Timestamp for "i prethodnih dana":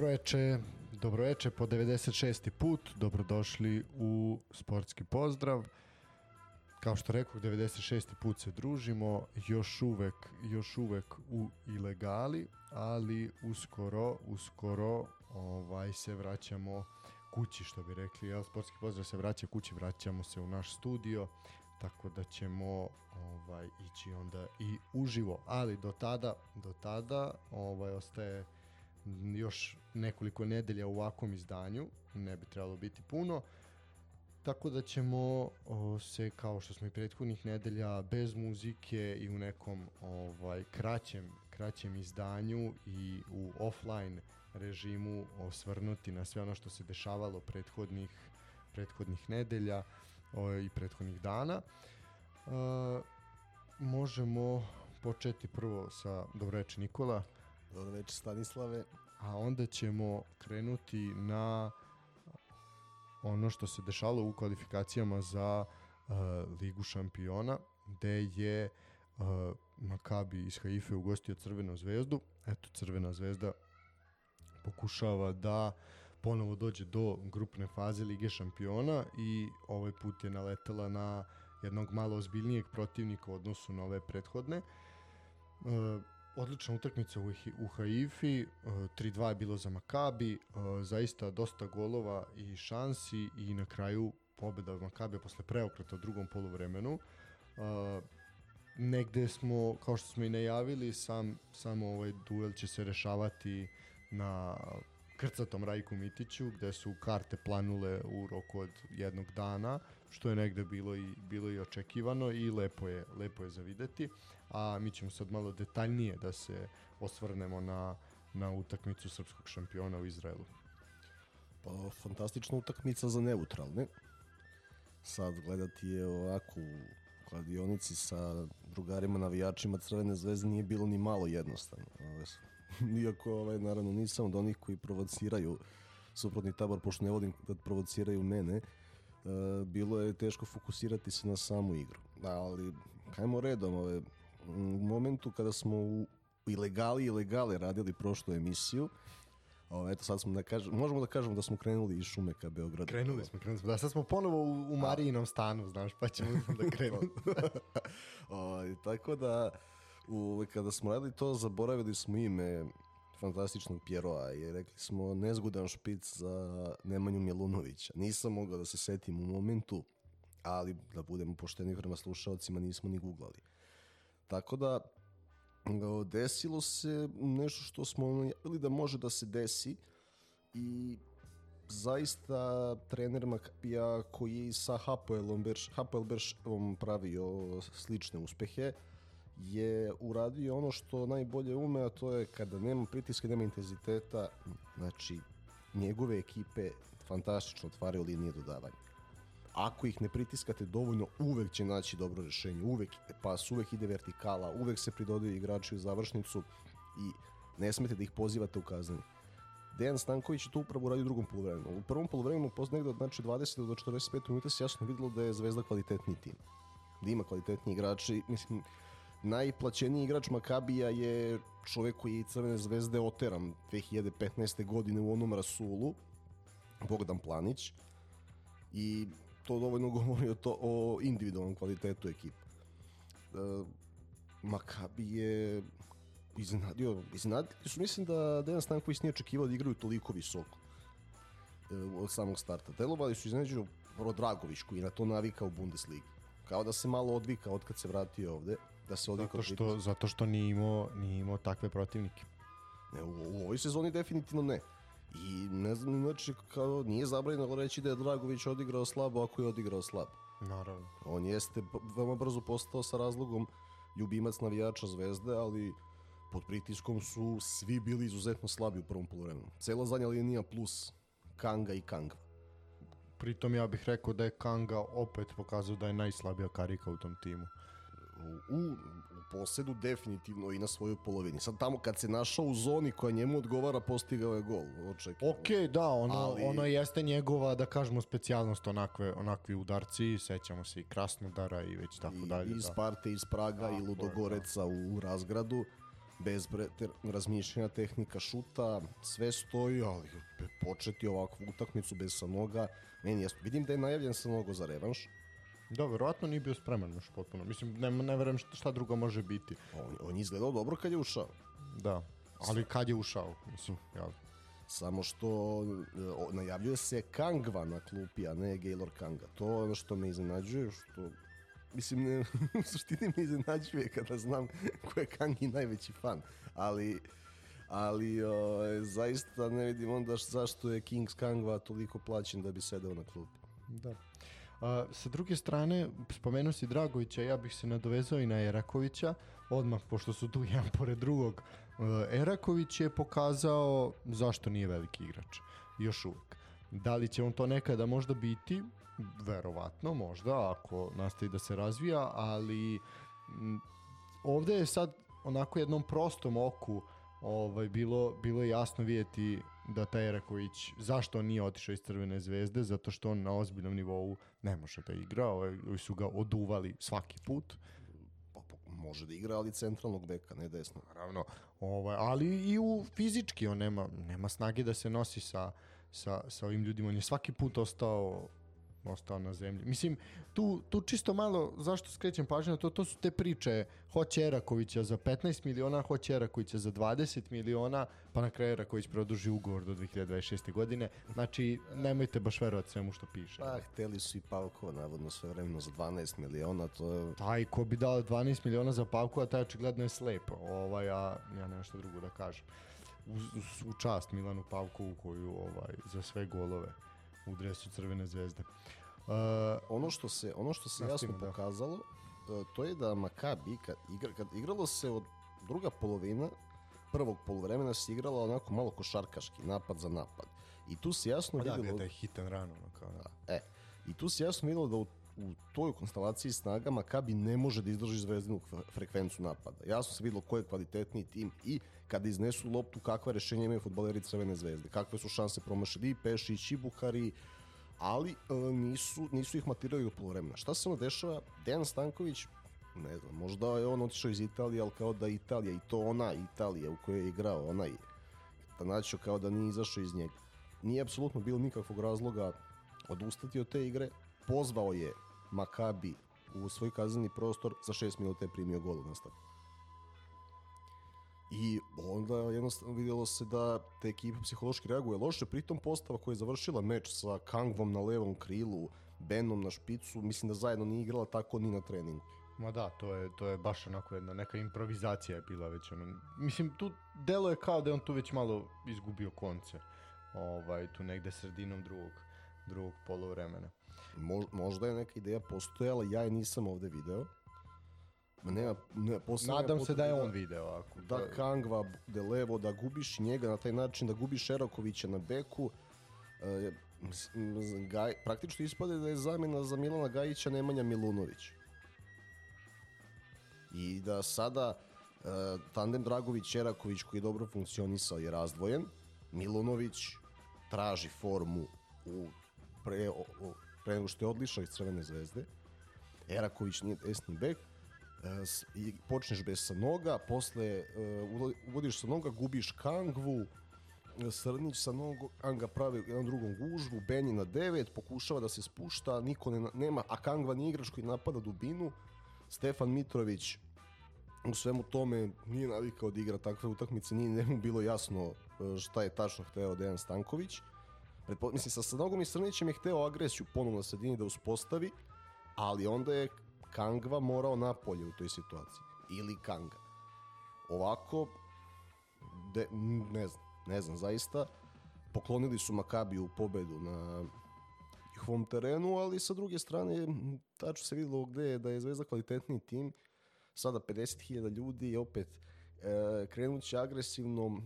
50.64-51.54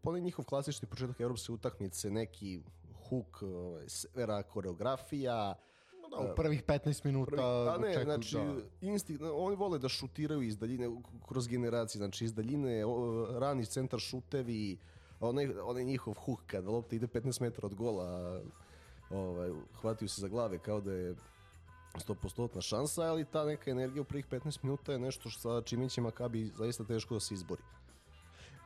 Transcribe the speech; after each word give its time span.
Ponaj 0.00 0.20
njihov 0.20 0.44
klasični 0.44 0.88
početak 0.88 1.20
evropske 1.20 1.52
utakmice, 1.52 2.10
neki 2.10 2.62
huk, 3.08 3.42
e, 3.42 3.88
severa, 3.88 4.42
koreografija, 4.42 5.54
Da, 6.18 6.32
u 6.32 6.34
prvih 6.36 6.64
15 6.64 7.04
minuta 7.04 7.30
Prvi, 7.30 7.42
a 7.42 7.78
ne, 7.78 7.88
očekuju 7.88 8.04
znači, 8.04 8.36
da- 8.36 8.86
instinkt, 8.86 9.22
oni 9.34 9.56
vole 9.56 9.78
da 9.78 9.88
šutiraju 9.88 10.42
iz 10.42 10.58
daljine, 10.58 10.90
kroz 11.28 11.48
generacije, 11.48 11.98
znači 11.98 12.24
iz 12.24 12.34
daljine, 12.34 12.82
rani 13.38 13.66
centar 13.66 14.00
šutevi, 14.00 14.78
onaj, 15.20 15.48
onaj 15.58 15.84
njihov 15.84 16.14
huk 16.14 16.40
kada 16.46 16.70
lopta 16.70 16.96
ide 16.96 17.06
15 17.06 17.40
metara 17.40 17.66
od 17.66 17.74
gola, 17.74 18.40
ovaj, 19.10 19.50
hvataju 19.80 20.08
se 20.08 20.20
za 20.20 20.28
glave 20.28 20.58
kao 20.58 20.80
da 20.80 20.92
je 20.92 21.14
100% 21.94 22.60
šansa, 22.60 23.02
ali 23.02 23.24
ta 23.24 23.44
neka 23.44 23.70
energija 23.70 24.02
u 24.02 24.04
prvih 24.04 24.26
15 24.28 24.58
minuta 24.62 24.92
je 24.92 24.98
nešto 24.98 25.30
sa 25.30 25.62
čime 25.62 25.88
će 25.88 26.00
Makabi 26.00 26.50
zaista 26.56 26.84
teško 26.84 27.14
da 27.14 27.20
se 27.20 27.34
izbori. 27.34 27.62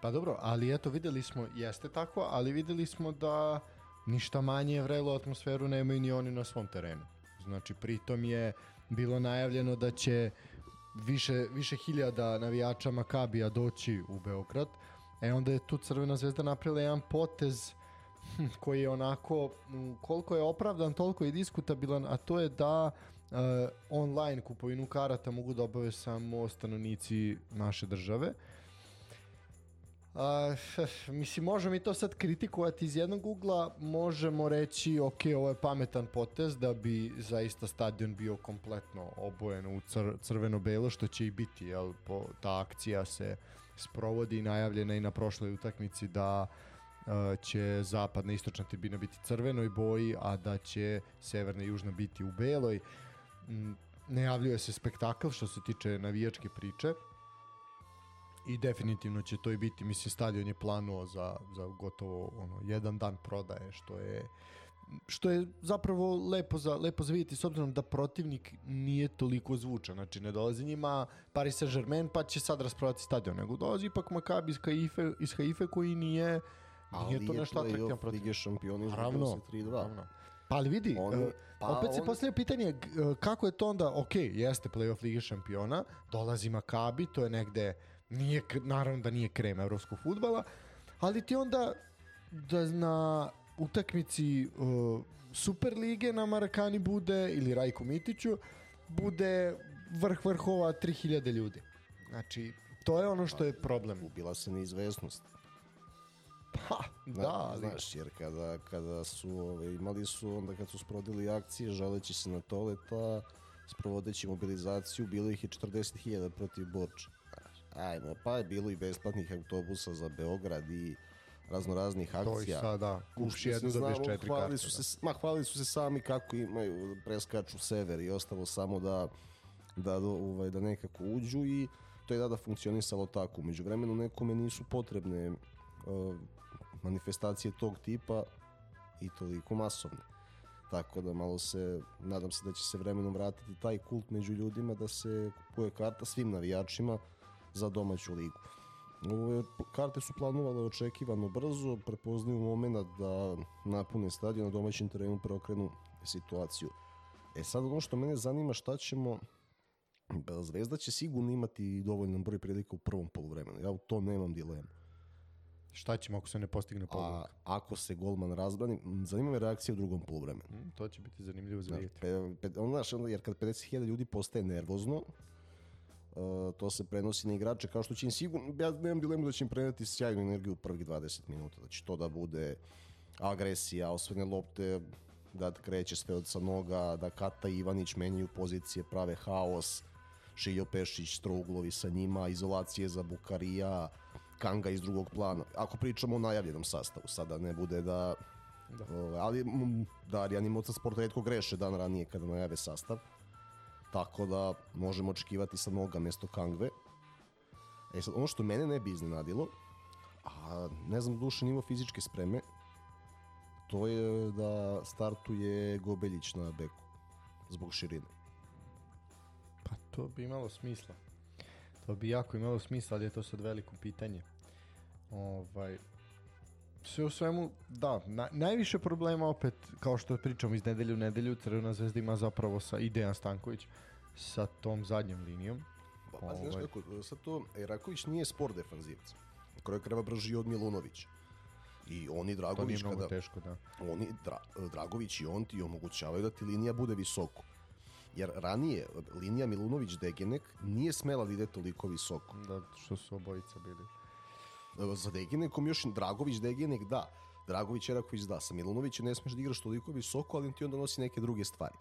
Pa 0.03 0.11
dobro, 0.11 0.37
ali 0.41 0.75
eto 0.75 0.91
videli 0.91 1.23
smo, 1.23 1.47
jeste 1.57 1.89
tako, 1.89 2.29
ali 2.31 2.53
videli 2.53 2.87
smo 2.87 3.13
da 3.13 3.61
ništa 4.07 4.41
manje 4.41 4.83
vrelu 4.83 5.11
atmosferu 5.11 5.69
nemaju 5.69 6.01
ni 6.01 6.13
oni 6.13 6.31
na 6.31 6.45
svom 6.45 6.67
terenu. 6.67 7.03
Znači, 7.49 7.75
pritom 7.75 8.25
je 8.25 8.53
bilo 8.89 9.21
najavljeno 9.21 9.77
da 9.77 9.91
će 9.91 10.31
više, 10.95 11.47
više 11.55 11.77
hiljada 11.77 12.39
navijača 12.39 12.91
Makabija 12.91 13.49
doći 13.49 14.03
u 14.09 14.21
Beograd. 14.21 14.69
E 15.21 15.33
onda 15.33 15.53
je 15.53 15.67
tu 15.67 15.79
Crvena 15.79 16.17
zvezda 16.17 16.43
napravila 16.43 16.81
jedan 16.81 17.01
potez 17.11 17.73
hm, 18.37 18.47
koji 18.61 18.83
je 18.83 18.89
onako, 18.89 19.51
koliko 20.01 20.37
je 20.37 20.43
opravdan, 20.43 20.93
toliko 20.93 21.25
je 21.25 21.33
diskutabilan, 21.33 22.07
a 22.07 22.17
to 22.17 22.41
je 22.41 22.49
da 22.49 22.91
uh, 23.31 23.39
online 23.91 24.41
kupovinu 24.41 24.87
karata 24.87 25.31
mogu 25.31 25.55
da 25.55 25.63
obave 25.63 25.93
samo 25.93 26.49
stanovnici 26.49 27.37
naše 27.51 27.87
države. 27.87 28.33
A, 30.19 30.55
mislim, 31.09 31.45
možemo 31.45 31.75
i 31.75 31.81
to 31.81 31.95
sad 31.95 32.15
kritikovati 32.15 32.85
iz 32.85 32.97
jednog 32.97 33.27
ugla, 33.27 33.77
možemo 33.79 34.49
reći, 34.49 35.01
ok, 35.01 35.21
ovo 35.37 35.49
je 35.49 35.61
pametan 35.61 36.07
potez 36.07 36.59
da 36.59 36.75
bi 36.75 37.13
zaista 37.19 37.67
stadion 37.67 38.17
bio 38.17 38.37
kompletno 38.37 39.13
obojen 39.17 39.67
u 39.67 39.81
cr 39.81 40.13
crveno-belo, 40.21 40.91
što 40.91 41.07
će 41.07 41.27
i 41.27 41.31
biti, 41.31 41.67
jel, 41.67 41.93
po, 42.07 42.27
ta 42.41 42.61
akcija 42.61 43.05
se 43.05 43.37
sprovodi 43.77 44.39
i 44.39 44.43
najavljena 44.43 44.95
i 44.95 45.01
na 45.01 45.11
prošloj 45.11 45.53
utakmici 45.53 46.09
da 46.09 46.47
uh, 46.47 47.13
će 47.43 47.81
zapadna 47.83 48.33
i 48.33 48.35
istočna 48.35 48.65
tribina 48.65 48.97
biti 48.97 49.19
crvenoj 49.25 49.69
boji, 49.69 50.15
a 50.21 50.37
da 50.37 50.59
će 50.59 51.01
severna 51.21 51.65
i 51.65 51.67
južna 51.67 51.91
biti 51.91 52.25
u 52.25 52.33
beloj. 52.39 52.81
Mm, 53.49 53.73
najavljuje 54.09 54.59
se 54.59 54.73
spektakl 54.73 55.31
što 55.31 55.47
se 55.47 55.61
tiče 55.67 55.99
navijačke 55.99 56.49
priče 56.57 56.95
i 58.47 58.59
definitivno 58.59 59.23
će 59.23 59.37
to 59.37 59.51
i 59.51 59.57
biti, 59.57 59.85
mislim 59.85 60.11
stadion 60.11 60.49
je 60.49 60.55
planuo 60.55 61.07
za, 61.07 61.37
za 61.53 61.67
gotovo 61.69 62.31
ono, 62.37 62.61
jedan 62.65 62.99
dan 62.99 63.17
prodaje, 63.25 63.73
što 63.73 63.99
je 63.99 64.29
što 65.07 65.31
je 65.31 65.47
zapravo 65.61 66.29
lepo 66.29 66.59
za, 66.59 66.77
lepo 66.77 67.03
za 67.03 67.13
vidjeti 67.13 67.37
s 67.37 67.45
obzirom 67.45 67.73
da 67.73 67.83
protivnik 67.83 68.55
nije 68.65 69.09
toliko 69.09 69.57
zvučan, 69.57 69.95
znači 69.95 70.21
ne 70.21 70.33
dolazi 70.33 70.65
njima 70.65 71.07
Paris 71.33 71.63
Saint-Germain 71.63 72.09
pa 72.09 72.23
će 72.23 72.41
sad 72.41 72.61
rasprodati 72.61 73.03
stadion, 73.03 73.37
nego 73.37 73.57
dolazi 73.57 73.87
ipak 73.87 74.11
Maccabi 74.11 74.51
iz 74.51 74.59
Haife, 74.59 75.13
iz 75.21 75.35
Haife 75.35 75.67
koji 75.67 75.95
nije 75.95 76.41
nije 77.09 77.27
to 77.27 77.33
nešto 77.33 77.61
atraktivan 77.61 77.99
protiv. 77.99 78.21
Lige 78.21 78.35
šampioni 78.35 78.87
Naravno, 78.87 79.27
se 79.27 79.57
3-2. 79.57 79.65
naravno. 79.65 80.07
Pa 80.49 80.57
ali 80.57 80.69
vidi, 80.69 80.97
Oni- 81.01 81.23
e, 81.23 81.31
pa 81.61 81.67
opet 81.69 81.95
se 81.95 82.01
oni- 82.01 82.07
postavlja 82.07 82.33
pitanje 82.33 82.65
e, 82.65 82.75
kako 83.21 83.47
je 83.47 83.53
to 83.53 83.67
onda, 83.69 83.93
ok, 83.95 84.15
jeste 84.15 84.69
playoff 84.69 85.03
Lige 85.03 85.21
šampiona, 85.21 85.85
dolazi 86.13 86.51
Makabi, 86.51 87.07
to 87.07 87.25
je 87.25 87.31
negde, 87.31 87.75
nije, 88.11 88.43
naravno 88.65 89.03
da 89.03 89.11
nije 89.11 89.29
krem 89.29 89.61
evropskog 89.61 89.99
futbala, 90.03 90.43
ali 91.01 91.27
ti 91.27 91.37
onda 91.37 91.73
da 92.31 92.65
na 92.65 93.31
utakmici 93.59 94.49
uh, 94.57 95.03
Super 95.33 95.77
lige 95.77 96.13
na 96.13 96.27
Marakani 96.27 96.79
bude, 96.79 97.35
ili 97.35 97.55
Rajku 97.55 97.85
Mitiću, 97.85 98.39
bude 98.89 99.57
vrh 100.01 100.25
vrhova 100.25 100.73
3000 100.73 101.33
ljudi. 101.33 101.63
Znači, 102.11 102.53
to 102.85 103.01
je 103.01 103.09
ono 103.09 103.27
što 103.27 103.45
je 103.45 103.63
problem. 103.63 104.05
Ubila 104.05 104.35
se 104.35 104.51
neizvesnost. 104.51 105.23
Pa, 106.53 106.85
da, 107.07 107.29
ali... 107.29 107.59
Znaš, 107.59 107.95
jer 107.95 108.11
kada, 108.19 108.59
kada 108.59 109.05
su 109.05 109.31
ove, 109.31 109.75
imali 109.75 110.07
su, 110.07 110.37
onda 110.37 110.57
kad 110.57 110.71
su 110.71 110.79
sprodili 110.79 111.31
akcije, 111.31 111.73
želeći 111.73 112.15
se 112.15 112.31
na 112.31 112.41
toleta, 112.41 113.23
sprovodeći 113.67 114.27
mobilizaciju, 114.27 115.07
bilo 115.07 115.31
ih 115.31 115.45
je 115.45 115.51
40.000 115.51 116.31
protiv 116.31 116.67
Borča. 116.73 117.11
Ajmo, 117.75 118.15
pa 118.25 118.39
je 118.39 118.45
bilo 118.45 118.71
i 118.71 118.77
besplatnih 118.77 119.33
autobusa 119.33 119.95
za 119.95 120.09
Beograd 120.09 120.71
i 120.71 120.97
razno 121.51 121.75
raznih 121.75 122.11
To 122.13 122.19
i 122.19 122.37
akcija. 122.39 122.61
sada, 122.61 123.01
kupiš 123.15 123.47
jednu, 123.47 123.71
četiri 124.05 124.29
hvalili 124.29 124.49
karte. 124.49 124.59
Su 124.59 124.79
da. 124.79 124.83
se, 124.83 124.99
ma, 125.03 125.13
hvalili 125.13 125.45
su 125.45 125.59
se 125.59 125.65
sami 125.65 126.01
kako 126.01 126.37
imaju, 126.37 126.97
preskaču 127.05 127.59
sever 127.59 128.01
i 128.01 128.11
ostalo 128.11 128.47
samo 128.47 128.81
da, 128.81 129.09
da, 129.77 129.97
ovaj, 129.97 130.51
da 130.51 130.61
nekako 130.61 131.05
uđu 131.05 131.45
i 131.45 131.69
to 132.07 132.15
je 132.15 132.21
tada 132.21 132.37
funkcionisalo 132.37 133.07
tako. 133.07 133.43
Među 133.43 133.65
vremenu 133.65 133.95
nekome 133.95 134.35
nisu 134.35 134.65
potrebne 134.71 135.31
uh, 135.31 135.37
manifestacije 136.83 137.53
tog 137.61 137.79
tipa 137.79 138.23
i 139.01 139.09
toliko 139.19 139.55
masovne. 139.55 140.01
Tako 140.71 141.01
da 141.01 141.13
malo 141.13 141.39
se, 141.39 141.81
nadam 142.01 142.31
se 142.31 142.45
da 142.45 142.53
će 142.53 142.63
se 142.63 142.79
vremenom 142.79 143.15
vratiti 143.15 143.55
taj 143.61 143.79
kult 143.79 144.11
među 144.11 144.33
ljudima 144.33 144.75
da 144.75 144.89
se 144.89 145.31
kupuje 145.49 145.71
karta 145.71 146.05
svim 146.05 146.31
navijačima 146.31 146.99
za 147.55 147.69
domaću 147.69 148.15
ligu. 148.15 148.39
Ove 149.11 149.43
karte 149.75 150.01
su 150.01 150.13
planovale 150.19 150.63
očekivano 150.63 151.29
brzo, 151.29 151.77
prepoznaju 151.87 152.41
moment 152.41 152.77
da 152.99 153.37
napune 153.71 154.11
stadion 154.11 154.47
na 154.47 154.51
domaćem 154.51 154.89
terenu 154.89 155.21
preokrenu 155.23 155.71
situaciju. 156.05 156.69
E 157.37 157.45
sad 157.45 157.65
ono 157.65 157.81
što 157.81 157.97
mene 157.97 158.17
zanima 158.17 158.53
šta 158.53 158.77
ćemo 158.77 159.19
Pa 160.27 160.43
Zvezda 160.43 160.77
će 160.77 160.93
sigurno 160.93 161.31
imati 161.31 161.83
dovoljan 161.83 162.23
broj 162.25 162.39
prilika 162.39 162.77
u 162.77 162.79
prvom 162.79 163.09
poluvremenu. 163.09 163.61
Ja 163.61 163.71
u 163.71 163.79
to 163.79 164.01
nemam 164.01 164.35
dilemu. 164.35 164.69
Šta 165.73 165.97
ćemo 165.97 166.19
ako 166.19 166.29
se 166.29 166.39
ne 166.39 166.47
postigne 166.47 166.85
A 166.85 166.87
pogodak? 166.87 167.35
ako 167.45 167.77
se 167.77 167.95
golman 167.95 168.33
razbrani, 168.33 168.81
zanima 169.05 169.31
me 169.31 169.39
reakcija 169.39 169.73
u 169.73 169.77
drugom 169.77 170.01
poluvremenu. 170.01 170.45
Mm, 170.51 170.71
to 170.75 170.89
će 170.89 171.01
biti 171.01 171.23
zanimljivo 171.25 171.63
za 171.63 171.67
Znaš, 171.67 171.81
vidjeti. 171.81 172.01
pe, 172.41 172.49
pe, 172.51 172.61
ono, 172.61 172.71
znaš, 172.71 172.93
jer 173.09 173.21
kad 173.23 173.39
50.000 173.39 173.85
ljudi 173.85 174.05
postaje 174.05 174.45
nervozno, 174.45 175.03
uh, 176.17 176.55
to 176.55 176.71
se 176.71 176.85
prenosi 176.85 177.29
na 177.29 177.35
igrače 177.35 177.69
kao 177.69 177.83
što 177.83 177.95
će 177.95 178.07
im 178.07 178.11
sigurno, 178.11 178.55
ja 178.59 178.71
nemam 178.71 179.01
dilemu 179.01 179.27
da 179.27 179.33
će 179.33 179.45
im 179.45 179.49
preneti 179.49 179.87
sjajnu 179.87 180.21
energiju 180.21 180.53
u 180.53 180.57
prvih 180.57 180.87
20 180.87 181.21
minuta, 181.29 181.61
da 181.61 181.69
će 181.69 181.85
to 181.85 181.97
da 181.97 182.09
bude 182.09 182.57
agresija, 183.19 183.91
osvojene 183.91 184.25
lopte, 184.25 184.81
da 185.33 185.53
kreće 185.53 185.97
sve 185.97 186.15
od 186.15 186.27
sa 186.27 186.41
noga, 186.41 186.97
da 186.97 187.11
Kata 187.11 187.49
i 187.49 187.59
Ivanić 187.59 187.97
menjaju 187.97 188.29
pozicije, 188.29 188.85
prave 188.91 189.15
haos, 189.15 189.83
Šiljo 190.35 190.65
Pešić, 190.65 191.19
trouglovi 191.19 191.71
sa 191.71 191.89
njima, 191.89 192.29
izolacije 192.29 192.89
za 192.89 193.03
Bukarija, 193.03 193.89
Kanga 194.39 194.71
iz 194.71 194.81
drugog 194.81 195.11
plana. 195.11 195.45
Ako 195.57 195.77
pričamo 195.77 196.17
o 196.17 196.19
najavljenom 196.19 196.65
sastavu, 196.65 197.09
sada 197.09 197.39
ne 197.39 197.53
bude 197.53 197.83
da... 197.83 198.15
Da. 198.69 198.85
Ove, 198.95 199.19
ali 199.19 199.45
Darijan 200.11 200.47
i 200.47 200.49
Moca 200.49 200.73
Sport 200.73 200.99
redko 200.99 201.23
greše 201.23 201.57
dan 201.57 201.75
ranije 201.75 202.05
kada 202.05 202.27
najave 202.27 202.57
sastav. 202.57 202.99
Tako 203.93 204.27
da 204.27 204.55
možemo 204.75 205.11
očekivati 205.11 205.57
sa 205.57 205.71
noga 205.71 205.99
mesto 205.99 206.27
Kangve. 206.27 206.69
E 207.95 208.03
sad, 208.03 208.15
ono 208.17 208.27
što 208.27 208.43
mene 208.43 208.67
ne 208.67 208.81
bi 208.81 208.91
iznenadilo, 208.91 209.49
a 210.25 210.69
ne 210.89 211.01
znam 211.01 211.19
duše 211.19 211.45
nivo 211.45 211.63
fizičke 211.63 212.01
spreme, 212.01 212.41
to 213.71 213.87
je 213.87 214.33
da 214.33 214.85
startuje 214.85 215.79
Gobeljić 215.79 216.35
na 216.35 216.53
beku 216.53 216.85
zbog 217.51 217.73
širine. 217.73 218.07
Pa 219.65 219.71
to 219.91 220.09
bi 220.09 220.25
imalo 220.25 220.49
smisla. 220.49 220.95
To 221.87 221.95
bi 221.95 222.09
jako 222.09 222.37
imalo 222.37 222.59
smisla, 222.59 222.95
ali 222.95 223.05
je 223.05 223.11
to 223.11 223.23
sad 223.23 223.41
veliko 223.41 223.75
pitanje. 223.81 224.23
Ovaj, 225.11 225.79
sve 226.89 227.05
u 227.05 227.11
svemu, 227.11 227.51
da, 227.69 228.01
na, 228.07 228.29
najviše 228.33 228.79
problema 228.79 229.27
opet, 229.27 229.55
kao 229.81 229.99
što 229.99 230.17
pričamo 230.17 230.55
iz 230.55 230.65
nedelju 230.65 230.95
u 230.95 230.97
nedelju, 230.97 231.35
Crvena 231.35 231.75
zvezda 231.75 231.99
ima 231.99 232.17
zapravo 232.17 232.61
sa 232.61 232.79
i 232.79 232.91
Dejan 232.91 233.15
Stanković 233.15 233.67
sa 234.17 234.47
tom 234.47 234.85
zadnjom 234.85 235.25
linijom. 235.25 235.65
Pa, 236.13 236.19
pa 236.19 236.35
znaš 236.35 236.55
Ovaj. 236.55 236.67
kako, 236.67 237.03
sad 237.03 237.19
to, 237.19 237.45
e, 237.57 237.67
Raković 237.67 238.07
nije 238.07 238.25
spor 238.25 238.55
defanzivac. 238.55 239.15
Na 239.57 239.63
kraju 239.63 239.81
kreva 239.81 240.03
brži 240.03 240.37
od 240.37 240.47
Milunovića. 240.47 241.09
I 241.87 242.09
oni 242.09 242.35
To 242.35 242.41
Dragović 242.41 242.83
mnogo 242.83 242.97
kada, 242.97 243.09
teško, 243.09 243.41
da. 243.41 243.57
oni, 243.93 244.09
Dra, 244.25 244.39
Dragović 244.73 245.21
i 245.21 245.27
on 245.27 245.45
ti 245.45 245.63
omogućavaju 245.63 246.23
da 246.23 246.31
ti 246.31 246.45
linija 246.45 246.73
bude 246.73 246.95
visoko. 246.95 247.43
Jer 248.15 248.31
ranije 248.35 248.87
linija 249.15 249.47
Milunović-Degenek 249.47 250.43
nije 250.63 250.93
smela 250.93 251.25
da 251.25 251.33
ide 251.33 251.47
toliko 251.47 251.89
visoko. 251.89 252.37
Da, 252.37 252.61
što 252.77 252.97
su 252.97 253.17
obojica 253.17 253.59
bili. 253.59 253.98
Za 254.95 255.11
Degenekom 255.11 255.67
još 255.67 255.85
Dragović, 255.85 256.41
Degenek 256.41 256.85
da. 256.85 257.11
Dragović, 257.47 257.89
Eraković 257.89 258.23
da. 258.23 258.41
Sa 258.41 258.55
Milunovićem 258.55 259.07
ne 259.07 259.15
smeš 259.15 259.33
da 259.33 259.41
igraš 259.41 259.61
toliko 259.61 259.93
visoko, 259.93 260.37
ali 260.37 260.53
ti 260.53 260.65
onda 260.65 260.77
nosi 260.77 261.01
neke 261.01 261.21
druge 261.21 261.45
stvari. 261.45 261.75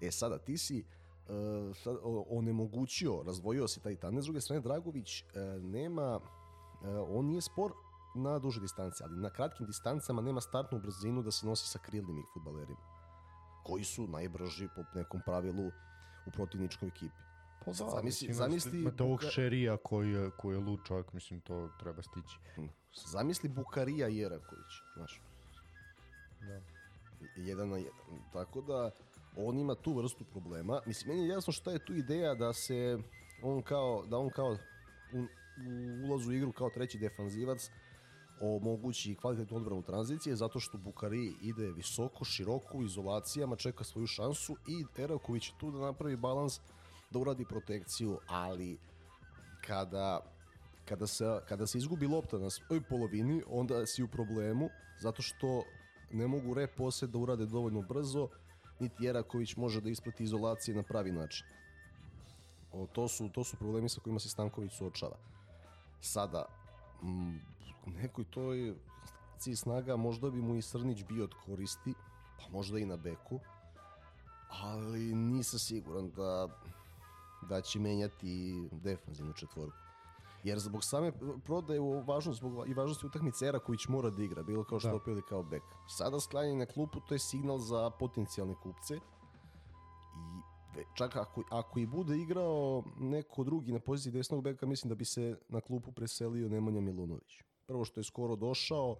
E 0.00 0.10
sada, 0.10 0.38
ti 0.38 0.58
si 0.58 0.84
uh, 1.28 2.26
onemogućio, 2.30 3.22
razdvojio 3.26 3.68
si 3.68 3.82
taj 3.82 3.96
tandem, 3.96 4.22
s 4.22 4.24
druge 4.24 4.40
strane 4.40 4.60
Dragović 4.60 5.20
e, 5.20 5.24
nema, 5.60 6.20
e, 6.84 6.98
on 6.98 7.26
nije 7.26 7.40
spor 7.40 7.72
na 8.14 8.38
duže 8.38 8.60
distance, 8.60 9.04
ali 9.04 9.16
na 9.16 9.30
kratkim 9.30 9.66
distancama 9.66 10.22
nema 10.22 10.40
startnu 10.40 10.78
brzinu 10.78 11.22
da 11.22 11.30
se 11.30 11.46
nosi 11.46 11.68
sa 11.68 11.78
krilnim 11.78 12.24
futbalerima, 12.34 12.80
koji 13.64 13.84
su 13.84 14.06
najbrži 14.06 14.68
po 14.76 14.84
nekom 14.94 15.20
pravilu 15.26 15.66
u 16.26 16.30
protivničkoj 16.30 16.88
ekipi. 16.88 17.24
Pa 17.64 17.70
da, 17.70 17.76
Zamisli- 17.76 18.04
mislim, 18.04 18.34
zamisli 18.34 18.80
imate 18.80 19.02
ovog 19.02 19.20
Buka- 19.20 19.30
šerija 19.30 19.76
koji 19.76 20.10
je, 20.10 20.30
koji 20.30 20.54
je 20.54 20.60
lud 20.60 20.80
čovjek, 20.86 21.12
mislim, 21.12 21.40
to 21.40 21.68
treba 21.80 22.02
stići. 22.02 22.38
Zamisli 23.06 23.48
Bukarija 23.48 24.08
i 24.08 24.22
Eraković, 24.22 24.72
znaš. 24.96 25.22
Da. 26.40 26.60
jedan 27.36 27.68
na 27.68 27.76
jedan. 27.76 27.92
Tako 28.32 28.60
da 28.60 28.90
on 29.36 29.58
ima 29.58 29.74
tu 29.74 29.92
vrstu 29.92 30.24
problema. 30.24 30.80
Mislim, 30.86 31.08
meni 31.08 31.28
je 31.28 31.32
jasno 31.32 31.52
šta 31.52 31.70
je 31.70 31.84
tu 31.84 31.94
ideja 31.94 32.34
da 32.34 32.52
se 32.52 32.98
on 33.42 33.62
kao, 33.62 34.04
da 34.06 34.18
on 34.18 34.30
kao 34.30 34.56
u 35.14 35.24
u 35.58 36.06
ulazu 36.06 36.30
u 36.30 36.32
igru 36.32 36.52
kao 36.52 36.70
treći 36.70 36.98
defanzivac 36.98 37.70
omogući 38.40 39.14
kvalitetnu 39.14 39.56
odbranu 39.56 39.82
tranzicije 39.82 40.36
zato 40.36 40.60
što 40.60 40.78
Bukari 40.78 41.32
ide 41.42 41.70
visoko, 41.72 42.24
široko 42.24 42.78
u 42.78 42.82
izolacijama, 42.84 43.56
čeka 43.56 43.84
svoju 43.84 44.06
šansu 44.06 44.56
i 44.68 45.02
Eraković 45.02 45.48
je 45.48 45.54
tu 45.58 45.70
da 45.70 45.78
napravi 45.78 46.16
balans 46.16 46.60
da 47.14 47.18
uradi 47.18 47.44
protekciju, 47.44 48.18
ali 48.26 48.78
kada 49.66 50.20
kada 50.84 51.06
se, 51.06 51.24
kada 51.48 51.66
se 51.66 51.78
izgubi 51.78 52.06
lopta 52.06 52.38
na 52.38 52.50
svojoj 52.50 52.82
polovini, 52.88 53.42
onda 53.48 53.86
si 53.86 54.02
u 54.02 54.08
problemu 54.08 54.68
zato 55.00 55.22
što 55.22 55.62
ne 56.10 56.26
mogu 56.26 56.54
rep 56.54 56.76
posed 56.76 57.10
da 57.10 57.18
urade 57.18 57.46
dovoljno 57.46 57.82
brzo, 57.82 58.28
niti 58.80 59.04
Jeraković 59.04 59.56
može 59.56 59.80
da 59.80 59.90
isprati 59.90 60.24
izolacije 60.24 60.76
na 60.76 60.82
pravi 60.82 61.12
način. 61.12 61.46
O, 62.72 62.86
to, 62.92 63.08
su, 63.08 63.28
to 63.28 63.44
su 63.44 63.56
problemi 63.56 63.88
sa 63.88 64.00
kojima 64.00 64.20
se 64.20 64.28
Stanković 64.28 64.72
suočava. 64.72 65.16
Sada, 66.00 66.44
m, 67.02 67.40
nekoj 67.86 68.24
toj 68.24 68.74
cilj 69.38 69.56
snaga 69.56 69.96
možda 69.96 70.30
bi 70.30 70.42
mu 70.42 70.56
i 70.56 70.62
Srnić 70.62 71.04
bio 71.04 71.24
od 71.24 71.34
koristi, 71.46 71.94
pa 72.38 72.48
možda 72.52 72.78
i 72.78 72.86
na 72.86 72.96
beku, 72.96 73.40
ali 74.48 75.14
nisam 75.14 75.58
siguran 75.58 76.10
da, 76.10 76.48
da 77.48 77.60
će 77.60 77.78
menjati 77.78 78.54
defanzivnu 78.72 79.32
četvorku. 79.32 79.76
Jer 80.44 80.58
zbog 80.58 80.84
same 80.84 81.12
prodaje 81.44 81.80
u 81.80 82.00
važnost, 82.00 82.38
zbog 82.38 82.68
i 82.68 82.74
važnosti 82.74 83.06
utakmice 83.06 83.46
Eraković 83.46 83.88
mora 83.88 84.10
da 84.10 84.22
igra, 84.22 84.42
bilo 84.42 84.64
kao 84.64 84.80
što 84.80 85.00
Da. 85.06 85.20
kao 85.28 85.42
bek. 85.42 85.62
Sada 85.88 86.20
sklanjanje 86.20 86.56
na 86.56 86.66
klupu, 86.66 87.00
to 87.08 87.14
je 87.14 87.18
signal 87.18 87.58
za 87.58 87.90
potencijalne 87.90 88.54
kupce. 88.62 88.94
I 90.80 90.84
čak 90.94 91.16
ako, 91.16 91.42
ako 91.50 91.78
i 91.78 91.86
bude 91.86 92.16
igrao 92.16 92.82
neko 93.00 93.44
drugi 93.44 93.72
na 93.72 93.78
poziciji 93.78 94.12
desnog 94.12 94.42
beka, 94.42 94.66
mislim 94.66 94.88
da 94.88 94.94
bi 94.94 95.04
se 95.04 95.38
na 95.48 95.60
klupu 95.60 95.92
preselio 95.92 96.48
Nemanja 96.48 96.80
Milunović. 96.80 97.42
Prvo 97.66 97.84
što 97.84 98.00
je 98.00 98.04
skoro 98.04 98.36
došao, 98.36 98.96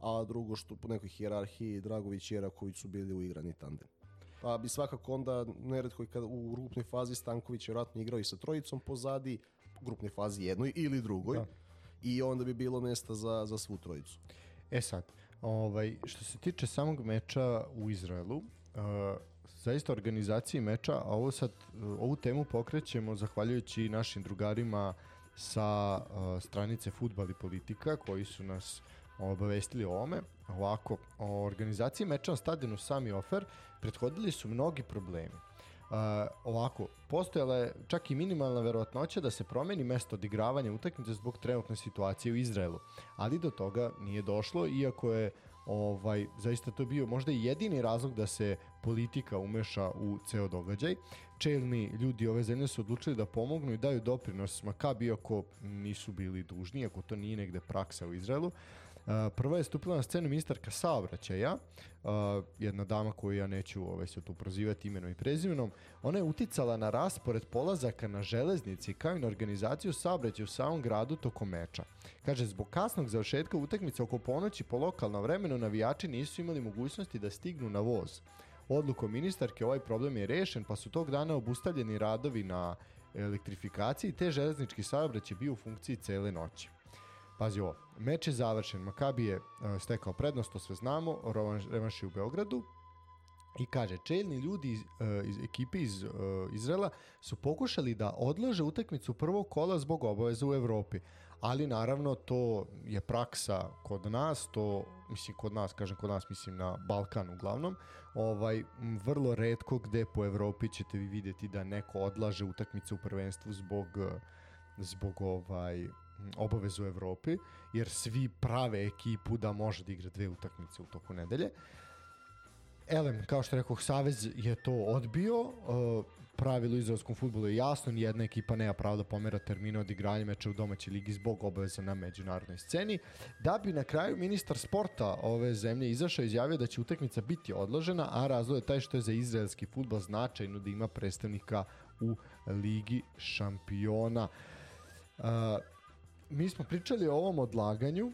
a 0.00 0.24
drugo 0.24 0.56
što 0.56 0.76
po 0.76 0.88
nekoj 0.88 1.08
hijerarhiji 1.08 1.80
Dragović 1.80 2.30
i 2.30 2.36
Eraković 2.36 2.76
su 2.76 2.88
bili 2.88 3.14
uigrani 3.14 3.52
tandem. 3.52 3.88
Pa 4.46 4.58
bi 4.58 4.68
svakako 4.68 5.14
onda 5.14 5.44
neretko 5.64 6.02
i 6.02 6.06
kad 6.06 6.22
u 6.22 6.50
grupnoj 6.50 6.84
fazi 6.84 7.14
Stanković 7.14 7.68
vjerojatno 7.68 8.00
igrao 8.02 8.18
i 8.18 8.24
sa 8.24 8.36
trojicom 8.36 8.80
pozadi, 8.80 9.38
u 9.80 9.84
grupnoj 9.84 10.10
fazi 10.10 10.44
jednoj 10.44 10.72
ili 10.74 11.02
drugoj. 11.02 11.38
Da. 11.38 11.46
I 12.02 12.22
onda 12.22 12.44
bi 12.44 12.54
bilo 12.54 12.80
mesta 12.80 13.14
za, 13.14 13.46
za 13.46 13.58
svu 13.58 13.78
trojicu. 13.78 14.18
E 14.70 14.80
sad, 14.80 15.12
ovaj, 15.42 15.96
što 16.04 16.24
se 16.24 16.38
tiče 16.38 16.66
samog 16.66 17.04
meča 17.04 17.64
u 17.74 17.90
Izraelu, 17.90 18.36
uh, 18.36 18.42
zaista 19.46 19.92
organizaciji 19.92 20.60
meča, 20.60 20.92
a 20.92 21.08
ovo 21.08 21.30
sad, 21.30 21.50
uh, 21.50 21.82
ovu 21.82 22.16
temu 22.16 22.44
pokrećemo 22.44 23.16
zahvaljujući 23.16 23.88
našim 23.88 24.22
drugarima 24.22 24.94
sa 25.36 25.96
uh, 25.96 26.42
stranice 26.42 26.90
Futbal 26.90 27.30
i 27.30 27.34
politika 27.40 27.96
koji 27.96 28.24
su 28.24 28.44
nas 28.44 28.82
obavestili 29.18 29.84
o 29.84 29.90
ovome. 29.90 30.20
Ovako, 30.48 30.96
o 31.18 31.44
organizaciji 31.44 32.06
meča 32.06 32.32
na 32.32 32.36
stadionu 32.36 32.76
Sami 32.76 33.12
Ofer 33.12 33.44
prethodili 33.80 34.32
su 34.32 34.48
mnogi 34.48 34.82
problemi. 34.82 35.34
Uh, 35.90 35.96
ovako, 36.44 36.88
postojala 37.08 37.56
je 37.56 37.72
čak 37.86 38.10
i 38.10 38.14
minimalna 38.14 38.60
verovatnoća 38.60 39.20
da 39.20 39.30
se 39.30 39.44
promeni 39.44 39.84
mesto 39.84 40.16
odigravanja 40.16 40.72
utakmice 40.72 41.14
zbog 41.14 41.38
trenutne 41.38 41.76
situacije 41.76 42.32
u 42.32 42.36
Izraelu, 42.36 42.78
ali 43.16 43.38
do 43.38 43.50
toga 43.50 43.90
nije 44.00 44.22
došlo, 44.22 44.66
iako 44.66 45.12
je 45.12 45.30
ovaj 45.66 46.26
zaista 46.38 46.70
to 46.70 46.84
bio 46.84 47.06
možda 47.06 47.32
i 47.32 47.44
jedini 47.44 47.82
razlog 47.82 48.14
da 48.14 48.26
se 48.26 48.56
politika 48.82 49.38
umeša 49.38 49.90
u 49.90 50.18
ceo 50.26 50.48
događaj. 50.48 50.94
Čelni 51.38 51.86
ljudi 52.00 52.28
ove 52.28 52.42
zemlje 52.42 52.66
su 52.66 52.80
odlučili 52.80 53.16
da 53.16 53.26
pomognu 53.26 53.72
i 53.72 53.76
daju 53.78 54.00
doprinos 54.00 54.62
Makabi 54.62 55.12
ako 55.12 55.42
nisu 55.62 56.12
bili 56.12 56.42
dužni, 56.42 56.86
ako 56.86 57.02
to 57.02 57.16
nije 57.16 57.36
negde 57.36 57.60
praksa 57.60 58.06
u 58.06 58.14
Izraelu. 58.14 58.46
Uh, 58.46 58.52
prva 59.36 59.58
je 59.58 59.64
stupila 59.64 59.96
na 59.96 60.02
scenu 60.02 60.28
ministarka 60.28 60.70
saobraćaja, 60.70 61.56
jedna 62.58 62.84
dama 62.84 63.12
koju 63.12 63.38
ja 63.38 63.46
neću 63.46 63.92
ovaj, 63.92 64.06
se 64.06 64.20
tu 64.20 64.34
prozivati 64.34 64.88
imenom 64.88 65.10
i 65.10 65.14
prezimenom. 65.14 65.70
Ona 66.02 66.18
je 66.18 66.22
uticala 66.22 66.76
na 66.76 66.90
raspored 66.90 67.44
polazaka 67.46 68.08
na 68.08 68.22
železnici 68.22 68.94
kao 68.94 69.16
i 69.16 69.18
na 69.18 69.26
organizaciju 69.26 69.92
saobraćaja 69.92 70.44
u 70.44 70.46
samom 70.46 70.82
gradu 70.82 71.16
tokom 71.16 71.48
meča. 71.48 71.84
Kaže, 72.24 72.46
zbog 72.46 72.70
kasnog 72.70 73.08
završetka 73.08 73.56
utakmice 73.56 74.02
oko 74.02 74.18
ponoći 74.18 74.64
po 74.64 74.78
lokalnom 74.78 75.22
vremenu 75.22 75.58
navijači 75.58 76.08
nisu 76.08 76.40
imali 76.40 76.60
mogućnosti 76.60 77.18
da 77.18 77.30
stignu 77.30 77.70
na 77.70 77.80
voz. 77.80 78.20
Odlukom 78.68 79.12
ministarke 79.12 79.64
ovaj 79.64 79.80
problem 79.80 80.16
je 80.16 80.26
rešen, 80.26 80.64
pa 80.64 80.76
su 80.76 80.90
tog 80.90 81.10
dana 81.10 81.34
obustavljeni 81.34 81.98
radovi 81.98 82.44
na 82.44 82.76
elektrifikaciji, 83.14 84.12
te 84.12 84.30
železnički 84.30 84.82
saobraćaj 84.82 85.36
bio 85.36 85.52
u 85.52 85.56
funkciji 85.56 85.96
cele 85.96 86.32
noći. 86.32 86.68
Pazi 87.38 87.60
ovo, 87.60 87.74
meč 87.98 88.26
je 88.26 88.32
završen, 88.32 88.80
Makabi 88.80 89.24
je 89.24 89.36
uh, 89.36 89.42
stekao 89.78 90.12
prednost, 90.12 90.52
to 90.52 90.58
sve 90.58 90.74
znamo, 90.74 91.20
revanš- 91.24 92.02
je 92.02 92.06
u 92.06 92.10
Beogradu, 92.10 92.62
i 93.58 93.66
kaže, 93.66 93.96
čelni 94.04 94.38
ljudi 94.38 94.72
iz, 94.72 94.80
uh, 94.80 95.28
iz 95.28 95.38
ekipe 95.38 95.78
iz 95.78 96.02
uh, 96.02 96.10
Izrela 96.54 96.90
su 97.20 97.36
pokušali 97.36 97.94
da 97.94 98.14
odlože 98.16 98.62
utakmicu 98.62 99.14
prvog 99.14 99.48
kola 99.50 99.78
zbog 99.78 100.04
obaveza 100.04 100.46
u 100.46 100.54
Evropi. 100.54 101.00
Ali 101.40 101.66
naravno 101.66 102.14
to 102.14 102.66
je 102.84 103.00
praksa 103.00 103.68
kod 103.84 104.06
nas, 104.06 104.48
to 104.52 104.84
mislim 105.10 105.36
kod 105.36 105.52
nas, 105.52 105.72
kažem 105.72 105.96
kod 105.96 106.10
nas 106.10 106.28
mislim 106.30 106.56
na 106.56 106.76
Balkan 106.88 107.30
uglavnom, 107.30 107.76
ovaj 108.14 108.64
vrlo 109.04 109.34
redko 109.34 109.78
gde 109.78 110.04
po 110.14 110.24
Evropi 110.24 110.68
ćete 110.68 110.98
vi 110.98 111.06
vidjeti 111.06 111.48
da 111.48 111.64
neko 111.64 111.98
odlaže 111.98 112.44
utakmicu 112.44 112.94
u 112.94 112.98
prvenstvu 113.02 113.52
zbog 113.52 113.86
uh, 113.96 114.20
zbog 114.78 115.20
ovaj 115.20 115.88
obavezu 116.36 116.84
u 116.84 116.86
Evropi, 116.86 117.36
jer 117.72 117.88
svi 117.88 118.28
prave 118.28 118.86
ekipu 118.86 119.36
da 119.36 119.52
može 119.52 119.84
da 119.84 119.92
igra 119.92 120.10
dve 120.10 120.28
utakmice 120.28 120.82
u 120.82 120.86
toku 120.86 121.14
nedelje. 121.14 121.50
Elem, 122.86 123.24
kao 123.26 123.42
što 123.42 123.56
rekao, 123.56 123.76
Savez 123.76 124.28
je 124.36 124.54
to 124.54 124.72
odbio. 124.72 125.40
Uh, 125.40 126.04
pravilo 126.36 126.76
izraelskom 126.76 127.14
futbolu 127.14 127.48
je 127.48 127.56
jasno, 127.56 127.92
nijedna 127.92 128.24
ekipa 128.24 128.56
nema 128.56 128.72
pravo 128.72 128.96
da 128.96 129.04
pomera 129.04 129.38
termine 129.38 129.78
od 129.78 129.90
igranja 129.90 130.24
meča 130.24 130.50
u 130.50 130.52
domaćoj 130.52 130.92
ligi 130.92 131.12
zbog 131.12 131.44
obaveza 131.44 131.82
na 131.82 131.94
međunarodnoj 131.94 132.58
sceni. 132.58 132.98
Da 133.40 133.60
bi 133.64 133.72
na 133.72 133.84
kraju 133.84 134.16
ministar 134.16 134.58
sporta 134.58 135.16
ove 135.22 135.54
zemlje 135.54 135.90
izašao 135.90 136.22
i 136.22 136.26
izjavio 136.26 136.56
da 136.56 136.66
će 136.66 136.80
utakmica 136.80 137.20
biti 137.20 137.52
odložena, 137.52 138.08
a 138.10 138.26
razlog 138.26 138.58
je 138.58 138.66
taj 138.66 138.80
što 138.80 138.96
je 138.96 139.00
za 139.00 139.12
izraelski 139.12 139.66
futbol 139.66 140.00
značajno 140.00 140.58
da 140.58 140.70
ima 140.70 140.88
predstavnika 140.88 141.64
u 142.00 142.16
Ligi 142.46 143.02
šampiona. 143.16 144.28
Uh, 145.18 145.24
mi 146.30 146.48
smo 146.48 146.64
pričali 146.64 147.08
o 147.08 147.14
ovom 147.14 147.38
odlaganju 147.38 148.12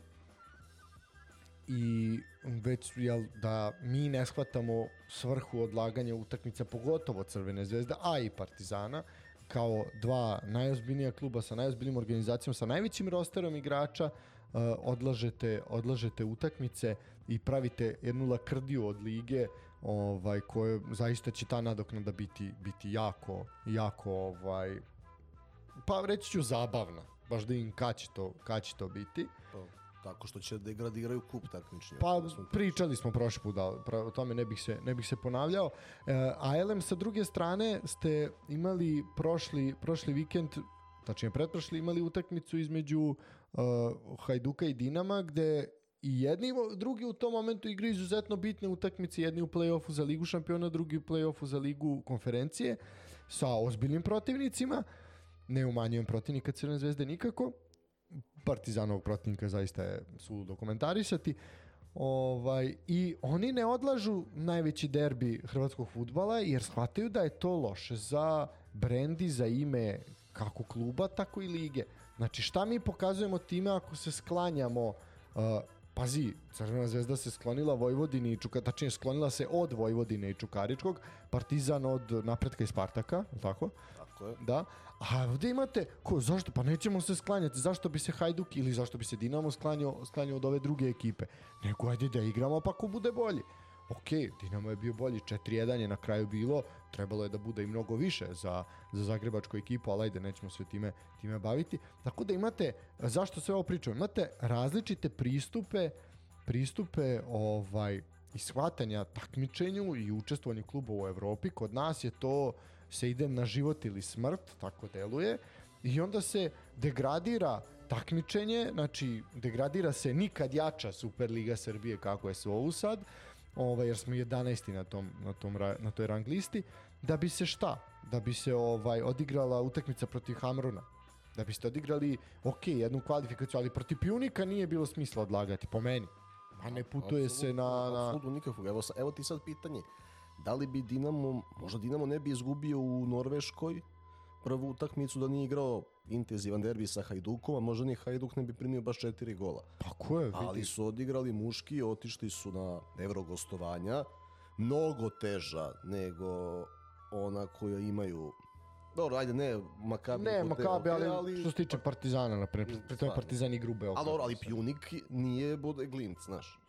i 1.68 2.18
već 2.44 2.92
jel, 2.96 3.24
da 3.42 3.72
mi 3.82 4.08
ne 4.08 4.26
shvatamo 4.26 4.86
svrhu 5.08 5.60
odlaganja 5.60 6.14
utakmica, 6.14 6.64
pogotovo 6.64 7.22
Crvene 7.22 7.64
zvezde, 7.64 7.94
a 8.02 8.18
i 8.18 8.30
Partizana, 8.30 9.02
kao 9.48 9.84
dva 10.02 10.40
najozbiljnija 10.46 11.12
kluba 11.12 11.42
sa 11.42 11.54
najozbiljnijim 11.54 11.96
organizacijom, 11.96 12.54
sa 12.54 12.66
najvećim 12.66 13.08
rosterom 13.08 13.56
igrača, 13.56 14.04
uh, 14.04 14.60
odlažete, 14.78 15.62
odlažete 15.66 16.24
utakmice 16.24 16.94
i 17.28 17.38
pravite 17.38 17.94
jednu 18.02 18.26
lakrdiju 18.26 18.86
od 18.86 19.02
lige 19.02 19.46
ovaj 19.82 20.40
koje 20.40 20.80
zaista 20.90 21.30
će 21.30 21.46
ta 21.46 21.60
nadoknada 21.60 22.12
biti 22.12 22.50
biti 22.64 22.92
jako 22.92 23.46
jako 23.66 24.12
ovaj 24.12 24.76
pa 25.86 26.02
reći 26.06 26.30
ću 26.30 26.42
zabavna 26.42 27.11
baš 27.32 27.42
da 27.42 27.54
im 27.54 27.72
kad 27.72 27.96
će 27.96 28.08
to, 28.14 28.32
kad 28.44 28.62
će 28.62 28.76
to 28.76 28.88
biti 28.88 29.26
Pa, 29.52 29.58
tako 30.02 30.26
što 30.26 30.40
će 30.40 30.58
degradiraju 30.58 31.20
kup 31.30 31.48
takmičnja. 31.52 31.98
Pa 32.00 32.20
Da 32.20 32.28
smo 32.28 32.44
pričali 32.52 32.96
smo 32.96 33.10
prošli 33.10 33.42
put, 33.42 33.54
da, 33.54 33.62
pra- 33.62 34.06
o 34.06 34.10
tome 34.10 34.34
ne 34.34 34.44
bih 34.44 34.62
se, 34.62 34.78
ne 34.84 34.94
bih 34.94 35.06
se 35.06 35.16
ponavljao. 35.16 35.70
E, 36.06 36.12
a 36.40 36.56
Elem 36.56 36.82
sa 36.82 36.94
druge 36.94 37.24
strane 37.24 37.80
ste 37.84 38.30
imali 38.48 39.04
prošli, 39.16 39.74
prošli 39.80 40.12
vikend, 40.12 40.48
tačnije 41.06 41.30
pretprošli, 41.30 41.78
imali 41.78 42.02
utakmicu 42.02 42.58
između 42.58 43.00
uh, 43.00 43.16
Hajduka 44.20 44.66
i 44.66 44.74
Dinama, 44.74 45.22
gde 45.22 45.68
i 46.02 46.22
jedni 46.22 46.48
i 46.48 46.76
drugi 46.76 47.04
u 47.04 47.12
tom 47.12 47.32
momentu 47.32 47.68
igraju 47.68 47.92
izuzetno 47.92 48.36
bitne 48.36 48.68
utakmice, 48.68 49.22
jedni 49.22 49.42
u 49.42 49.46
play-offu 49.46 49.90
za 49.90 50.04
ligu 50.04 50.24
šampiona, 50.24 50.68
drugi 50.68 50.96
u 50.96 51.00
play-offu 51.00 51.44
za 51.44 51.58
ligu 51.58 52.02
konferencije, 52.06 52.76
sa 53.28 53.48
ozbiljnim 53.48 54.02
protivnicima, 54.02 54.82
ne 55.52 55.66
umanjujem 55.66 56.06
protivnika 56.06 56.52
Crvene 56.52 56.78
zvezde 56.78 57.06
nikako, 57.06 57.52
Partizanovog 58.44 59.02
protivnika 59.02 59.48
zaista 59.48 59.82
je 59.82 60.02
suludo 60.18 60.56
komentarisati. 60.56 61.34
Ovaj, 61.94 62.74
I 62.86 63.16
oni 63.22 63.52
ne 63.52 63.66
odlažu 63.66 64.24
najveći 64.34 64.88
derbi 64.88 65.40
hrvatskog 65.44 65.90
futbala 65.90 66.38
jer 66.38 66.62
shvataju 66.62 67.08
da 67.08 67.20
je 67.20 67.30
to 67.30 67.50
loše 67.56 67.96
za 67.96 68.46
brendi, 68.72 69.28
za 69.28 69.46
ime 69.46 69.98
kako 70.32 70.64
kluba, 70.64 71.08
tako 71.08 71.42
i 71.42 71.48
lige. 71.48 71.84
Znači 72.16 72.42
šta 72.42 72.64
mi 72.64 72.80
pokazujemo 72.80 73.38
time 73.38 73.70
ako 73.70 73.96
se 73.96 74.12
sklanjamo 74.12 74.88
uh, 74.88 75.42
Pazi, 75.94 76.32
Crvena 76.52 76.88
zvezda 76.88 77.16
se 77.16 77.30
sklonila 77.30 77.74
Vojvodini 77.74 78.32
i 78.32 78.36
Čuka, 78.36 78.60
tačnije 78.60 78.90
sklonila 78.90 79.30
se 79.30 79.46
od 79.50 79.72
Vojvodine 79.72 80.30
i 80.30 80.34
Čukaričkog, 80.34 81.00
Partizan 81.30 81.86
od 81.86 82.24
Napretka 82.24 82.64
i 82.64 82.66
Spartaka, 82.66 83.24
tako? 83.42 83.70
Tako 84.22 84.28
je. 84.28 84.46
Da. 84.46 84.64
A 84.98 85.24
ovde 85.30 85.50
imate, 85.50 85.84
ko, 86.02 86.20
zašto? 86.20 86.52
Pa 86.52 86.62
nećemo 86.62 87.00
se 87.00 87.14
sklanjati. 87.14 87.58
Zašto 87.58 87.88
bi 87.88 87.98
se 87.98 88.12
Hajduk 88.12 88.56
ili 88.56 88.72
zašto 88.72 88.98
bi 88.98 89.04
se 89.04 89.16
Dinamo 89.16 89.50
sklanjao, 89.50 90.04
sklanjao 90.04 90.36
od 90.36 90.44
ove 90.44 90.58
druge 90.58 90.88
ekipe? 90.88 91.24
Nego 91.64 91.88
ajde 91.88 92.08
da 92.08 92.20
igramo 92.20 92.60
pa 92.60 92.72
ko 92.72 92.88
bude 92.88 93.12
bolji. 93.12 93.42
Ok, 93.88 94.10
Dinamo 94.40 94.70
je 94.70 94.76
bio 94.76 94.92
bolji, 94.92 95.20
4-1 95.20 95.80
je 95.80 95.88
na 95.88 95.96
kraju 95.96 96.26
bilo, 96.26 96.62
trebalo 96.90 97.22
je 97.22 97.28
da 97.28 97.38
bude 97.38 97.62
i 97.62 97.66
mnogo 97.66 97.96
više 97.96 98.26
za, 98.30 98.64
za 98.92 99.04
zagrebačku 99.04 99.56
ekipu, 99.56 99.90
ali 99.90 100.02
ajde, 100.02 100.20
nećemo 100.20 100.50
se 100.50 100.64
time, 100.64 100.92
time 101.20 101.38
baviti. 101.38 101.78
Tako 102.04 102.24
da 102.24 102.34
imate, 102.34 102.72
zašto 102.98 103.40
sve 103.40 103.54
ovo 103.54 103.62
pričam? 103.62 103.96
Imate 103.96 104.30
različite 104.40 105.08
pristupe, 105.08 105.90
pristupe 106.46 107.20
ovaj, 107.28 108.02
i 108.34 108.38
shvatanja 108.38 109.04
takmičenju 109.04 109.96
i 109.96 110.12
učestvovanju 110.12 110.62
kluba 110.62 110.92
u 110.92 111.08
Evropi. 111.08 111.50
Kod 111.50 111.74
nas 111.74 112.04
je 112.04 112.10
to 112.10 112.52
se 112.92 113.10
ide 113.10 113.28
na 113.28 113.44
život 113.44 113.84
ili 113.84 114.02
smrt, 114.02 114.40
tako 114.60 114.88
deluje, 114.88 115.38
i 115.82 116.00
onda 116.00 116.20
se 116.20 116.50
degradira 116.76 117.60
takmičenje, 117.88 118.70
znači 118.72 119.22
degradira 119.34 119.92
se 119.92 120.14
nikad 120.14 120.54
jača 120.54 120.92
Superliga 120.92 121.56
Srbije 121.56 121.96
kako 121.96 122.28
je 122.28 122.34
ovo 122.46 122.72
sad, 122.72 123.04
ovaj, 123.56 123.86
jer 123.86 123.98
smo 123.98 124.14
11. 124.14 124.72
na, 124.72 124.84
tom, 124.84 125.10
na, 125.24 125.32
tom, 125.32 125.56
na 125.78 125.90
toj 125.90 126.06
rang 126.06 126.28
listi, 126.28 126.62
da 127.02 127.16
bi 127.16 127.28
se 127.28 127.46
šta? 127.46 127.78
Da 128.12 128.20
bi 128.20 128.34
se 128.34 128.54
ovaj 128.54 129.02
odigrala 129.02 129.60
utakmica 129.60 130.06
protiv 130.06 130.34
Hamruna. 130.34 130.82
Da 131.36 131.44
biste 131.44 131.66
odigrali, 131.66 132.16
ok, 132.44 132.68
jednu 132.68 133.00
kvalifikaciju, 133.00 133.60
ali 133.60 133.70
protiv 133.70 133.98
Pjunika 134.00 134.44
nije 134.44 134.66
bilo 134.66 134.86
smisla 134.86 135.22
odlagati, 135.22 135.66
po 135.66 135.80
meni. 135.80 136.06
A 136.62 136.70
ne 136.70 136.84
putuje 136.84 137.28
se 137.28 137.52
na... 137.52 137.90
na... 137.90 138.06
Apsolutno 138.06 138.30
nikakvog. 138.30 138.66
Evo, 138.66 138.80
evo 138.96 139.10
ti 139.10 139.24
sad 139.24 139.40
pitanje. 139.44 139.82
Da 140.44 140.54
li 140.54 140.66
bi 140.66 140.82
Dinamo, 140.82 141.42
možda 141.60 141.78
Dinamo 141.78 142.06
ne 142.06 142.18
bi 142.18 142.30
izgubio 142.30 142.78
u 142.78 143.06
Norveškoj 143.06 143.80
prvu 144.44 144.70
utakmicu 144.70 145.18
da 145.18 145.28
nije 145.28 145.44
igrao 145.44 145.82
intenzivan 146.08 146.62
derbi 146.62 146.86
sa 146.86 147.02
Hajdukom, 147.02 147.54
a 147.54 147.60
možda 147.60 147.84
ni 147.84 147.94
Hajduk 147.94 148.36
ne 148.36 148.42
bi 148.42 148.54
primio 148.54 148.82
baš 148.82 148.98
četiri 148.98 149.34
gola. 149.34 149.62
Tako 149.78 150.20
je, 150.20 150.26
vidi. 150.26 150.38
Ali 150.40 150.64
su 150.64 150.86
odigrali 150.86 151.32
muški, 151.32 151.82
otišli 151.82 152.30
su 152.30 152.52
na 152.52 152.80
evrogostovanja, 152.98 154.04
mnogo 154.58 155.10
teža 155.10 155.72
nego 155.84 156.64
ona 157.12 157.46
koja 157.46 157.78
imaju 157.78 158.32
Dobro, 158.96 159.16
ajde, 159.16 159.34
ne 159.34 159.60
Makabi. 159.78 160.24
Ne, 160.24 160.44
Makabe, 160.44 160.90
ali, 160.90 161.06
ali, 161.06 161.36
što 161.36 161.50
se 161.50 161.56
tiče 161.56 161.78
Partizana, 161.78 162.36
na 162.36 162.46
pri 162.46 162.64
tome 162.64 162.82
Stvarno. 162.96 163.14
Partizan 163.14 163.54
igru 163.54 163.72
u 163.72 163.76
ali, 163.96 164.10
ali 164.20 164.36
Pjunik 164.40 164.94
nije 165.08 165.56
bude 165.56 165.86
Glint, 165.86 166.18
znaš. 166.24 166.61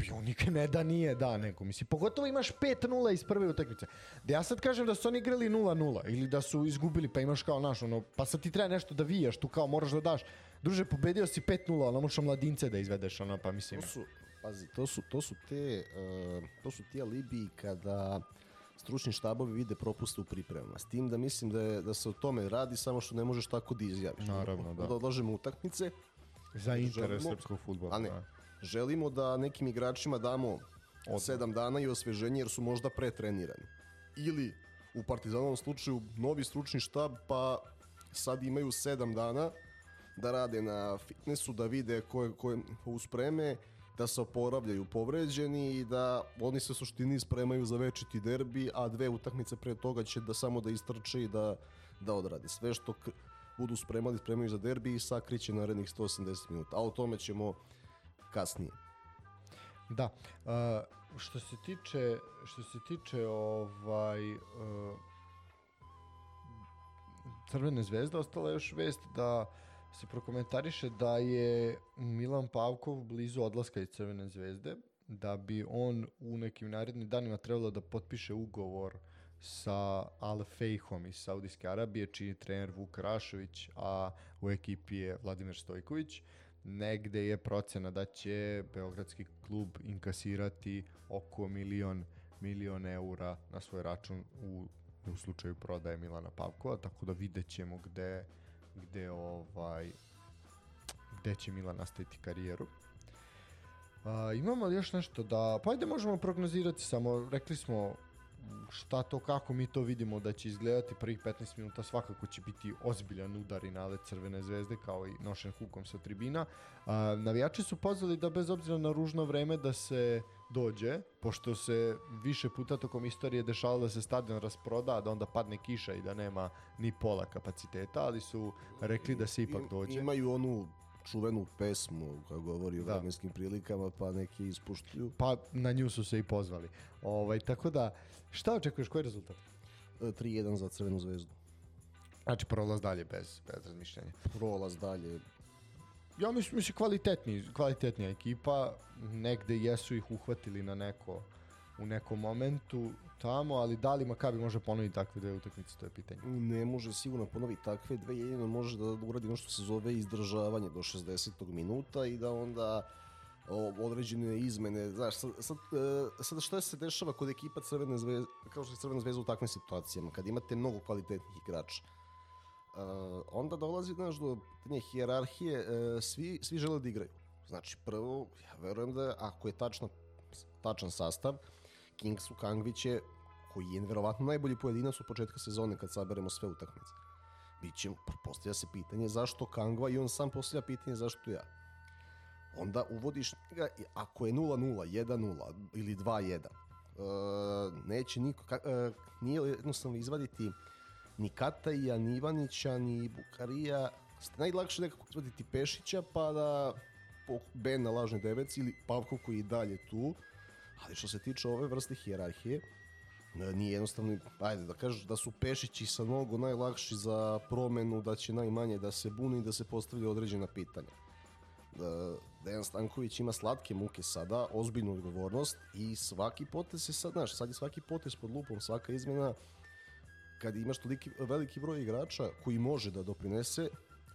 Pionik 0.00 0.46
ne 0.46 0.66
da 0.66 0.82
nije, 0.82 1.14
da, 1.14 1.36
nego. 1.36 1.64
Mislim, 1.64 1.86
pogotovo 1.86 2.26
imaš 2.26 2.52
5-0 2.52 3.12
iz 3.12 3.24
prve 3.24 3.48
utakmice. 3.48 3.86
Da 4.24 4.32
ja 4.32 4.42
sad 4.42 4.60
kažem 4.60 4.86
da 4.86 4.94
su 4.94 5.08
oni 5.08 5.18
igrali 5.18 5.48
0-0 5.48 6.08
ili 6.08 6.28
da 6.28 6.40
su 6.40 6.66
izgubili, 6.66 7.08
pa 7.08 7.20
imaš 7.20 7.42
kao 7.42 7.60
naš, 7.60 7.82
ono, 7.82 8.02
pa 8.16 8.24
sad 8.24 8.40
ti 8.40 8.50
treba 8.50 8.68
nešto 8.68 8.94
da 8.94 9.04
vijaš, 9.04 9.36
tu 9.36 9.48
kao 9.48 9.66
moraš 9.66 9.90
da 9.90 10.00
daš. 10.00 10.20
Druže, 10.62 10.84
pobedio 10.84 11.26
si 11.26 11.40
5-0, 11.40 11.86
ali 11.86 12.02
možeš 12.02 12.18
mladince 12.18 12.70
da 12.70 12.78
izvedeš, 12.78 13.20
ono, 13.20 13.38
pa 13.38 13.52
mislim. 13.52 13.80
To 13.80 13.86
su, 13.86 14.00
pazi, 14.42 14.66
to 14.74 14.86
su, 14.86 15.02
to 15.10 15.20
su 15.20 15.34
te, 15.48 15.84
uh, 16.40 16.44
to 16.62 16.70
su 16.70 16.82
ti 16.92 17.02
alibi 17.02 17.48
kada 17.56 18.20
stručni 18.76 19.12
štabovi 19.12 19.52
vide 19.52 19.74
propuste 19.74 20.20
u 20.20 20.24
pripremama. 20.24 20.78
S 20.78 20.88
tim 20.88 21.10
da 21.10 21.16
mislim 21.16 21.50
da, 21.50 21.60
je, 21.62 21.82
da 21.82 21.94
se 21.94 22.08
o 22.08 22.12
tome 22.12 22.48
radi, 22.48 22.76
samo 22.76 23.00
što 23.00 23.14
ne 23.14 23.24
možeš 23.24 23.46
tako 23.46 23.74
da 23.74 23.84
izjaviš. 23.84 24.26
Naravno, 24.26 24.74
da. 24.74 24.86
Da 24.86 24.94
odlažemo 24.94 25.32
utakmice, 25.32 25.90
Za 26.54 26.76
interes 26.76 27.22
srpskog 27.22 27.58
futbola. 27.66 27.96
a 27.96 27.98
ne, 27.98 28.08
Da. 28.08 28.39
Želimo 28.62 29.10
da 29.10 29.36
nekim 29.36 29.68
igračima 29.68 30.18
damo 30.18 30.58
sedam 31.18 31.52
dana 31.52 31.80
i 31.80 31.86
osveženje 31.86 32.40
jer 32.40 32.48
su 32.48 32.62
možda 32.62 32.90
pretrenirani. 32.90 33.66
Ili 34.16 34.54
u 34.94 35.02
Partizanovom 35.02 35.56
slučaju 35.56 36.02
novi 36.16 36.44
stručni 36.44 36.80
štab 36.80 37.12
pa 37.28 37.58
sad 38.12 38.42
imaju 38.42 38.72
sedam 38.72 39.14
dana 39.14 39.50
da 40.16 40.32
rade 40.32 40.62
na 40.62 40.98
fitnessu, 40.98 41.52
da 41.52 41.66
vide 41.66 42.00
koje, 42.00 42.32
koje 42.32 42.58
uspreme, 42.84 43.56
da 43.98 44.06
se 44.06 44.20
oporavljaju 44.20 44.84
povređeni 44.84 45.76
i 45.76 45.84
da 45.84 46.22
oni 46.40 46.60
se 46.60 46.74
suštini 46.74 47.20
spremaju 47.20 47.64
za 47.64 47.76
večiti 47.76 48.20
derbi, 48.20 48.70
a 48.74 48.88
dve 48.88 49.08
utakmice 49.08 49.56
pre 49.56 49.74
toga 49.74 50.04
će 50.04 50.20
da 50.20 50.34
samo 50.34 50.60
da 50.60 50.70
istrče 50.70 51.22
i 51.22 51.28
da, 51.28 51.56
da 52.00 52.14
odrade. 52.14 52.48
Sve 52.48 52.74
što 52.74 52.94
budu 53.58 53.76
spremali, 53.76 54.18
spremaju 54.18 54.48
za 54.48 54.58
derbi 54.58 54.94
i 54.94 54.98
sakriće 54.98 55.52
narednih 55.52 55.88
180 55.88 56.50
minuta. 56.50 56.76
A 56.76 56.82
o 56.82 56.90
tome 56.90 57.18
ćemo 57.18 57.54
kasnije. 58.30 58.72
Da. 59.90 60.04
Uh, 60.44 61.18
što 61.18 61.40
se 61.40 61.56
tiče 61.64 62.18
što 62.44 62.62
se 62.62 62.78
tiče 62.88 63.26
ovaj 63.26 64.34
uh, 64.34 64.40
Crvene 67.50 67.82
zvezde 67.82 68.18
ostala 68.18 68.48
je 68.48 68.54
još 68.54 68.72
vest 68.72 69.00
da 69.16 69.46
se 69.92 70.06
prokomentariše 70.06 70.90
da 70.90 71.18
je 71.18 71.78
Milan 71.96 72.48
Pavkov 72.48 73.04
blizu 73.04 73.42
odlaska 73.42 73.80
iz 73.80 73.88
Crvene 73.88 74.28
zvezde 74.28 74.76
da 75.08 75.36
bi 75.36 75.64
on 75.68 76.06
u 76.20 76.38
nekim 76.38 76.70
narednim 76.70 77.08
danima 77.08 77.36
trebalo 77.36 77.70
da 77.70 77.80
potpiše 77.80 78.34
ugovor 78.34 78.98
sa 79.40 80.08
Al 80.20 80.44
Fejhom 80.44 81.06
iz 81.06 81.16
Saudijske 81.16 81.68
Arabije, 81.68 82.06
čiji 82.06 82.28
je 82.28 82.34
trener 82.34 82.70
Vuk 82.70 82.98
Rašović, 82.98 83.68
a 83.76 84.10
u 84.40 84.50
ekipi 84.50 84.96
je 84.96 85.18
Vladimir 85.22 85.56
Stojković. 85.56 86.22
Negde 86.64 87.26
je 87.26 87.36
procena 87.36 87.90
da 87.90 88.04
će 88.04 88.64
Beogradski 88.74 89.24
klub 89.46 89.68
inkasirati 89.84 90.84
oko 91.08 91.48
milion, 91.48 92.04
milion 92.40 92.86
eura 92.86 93.36
na 93.52 93.60
svoj 93.60 93.82
račun 93.82 94.24
u, 94.42 94.66
u 95.06 95.16
slučaju 95.16 95.54
prodaje 95.54 95.96
Milana 95.96 96.30
Pavkova, 96.30 96.76
tako 96.76 97.06
da 97.06 97.12
vidjet 97.12 97.48
ćemo 97.48 97.78
gde, 97.78 98.24
gde, 98.74 99.10
ovaj, 99.10 99.92
gde 101.20 101.34
će 101.34 101.52
Milan 101.52 101.76
nastaviti 101.76 102.18
karijeru. 102.20 102.66
A, 104.04 104.32
imamo 104.32 104.66
li 104.66 104.74
još 104.74 104.92
nešto 104.92 105.22
da... 105.22 105.58
Pa 105.64 105.70
ajde 105.70 105.86
možemo 105.86 106.16
prognozirati 106.16 106.82
samo, 106.84 107.28
rekli 107.30 107.56
smo 107.56 107.94
šta 108.70 109.02
to, 109.02 109.18
kako 109.18 109.52
mi 109.52 109.66
to 109.66 109.82
vidimo 109.82 110.20
da 110.20 110.32
će 110.32 110.48
izgledati 110.48 110.94
prvih 111.00 111.20
15 111.24 111.58
minuta 111.58 111.82
svakako 111.82 112.26
će 112.26 112.40
biti 112.40 112.72
ozbiljan 112.84 113.36
udar 113.36 113.64
i 113.64 113.70
nalet 113.70 114.00
Crvene 114.04 114.42
zvezde 114.42 114.76
kao 114.84 115.06
i 115.06 115.14
nošen 115.20 115.52
hukom 115.58 115.84
sa 115.84 115.98
tribina. 115.98 116.46
A, 116.86 117.16
navijači 117.18 117.62
su 117.62 117.76
pozvali 117.76 118.16
da 118.16 118.30
bez 118.30 118.50
obzira 118.50 118.78
na 118.78 118.92
ružno 118.92 119.24
vreme 119.24 119.56
da 119.56 119.72
se 119.72 120.22
dođe, 120.50 121.00
pošto 121.20 121.54
se 121.54 121.96
više 122.22 122.48
puta 122.56 122.76
tokom 122.76 123.04
istorije 123.04 123.42
dešavalo 123.42 123.80
da 123.80 123.88
se 123.88 124.02
stadion 124.02 124.40
rasproda, 124.40 125.00
da 125.00 125.10
onda 125.10 125.26
padne 125.26 125.56
kiša 125.56 125.94
i 125.94 126.02
da 126.02 126.14
nema 126.14 126.50
ni 126.78 126.92
pola 127.00 127.24
kapaciteta, 127.24 128.02
ali 128.02 128.20
su 128.20 128.52
rekli 128.80 129.14
da 129.14 129.26
se 129.26 129.42
ipak 129.42 129.70
dođe. 129.70 130.00
Imaju 130.00 130.32
onu 130.32 130.68
čuvenu 131.04 131.46
pesmu 131.58 132.22
koja 132.28 132.38
govori 132.40 132.80
o 132.80 132.84
Da. 132.84 132.92
vremenskim 132.92 133.30
prilikama, 133.30 133.90
pa 133.90 134.12
neki 134.12 134.48
ispuštuju. 134.48 135.10
Pa 135.16 135.36
na 135.52 135.72
nju 135.72 135.90
su 135.90 136.04
se 136.04 136.18
i 136.18 136.22
pozvali. 136.22 136.68
Ovaj, 137.02 137.38
tako 137.40 137.70
da, 137.70 137.94
šta 138.30 138.54
očekuješ, 138.54 138.88
koji 138.88 139.00
je 139.00 139.04
rezultat? 139.04 139.36
E, 140.00 140.04
3-1 140.04 140.54
za 140.54 140.68
Crvenu 140.68 141.00
zvezdu. 141.00 141.32
Znači 142.24 142.46
prolaz 142.46 142.80
dalje 142.80 143.04
bez, 143.04 143.40
bez 143.46 143.66
razmišljanja. 143.66 144.10
Prolaz 144.38 144.76
dalje. 144.76 145.20
Ja 146.18 146.32
mislim, 146.32 146.56
mislim 146.56 146.76
kvalitetni, 146.76 147.44
kvalitetnija 147.52 148.10
ekipa, 148.10 148.74
negde 149.02 149.56
jesu 149.56 149.94
ih 149.94 150.10
uhvatili 150.10 150.62
na 150.62 150.74
neko 150.74 151.22
u 151.80 151.86
nekom 151.86 152.20
momentu 152.20 152.90
tamo, 153.18 153.54
ali 153.54 153.76
da 153.76 153.94
li 153.94 154.04
Makabi 154.04 154.38
može 154.38 154.60
ponoviti 154.60 154.94
takve 154.94 155.20
dve 155.20 155.32
utakmice, 155.32 155.76
to 155.78 155.86
je 155.86 155.90
pitanje. 155.90 156.20
Ne 156.24 156.64
može 156.64 156.92
sigurno 156.92 157.26
ponoviti 157.26 157.64
takve 157.64 157.96
dve, 157.96 158.18
jedino 158.18 158.46
može 158.46 158.78
da 158.78 158.84
uradi 158.84 159.26
ono 159.26 159.36
što 159.36 159.50
se 159.50 159.62
zove 159.62 159.94
izdržavanje 159.94 160.68
do 160.68 160.80
60. 160.80 161.30
minuta 161.48 162.06
i 162.06 162.18
da 162.18 162.32
onda 162.32 162.90
određene 163.80 164.38
izmene, 164.38 164.90
znaš, 164.90 165.16
sad, 165.16 165.30
sad, 165.38 165.56
e, 165.56 166.22
sad 166.22 166.40
šta 166.40 166.60
se 166.60 166.76
dešava 166.76 167.12
kod 167.12 167.28
ekipa 167.28 167.60
Crvene 167.60 167.98
zvezde, 167.98 168.26
kao 168.54 168.64
što 168.64 168.72
je 168.72 168.76
Crvena 168.76 169.00
zvezda 169.00 169.20
u 169.20 169.24
takvim 169.24 169.48
situacijama, 169.48 170.10
kad 170.10 170.26
imate 170.26 170.56
mnogo 170.56 170.80
kvalitetnih 170.80 171.42
igrača, 171.48 171.82
e, 171.82 171.88
onda 173.32 173.56
dolazi, 173.56 173.94
znaš, 173.94 174.16
do 174.16 174.38
pitanja 174.62 174.80
hijerarhije, 174.80 175.58
e, 175.58 176.00
svi, 176.00 176.38
svi 176.42 176.58
žele 176.58 176.78
da 176.80 176.88
igraju. 176.88 177.10
Znači, 177.48 177.76
prvo, 177.84 178.26
ja 178.44 178.54
verujem 178.60 178.92
da 178.92 179.14
ako 179.18 179.48
je 179.48 179.52
tačno, 179.52 179.88
tačan 180.62 180.90
sastav, 180.90 181.36
Kingsu 182.02 182.34
Kangvić 182.34 182.84
je 182.84 183.00
koji 183.52 183.66
je 183.72 183.80
verovatno 183.80 184.26
najbolji 184.26 184.56
pojedinac 184.56 185.00
od 185.00 185.06
početka 185.06 185.38
sezone 185.38 185.76
kad 185.76 185.92
saberemo 185.92 186.30
sve 186.30 186.48
utakmice. 186.48 186.92
Biće, 187.62 187.90
postavlja 188.24 188.54
se 188.54 188.66
pitanje 188.72 189.08
zašto 189.08 189.46
Kangva 189.46 189.90
i 189.90 189.98
on 189.98 190.08
sam 190.08 190.30
postavlja 190.30 190.66
pitanje 190.66 190.96
zašto 190.96 191.30
ja. 191.30 191.42
Onda 192.58 192.84
uvodiš 192.90 193.34
ga, 193.56 193.68
ako 193.94 194.26
je 194.26 194.32
0-0, 194.32 195.04
1-0 195.04 195.52
ili 195.72 195.96
2-1, 195.96 196.36
e, 196.36 196.48
neće 197.86 198.20
niko, 198.20 198.44
ka, 198.44 198.58
e, 198.64 198.92
nije 199.20 199.40
jednostavno 199.40 199.98
izvaditi 199.98 200.50
ni 201.18 201.28
Kataija, 201.28 201.98
ni 201.98 202.16
Ivanića, 202.16 202.78
ni 202.78 203.08
Bukarija, 203.08 203.88
najlakše 204.38 204.82
nekako 204.82 205.06
izvaditi 205.10 205.44
Pešića 205.52 206.02
pa 206.12 206.32
da 206.32 206.72
Ben 207.54 207.82
na 207.82 207.90
lažnoj 207.90 208.20
deveci 208.20 208.60
ili 208.60 208.74
Pavkov 208.86 209.18
koji 209.26 209.36
je 209.36 209.42
dalje 209.42 209.78
tu, 209.90 210.14
ali 210.84 210.94
što 210.94 211.08
se 211.08 211.18
tiče 211.18 211.48
ove 211.48 211.68
vrste 211.68 211.94
hijerarhije, 211.94 212.60
E, 213.34 213.52
Nije 213.52 213.72
jednostavno, 213.72 214.18
ajde 214.38 214.64
da 214.64 214.74
kažeš 214.74 215.04
da 215.04 215.16
su 215.16 215.32
Pešići 215.40 215.86
sa 215.86 216.04
nogu 216.04 216.38
najlakši 216.38 216.94
za 216.94 217.38
promenu, 217.48 218.02
da 218.02 218.16
će 218.16 218.32
najmanje 218.32 218.78
da 218.78 218.90
se 218.90 219.10
buni 219.10 219.38
i 219.38 219.42
da 219.42 219.52
se 219.52 219.64
postavlja 219.64 220.10
određena 220.10 220.46
pitanja. 220.46 220.88
Da, 221.76 222.16
Dejan 222.44 222.64
Stanković 222.64 223.20
ima 223.20 223.32
slatke 223.32 223.74
muke 223.74 224.02
sada, 224.02 224.46
ozbiljnu 224.52 224.92
odgovornost 224.92 225.56
i 225.74 225.96
svaki 225.96 226.46
potez 226.46 226.88
je 226.88 226.92
sad, 226.92 227.12
znaš, 227.12 227.36
sad 227.36 227.48
je 227.48 227.54
svaki 227.54 227.80
potez 227.80 228.16
pod 228.16 228.30
lupom, 228.30 228.60
svaka 228.60 228.92
izmena 228.92 229.34
kad 230.40 230.56
imaš 230.56 230.78
toliki 230.78 231.10
veliki 231.18 231.60
broj 231.60 231.82
igrača 231.82 232.28
koji 232.44 232.58
može 232.58 232.90
da 232.90 233.02
doprinese, 233.02 233.68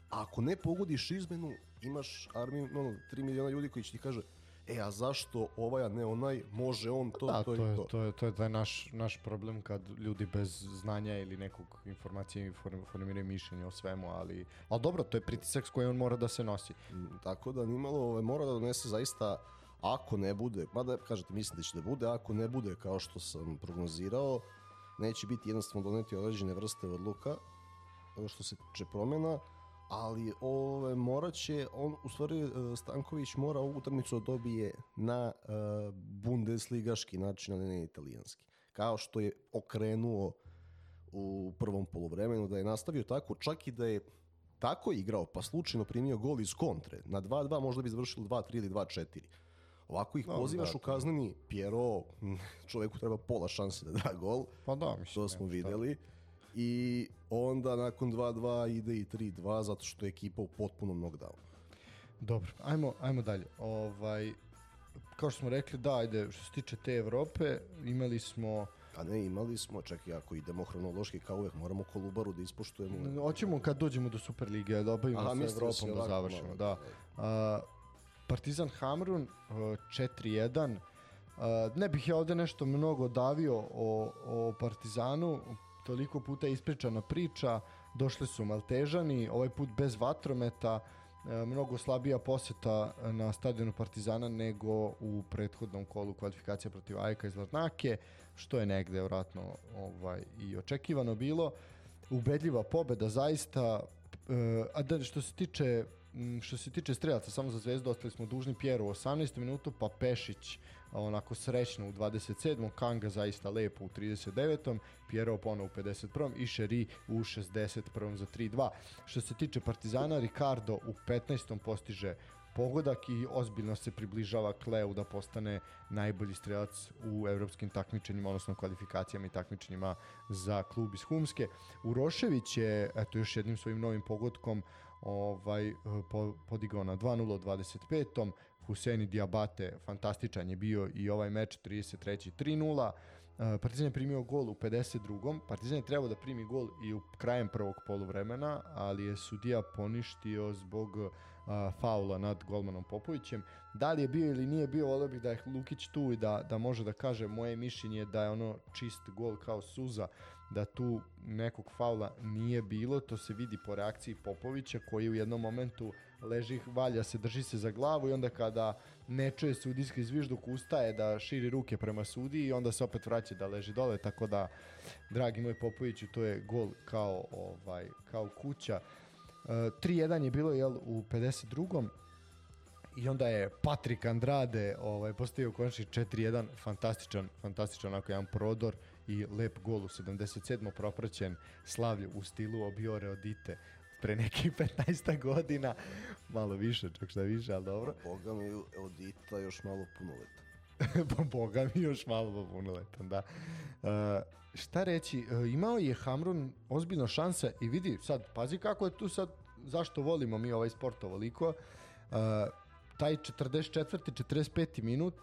a 0.09 0.21
ako 0.21 0.41
ne 0.41 0.55
pogodiš 0.55 1.11
izmenu, 1.11 1.51
imaš 1.81 2.29
armiju, 2.33 2.69
ono, 2.75 2.95
3 3.13 3.23
miliona 3.23 3.49
ljudi 3.49 3.69
koji 3.69 3.83
će 3.83 3.91
ti 3.91 3.97
kaže 3.97 4.21
e, 4.67 4.79
a 4.79 4.91
zašto 4.91 5.47
ovaj, 5.57 5.83
a 5.83 5.89
ne 5.89 6.05
onaj, 6.05 6.43
može 6.51 6.91
on 6.91 7.11
to, 7.11 7.25
Da, 7.27 7.43
to, 7.43 7.55
to, 7.55 7.65
je, 7.65 7.75
to. 7.75 7.83
to 7.83 8.01
je, 8.01 8.11
to 8.11 8.25
je 8.25 8.35
taj 8.35 8.49
naš, 8.49 8.89
naš 8.91 9.19
problem 9.23 9.61
kad 9.61 9.81
ljudi 9.99 10.25
bez 10.25 10.67
znanja 10.81 11.17
ili 11.17 11.37
nekog 11.37 11.65
informacije 11.85 12.53
form, 12.53 12.79
formiraju 12.91 13.25
mišljenje 13.25 13.65
o 13.65 13.71
svemu, 13.71 14.09
ali, 14.09 14.45
ali 14.69 14.81
dobro, 14.81 15.03
to 15.03 15.17
je 15.17 15.21
pritisak 15.21 15.67
s 15.67 15.69
kojim 15.69 15.89
on 15.89 15.97
mora 15.97 16.15
da 16.17 16.27
se 16.27 16.43
nosi. 16.43 16.73
Mm, 16.91 17.05
Tako 17.23 17.51
da 17.51 17.65
nimalo 17.65 17.99
ovaj, 17.99 18.21
mora 18.21 18.45
da 18.45 18.51
donese 18.51 18.89
zaista 18.89 19.37
ako 19.81 20.17
ne 20.17 20.33
bude, 20.33 20.65
mada 20.73 20.97
kažete 20.97 21.33
mislim 21.33 21.57
da 21.57 21.63
će 21.63 21.77
da 21.77 21.81
bude, 21.81 22.07
ako 22.07 22.33
ne 22.33 22.47
bude 22.47 22.75
kao 22.75 22.99
što 22.99 23.19
sam 23.19 23.57
prognozirao, 23.61 24.39
neće 24.99 25.27
biti 25.27 25.49
jednostavno 25.49 25.89
doneti 25.89 26.15
određene 26.15 26.53
vrste 26.53 26.87
odluka 26.87 27.37
što 28.27 28.43
se 28.43 28.55
tiče 28.55 28.85
promjena, 28.91 29.39
ali 29.89 30.33
ove, 30.41 30.95
morat 30.95 31.33
će, 31.33 31.67
on, 31.73 31.95
u 32.03 32.09
stvari 32.09 32.39
e, 32.39 32.75
Stanković 32.75 33.35
mora 33.35 33.59
ovu 33.59 33.77
utakmicu 33.77 34.19
da 34.19 34.25
dobije 34.25 34.73
na 34.97 35.31
e, 35.31 35.51
bundesligaški 35.93 37.17
način, 37.17 37.53
a 37.53 37.57
ne 37.57 37.83
italijanski. 37.83 38.43
Kao 38.73 38.97
što 38.97 39.19
je 39.19 39.31
okrenuo 39.53 40.31
u 41.11 41.53
prvom 41.59 41.85
poluvremenu, 41.85 42.47
da 42.47 42.57
je 42.57 42.63
nastavio 42.63 43.03
tako, 43.03 43.35
čak 43.35 43.67
i 43.67 43.71
da 43.71 43.85
je 43.85 43.99
tako 44.59 44.91
igrao, 44.91 45.25
pa 45.25 45.41
slučajno 45.41 45.85
primio 45.85 46.17
gol 46.17 46.41
iz 46.41 46.53
kontre, 46.53 47.01
na 47.05 47.21
2-2 47.21 47.61
možda 47.61 47.81
bi 47.81 47.89
završilo 47.89 48.25
2-3 48.25 48.55
ili 48.55 48.69
2-4. 48.69 49.05
Ovako 49.87 50.17
ih 50.17 50.25
Dobro, 50.25 50.41
pozivaš 50.41 50.71
da, 50.71 50.77
u 50.77 50.79
kazneni, 50.79 51.33
Piero, 51.47 52.03
čoveku 52.69 52.99
treba 52.99 53.17
pola 53.17 53.47
šanse 53.47 53.85
da 53.85 53.91
da 53.91 54.13
gol, 54.13 54.45
Pa 54.65 54.75
da, 54.75 54.95
mislim. 54.99 55.13
to 55.13 55.29
smo 55.29 55.47
nema 55.47 55.69
šta. 55.95 56.14
I 56.55 57.07
onda 57.29 57.75
nakon 57.75 58.11
2-2 58.13 58.69
ide 58.77 58.95
i 58.95 59.05
3-2 59.05 59.61
zato 59.61 59.83
što 59.83 60.05
je 60.05 60.09
ekipa 60.09 60.41
u 60.41 60.47
potpunom 60.47 61.01
knockdownu. 61.01 61.45
Dobro, 62.19 62.51
ajmo, 62.63 62.93
ajmo 63.01 63.21
dalje. 63.21 63.45
Ovaj, 63.59 64.33
kao 65.15 65.29
što 65.29 65.39
smo 65.39 65.49
rekli, 65.49 65.79
da, 65.79 65.97
ajde, 65.97 66.31
što 66.31 66.43
se 66.45 66.51
tiče 66.51 66.75
te 66.85 66.95
Evrope, 66.95 67.59
imali 67.85 68.19
smo... 68.19 68.65
A 68.97 69.03
ne, 69.03 69.25
imali 69.25 69.57
smo, 69.57 69.81
čak 69.81 70.07
i 70.07 70.13
ako 70.13 70.35
idemo 70.35 70.63
hronološki, 70.63 71.19
kao 71.19 71.37
uvek, 71.37 71.53
moramo 71.53 71.83
Kolubaru 71.93 72.33
da 72.33 72.41
ispoštujemo. 72.41 73.21
Hoćemo 73.21 73.59
kad 73.59 73.77
dođemo 73.77 74.09
do 74.09 74.17
Superlige, 74.17 74.83
da 74.83 74.93
obavimo 74.93 75.19
Aha, 75.19 75.35
sa 75.35 75.43
Evropom 75.43 75.89
da 75.95 76.07
završimo. 76.07 76.43
malo, 76.43 76.55
Da. 76.55 76.77
A, 77.17 77.59
Partizan 78.27 78.69
Hamrun 78.69 79.21
uh, 79.21 79.55
4-1. 79.99 80.77
A, 81.37 81.69
ne 81.75 81.89
bih 81.89 82.07
ja 82.07 82.15
ovde 82.15 82.35
nešto 82.35 82.65
mnogo 82.65 83.07
davio 83.07 83.55
o, 83.73 84.11
o 84.25 84.53
Partizanu, 84.59 85.39
toliko 85.85 86.19
puta 86.19 86.47
ispričana 86.47 87.01
priča, 87.01 87.59
došli 87.95 88.27
su 88.27 88.45
Maltežani, 88.45 89.29
ovaj 89.29 89.49
put 89.49 89.69
bez 89.77 89.95
vatrometa, 89.95 90.79
e, 90.79 91.45
mnogo 91.45 91.77
slabija 91.77 92.19
poseta 92.19 92.93
na 93.11 93.33
stadionu 93.33 93.71
Partizana 93.71 94.29
nego 94.29 94.73
u 94.85 95.23
prethodnom 95.29 95.85
kolu 95.85 96.13
kvalifikacija 96.13 96.71
protiv 96.71 96.99
Ajka 96.99 97.27
iz 97.27 97.35
Larnake, 97.35 97.97
što 98.35 98.59
je 98.59 98.65
negde 98.65 99.01
vratno 99.01 99.57
ovaj, 99.75 100.23
i 100.39 100.57
očekivano 100.57 101.15
bilo. 101.15 101.51
Ubedljiva 102.09 102.63
pobeda 102.63 103.09
zaista, 103.09 103.79
e, 104.29 104.65
a 104.73 104.81
da 104.81 105.03
što 105.03 105.21
se 105.21 105.33
tiče 105.33 105.85
što 106.41 106.57
se 106.57 106.71
tiče 106.71 106.93
strelaca, 106.93 107.31
samo 107.31 107.51
za 107.51 107.59
zvezdu 107.59 107.89
ostali 107.89 108.11
smo 108.11 108.25
dužni 108.25 108.55
Pjeru 108.59 108.85
u 108.85 108.89
18. 108.89 109.37
minutu, 109.37 109.71
pa 109.71 109.89
Pešić 109.99 110.59
onako 111.01 111.35
srećno 111.35 111.89
u 111.89 111.91
27. 111.91 112.69
Kanga 112.69 113.09
zaista 113.09 113.49
lepo 113.49 113.85
u 113.85 113.89
39. 113.89 114.79
Pjero 115.09 115.37
ponovo 115.37 115.69
u 115.75 115.79
51. 115.79 116.31
i 116.35 116.47
Šeri 116.47 116.87
u 117.07 117.19
61. 117.19 118.15
za 118.15 118.25
3-2. 118.25 118.69
Što 119.05 119.21
se 119.21 119.33
tiče 119.33 119.59
Partizana, 119.59 120.19
Ricardo 120.19 120.73
u 120.73 120.93
15. 121.07 121.57
postiže 121.57 122.15
pogodak 122.55 123.09
i 123.09 123.27
ozbiljno 123.29 123.75
se 123.75 123.91
približava 123.91 124.53
Kleu 124.53 124.93
da 124.93 125.03
postane 125.03 125.59
najbolji 125.89 126.35
strelac 126.35 126.91
u 127.03 127.27
evropskim 127.27 127.69
takmičenjima, 127.69 128.29
odnosno 128.29 128.55
kvalifikacijama 128.55 129.25
i 129.25 129.29
takmičenjima 129.29 129.95
za 130.29 130.63
klub 130.63 130.93
iz 130.93 131.03
Humske. 131.03 131.47
Urošević 131.83 132.57
je, 132.57 132.91
eto 132.95 133.17
još 133.17 133.37
jednim 133.37 133.57
svojim 133.57 133.79
novim 133.79 134.01
pogodkom 134.01 134.63
ovaj, 135.01 135.73
po, 136.09 136.33
podigao 136.49 136.83
na 136.83 136.97
2-0 136.97 137.35
u 137.35 137.39
25. 137.39 138.31
Huseni 138.67 139.05
Diabate, 139.05 139.77
fantastičan 139.85 140.49
je 140.49 140.55
bio 140.55 140.89
i 140.95 141.09
ovaj 141.09 141.29
meč 141.29 141.59
33. 141.65 142.31
3-0. 142.43 142.91
Uh, 143.37 143.61
Partizan 143.61 143.85
je 143.85 143.91
primio 143.91 144.23
gol 144.23 144.49
u 144.49 144.53
52. 144.53 145.39
Partizan 145.47 145.77
je 145.77 145.85
trebao 145.85 146.07
da 146.07 146.15
primi 146.15 146.43
gol 146.43 146.67
i 146.85 146.93
u 146.93 147.01
krajem 147.17 147.47
prvog 147.47 147.75
poluvremena, 147.87 148.61
ali 148.75 149.05
je 149.05 149.17
sudija 149.17 149.61
poništio 149.75 150.53
zbog 150.53 150.95
uh, 150.95 151.11
faula 151.81 152.17
nad 152.17 152.43
golmanom 152.43 152.83
Popovićem. 152.83 153.43
Da 153.73 153.93
li 153.93 154.01
je 154.01 154.07
bio 154.07 154.31
ili 154.31 154.45
nije 154.45 154.67
bio, 154.67 154.87
volio 154.87 155.07
bih 155.07 155.21
da 155.21 155.29
je 155.29 155.41
Lukić 155.45 155.87
tu 155.87 156.11
i 156.11 156.17
da, 156.17 156.45
da 156.49 156.57
može 156.57 156.83
da 156.83 156.93
kaže 156.93 157.27
moje 157.27 157.55
mišljenje 157.55 157.99
je 157.99 158.05
da 158.05 158.23
je 158.23 158.29
ono 158.29 158.57
čist 158.73 159.01
gol 159.09 159.37
kao 159.37 159.61
suza, 159.61 160.07
da 160.49 160.65
tu 160.65 161.01
nekog 161.25 161.71
faula 161.77 162.15
nije 162.21 162.61
bilo, 162.61 162.99
to 162.99 163.17
se 163.17 163.33
vidi 163.33 163.57
po 163.65 163.75
reakciji 163.75 164.15
Popovića 164.15 164.79
koji 164.89 165.09
u 165.09 165.15
jednom 165.15 165.41
momentu 165.41 165.93
leži, 166.25 166.59
valja 166.65 167.03
se, 167.03 167.17
drži 167.17 167.43
se 167.43 167.57
za 167.57 167.71
glavu 167.71 168.09
i 168.09 168.13
onda 168.13 168.29
kada 168.29 168.77
ne 169.07 169.31
čuje 169.31 169.53
sudijski 169.53 170.03
zvižduk 170.03 170.47
ustaje 170.47 170.93
da 170.93 171.19
širi 171.19 171.49
ruke 171.49 171.77
prema 171.77 172.03
sudiji 172.03 172.47
i 172.47 172.53
onda 172.53 172.71
se 172.71 172.83
opet 172.83 173.05
vraća 173.05 173.35
da 173.35 173.47
leži 173.47 173.73
dole, 173.73 173.97
tako 173.97 174.27
da 174.27 174.47
dragi 175.09 175.41
moj 175.41 175.59
Popoviću, 175.59 176.07
to 176.13 176.23
je 176.23 176.39
gol 176.39 176.69
kao 176.85 177.25
ovaj 177.31 177.89
kao 178.11 178.29
kuća. 178.37 178.79
Uh, 179.43 179.49
3-1 179.49 180.23
je 180.23 180.31
bilo 180.31 180.51
jel 180.51 180.77
u 180.85 181.03
52. 181.11 181.87
I 182.97 183.09
onda 183.09 183.27
je 183.27 183.49
Patrik 183.61 184.05
Andrade 184.05 184.75
ovaj, 184.81 185.13
postavio 185.13 185.51
konačni 185.51 185.85
4-1, 185.85 186.45
fantastičan, 186.63 187.29
fantastičan 187.41 187.93
onako 187.93 188.11
jedan 188.11 188.25
prodor 188.25 188.75
i 189.07 189.25
lep 189.25 189.59
gol 189.59 189.83
u 189.83 189.87
77. 189.87 190.71
propraćen 190.71 191.35
slavlju 191.65 192.09
u 192.13 192.23
stilu 192.23 192.63
Obiore 192.63 193.09
Odite 193.09 193.57
pre 194.05 194.15
nekih 194.15 194.51
15 194.51 195.19
godina, 195.21 195.73
malo 196.29 196.55
više, 196.55 196.89
čak 196.99 197.09
šta 197.09 197.21
više, 197.21 197.53
ali 197.53 197.65
dobro. 197.65 197.93
Boga 198.03 198.33
mi, 198.33 198.63
Odita 198.77 199.37
još 199.37 199.63
malo 199.63 199.85
punoleta. 199.97 200.41
pa 201.15 201.23
boga 201.23 201.69
mi 201.73 201.81
još 201.81 202.07
malo 202.07 202.47
punoletan, 202.51 203.09
da. 203.09 203.21
Uh, 203.81 203.89
šta 204.53 204.83
reći, 204.83 205.19
uh, 205.19 205.53
imao 205.53 205.77
je 205.77 205.93
Hamrun 205.93 206.51
ozbiljno 206.69 207.07
šanse 207.07 207.53
i 207.61 207.69
vidi 207.69 207.97
sad, 208.03 208.25
pazi 208.33 208.57
kako 208.57 208.85
je 208.85 208.97
tu 208.97 209.09
sad, 209.09 209.29
zašto 209.63 210.01
volimo 210.01 210.37
mi 210.37 210.51
ovaj 210.51 210.69
sport 210.69 211.03
ovoliko, 211.03 211.47
uh, 211.49 212.15
taj 212.97 213.17
44. 213.17 214.23
45. 214.23 214.83
minut 214.83 215.15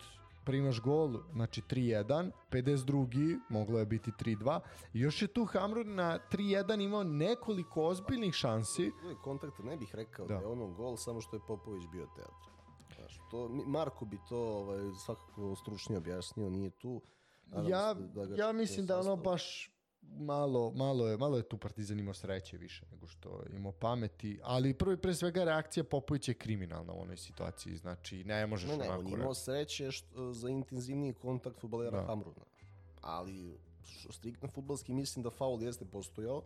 primaš 0.44 0.80
gol, 0.80 1.20
znači 1.32 1.62
3-1, 1.62 2.30
52. 2.50 3.38
moglo 3.48 3.78
je 3.78 3.86
biti 3.86 4.10
3-2. 4.10 4.60
I 4.94 5.00
još 5.00 5.22
je 5.22 5.28
tu 5.28 5.44
Hamrun 5.44 5.94
na 5.94 6.18
3-1 6.32 6.84
imao 6.84 7.04
nekoliko 7.04 7.82
ozbiljnih 7.82 8.34
šansi. 8.34 8.92
Kontakt 9.22 9.58
ne 9.58 9.76
bih 9.76 9.94
rekao 9.94 10.26
Da. 10.26 10.34
da, 10.34 10.40
je 10.40 10.46
ono 10.46 10.66
gol, 10.66 10.96
samo 10.96 11.20
što 11.20 11.36
je 11.36 11.40
Popović 11.46 11.84
bio 11.92 12.06
teatr. 12.16 12.52
Znaš, 12.96 13.20
to, 13.30 13.48
Marko 13.48 14.04
bi 14.04 14.18
to 14.28 14.38
ovaj, 14.38 14.80
svakako 15.04 15.56
stručnije 15.56 15.98
objasnio, 15.98 16.50
nije 16.50 16.70
tu. 16.70 17.00
Nadam 17.46 17.70
Ja, 17.70 17.94
da 17.94 18.36
ja 18.36 18.52
mislim 18.52 18.86
da 18.86 19.00
ono 19.00 19.16
baš 19.16 19.72
malo, 20.02 20.70
malo, 20.70 21.08
je, 21.08 21.16
malo 21.16 21.36
je 21.36 21.42
tu 21.42 21.58
Partizan 21.58 21.98
imao 21.98 22.14
sreće 22.14 22.56
više 22.56 22.86
nego 22.92 23.06
što 23.06 23.42
imao 23.52 23.72
pameti, 23.72 24.40
ali 24.42 24.74
prvo 24.74 24.92
i 24.92 24.96
pre 24.96 25.14
svega 25.14 25.44
reakcija 25.44 25.84
Popovića 25.84 26.30
je 26.30 26.34
kriminalna 26.34 26.92
u 26.92 27.00
onoj 27.00 27.16
situaciji, 27.16 27.76
znači 27.76 28.24
ne 28.24 28.46
možeš 28.46 28.70
Ne, 28.70 28.76
ne, 28.76 28.84
onako 28.84 29.00
on 29.00 29.06
je 29.06 29.16
re- 29.16 29.20
imao 29.20 29.34
sreće 29.34 29.90
što, 29.90 30.32
za 30.32 30.48
intenzivniji 30.48 31.12
kontakt 31.14 31.60
futbalera 31.60 32.00
Da. 32.00 32.06
Hamruna. 32.06 32.44
Ali, 33.00 33.58
što 33.84 34.12
striktno 34.12 34.48
futbalski, 34.48 34.92
mislim 34.92 35.22
da 35.22 35.30
faul 35.30 35.62
jeste 35.62 35.84
postojao, 35.84 36.42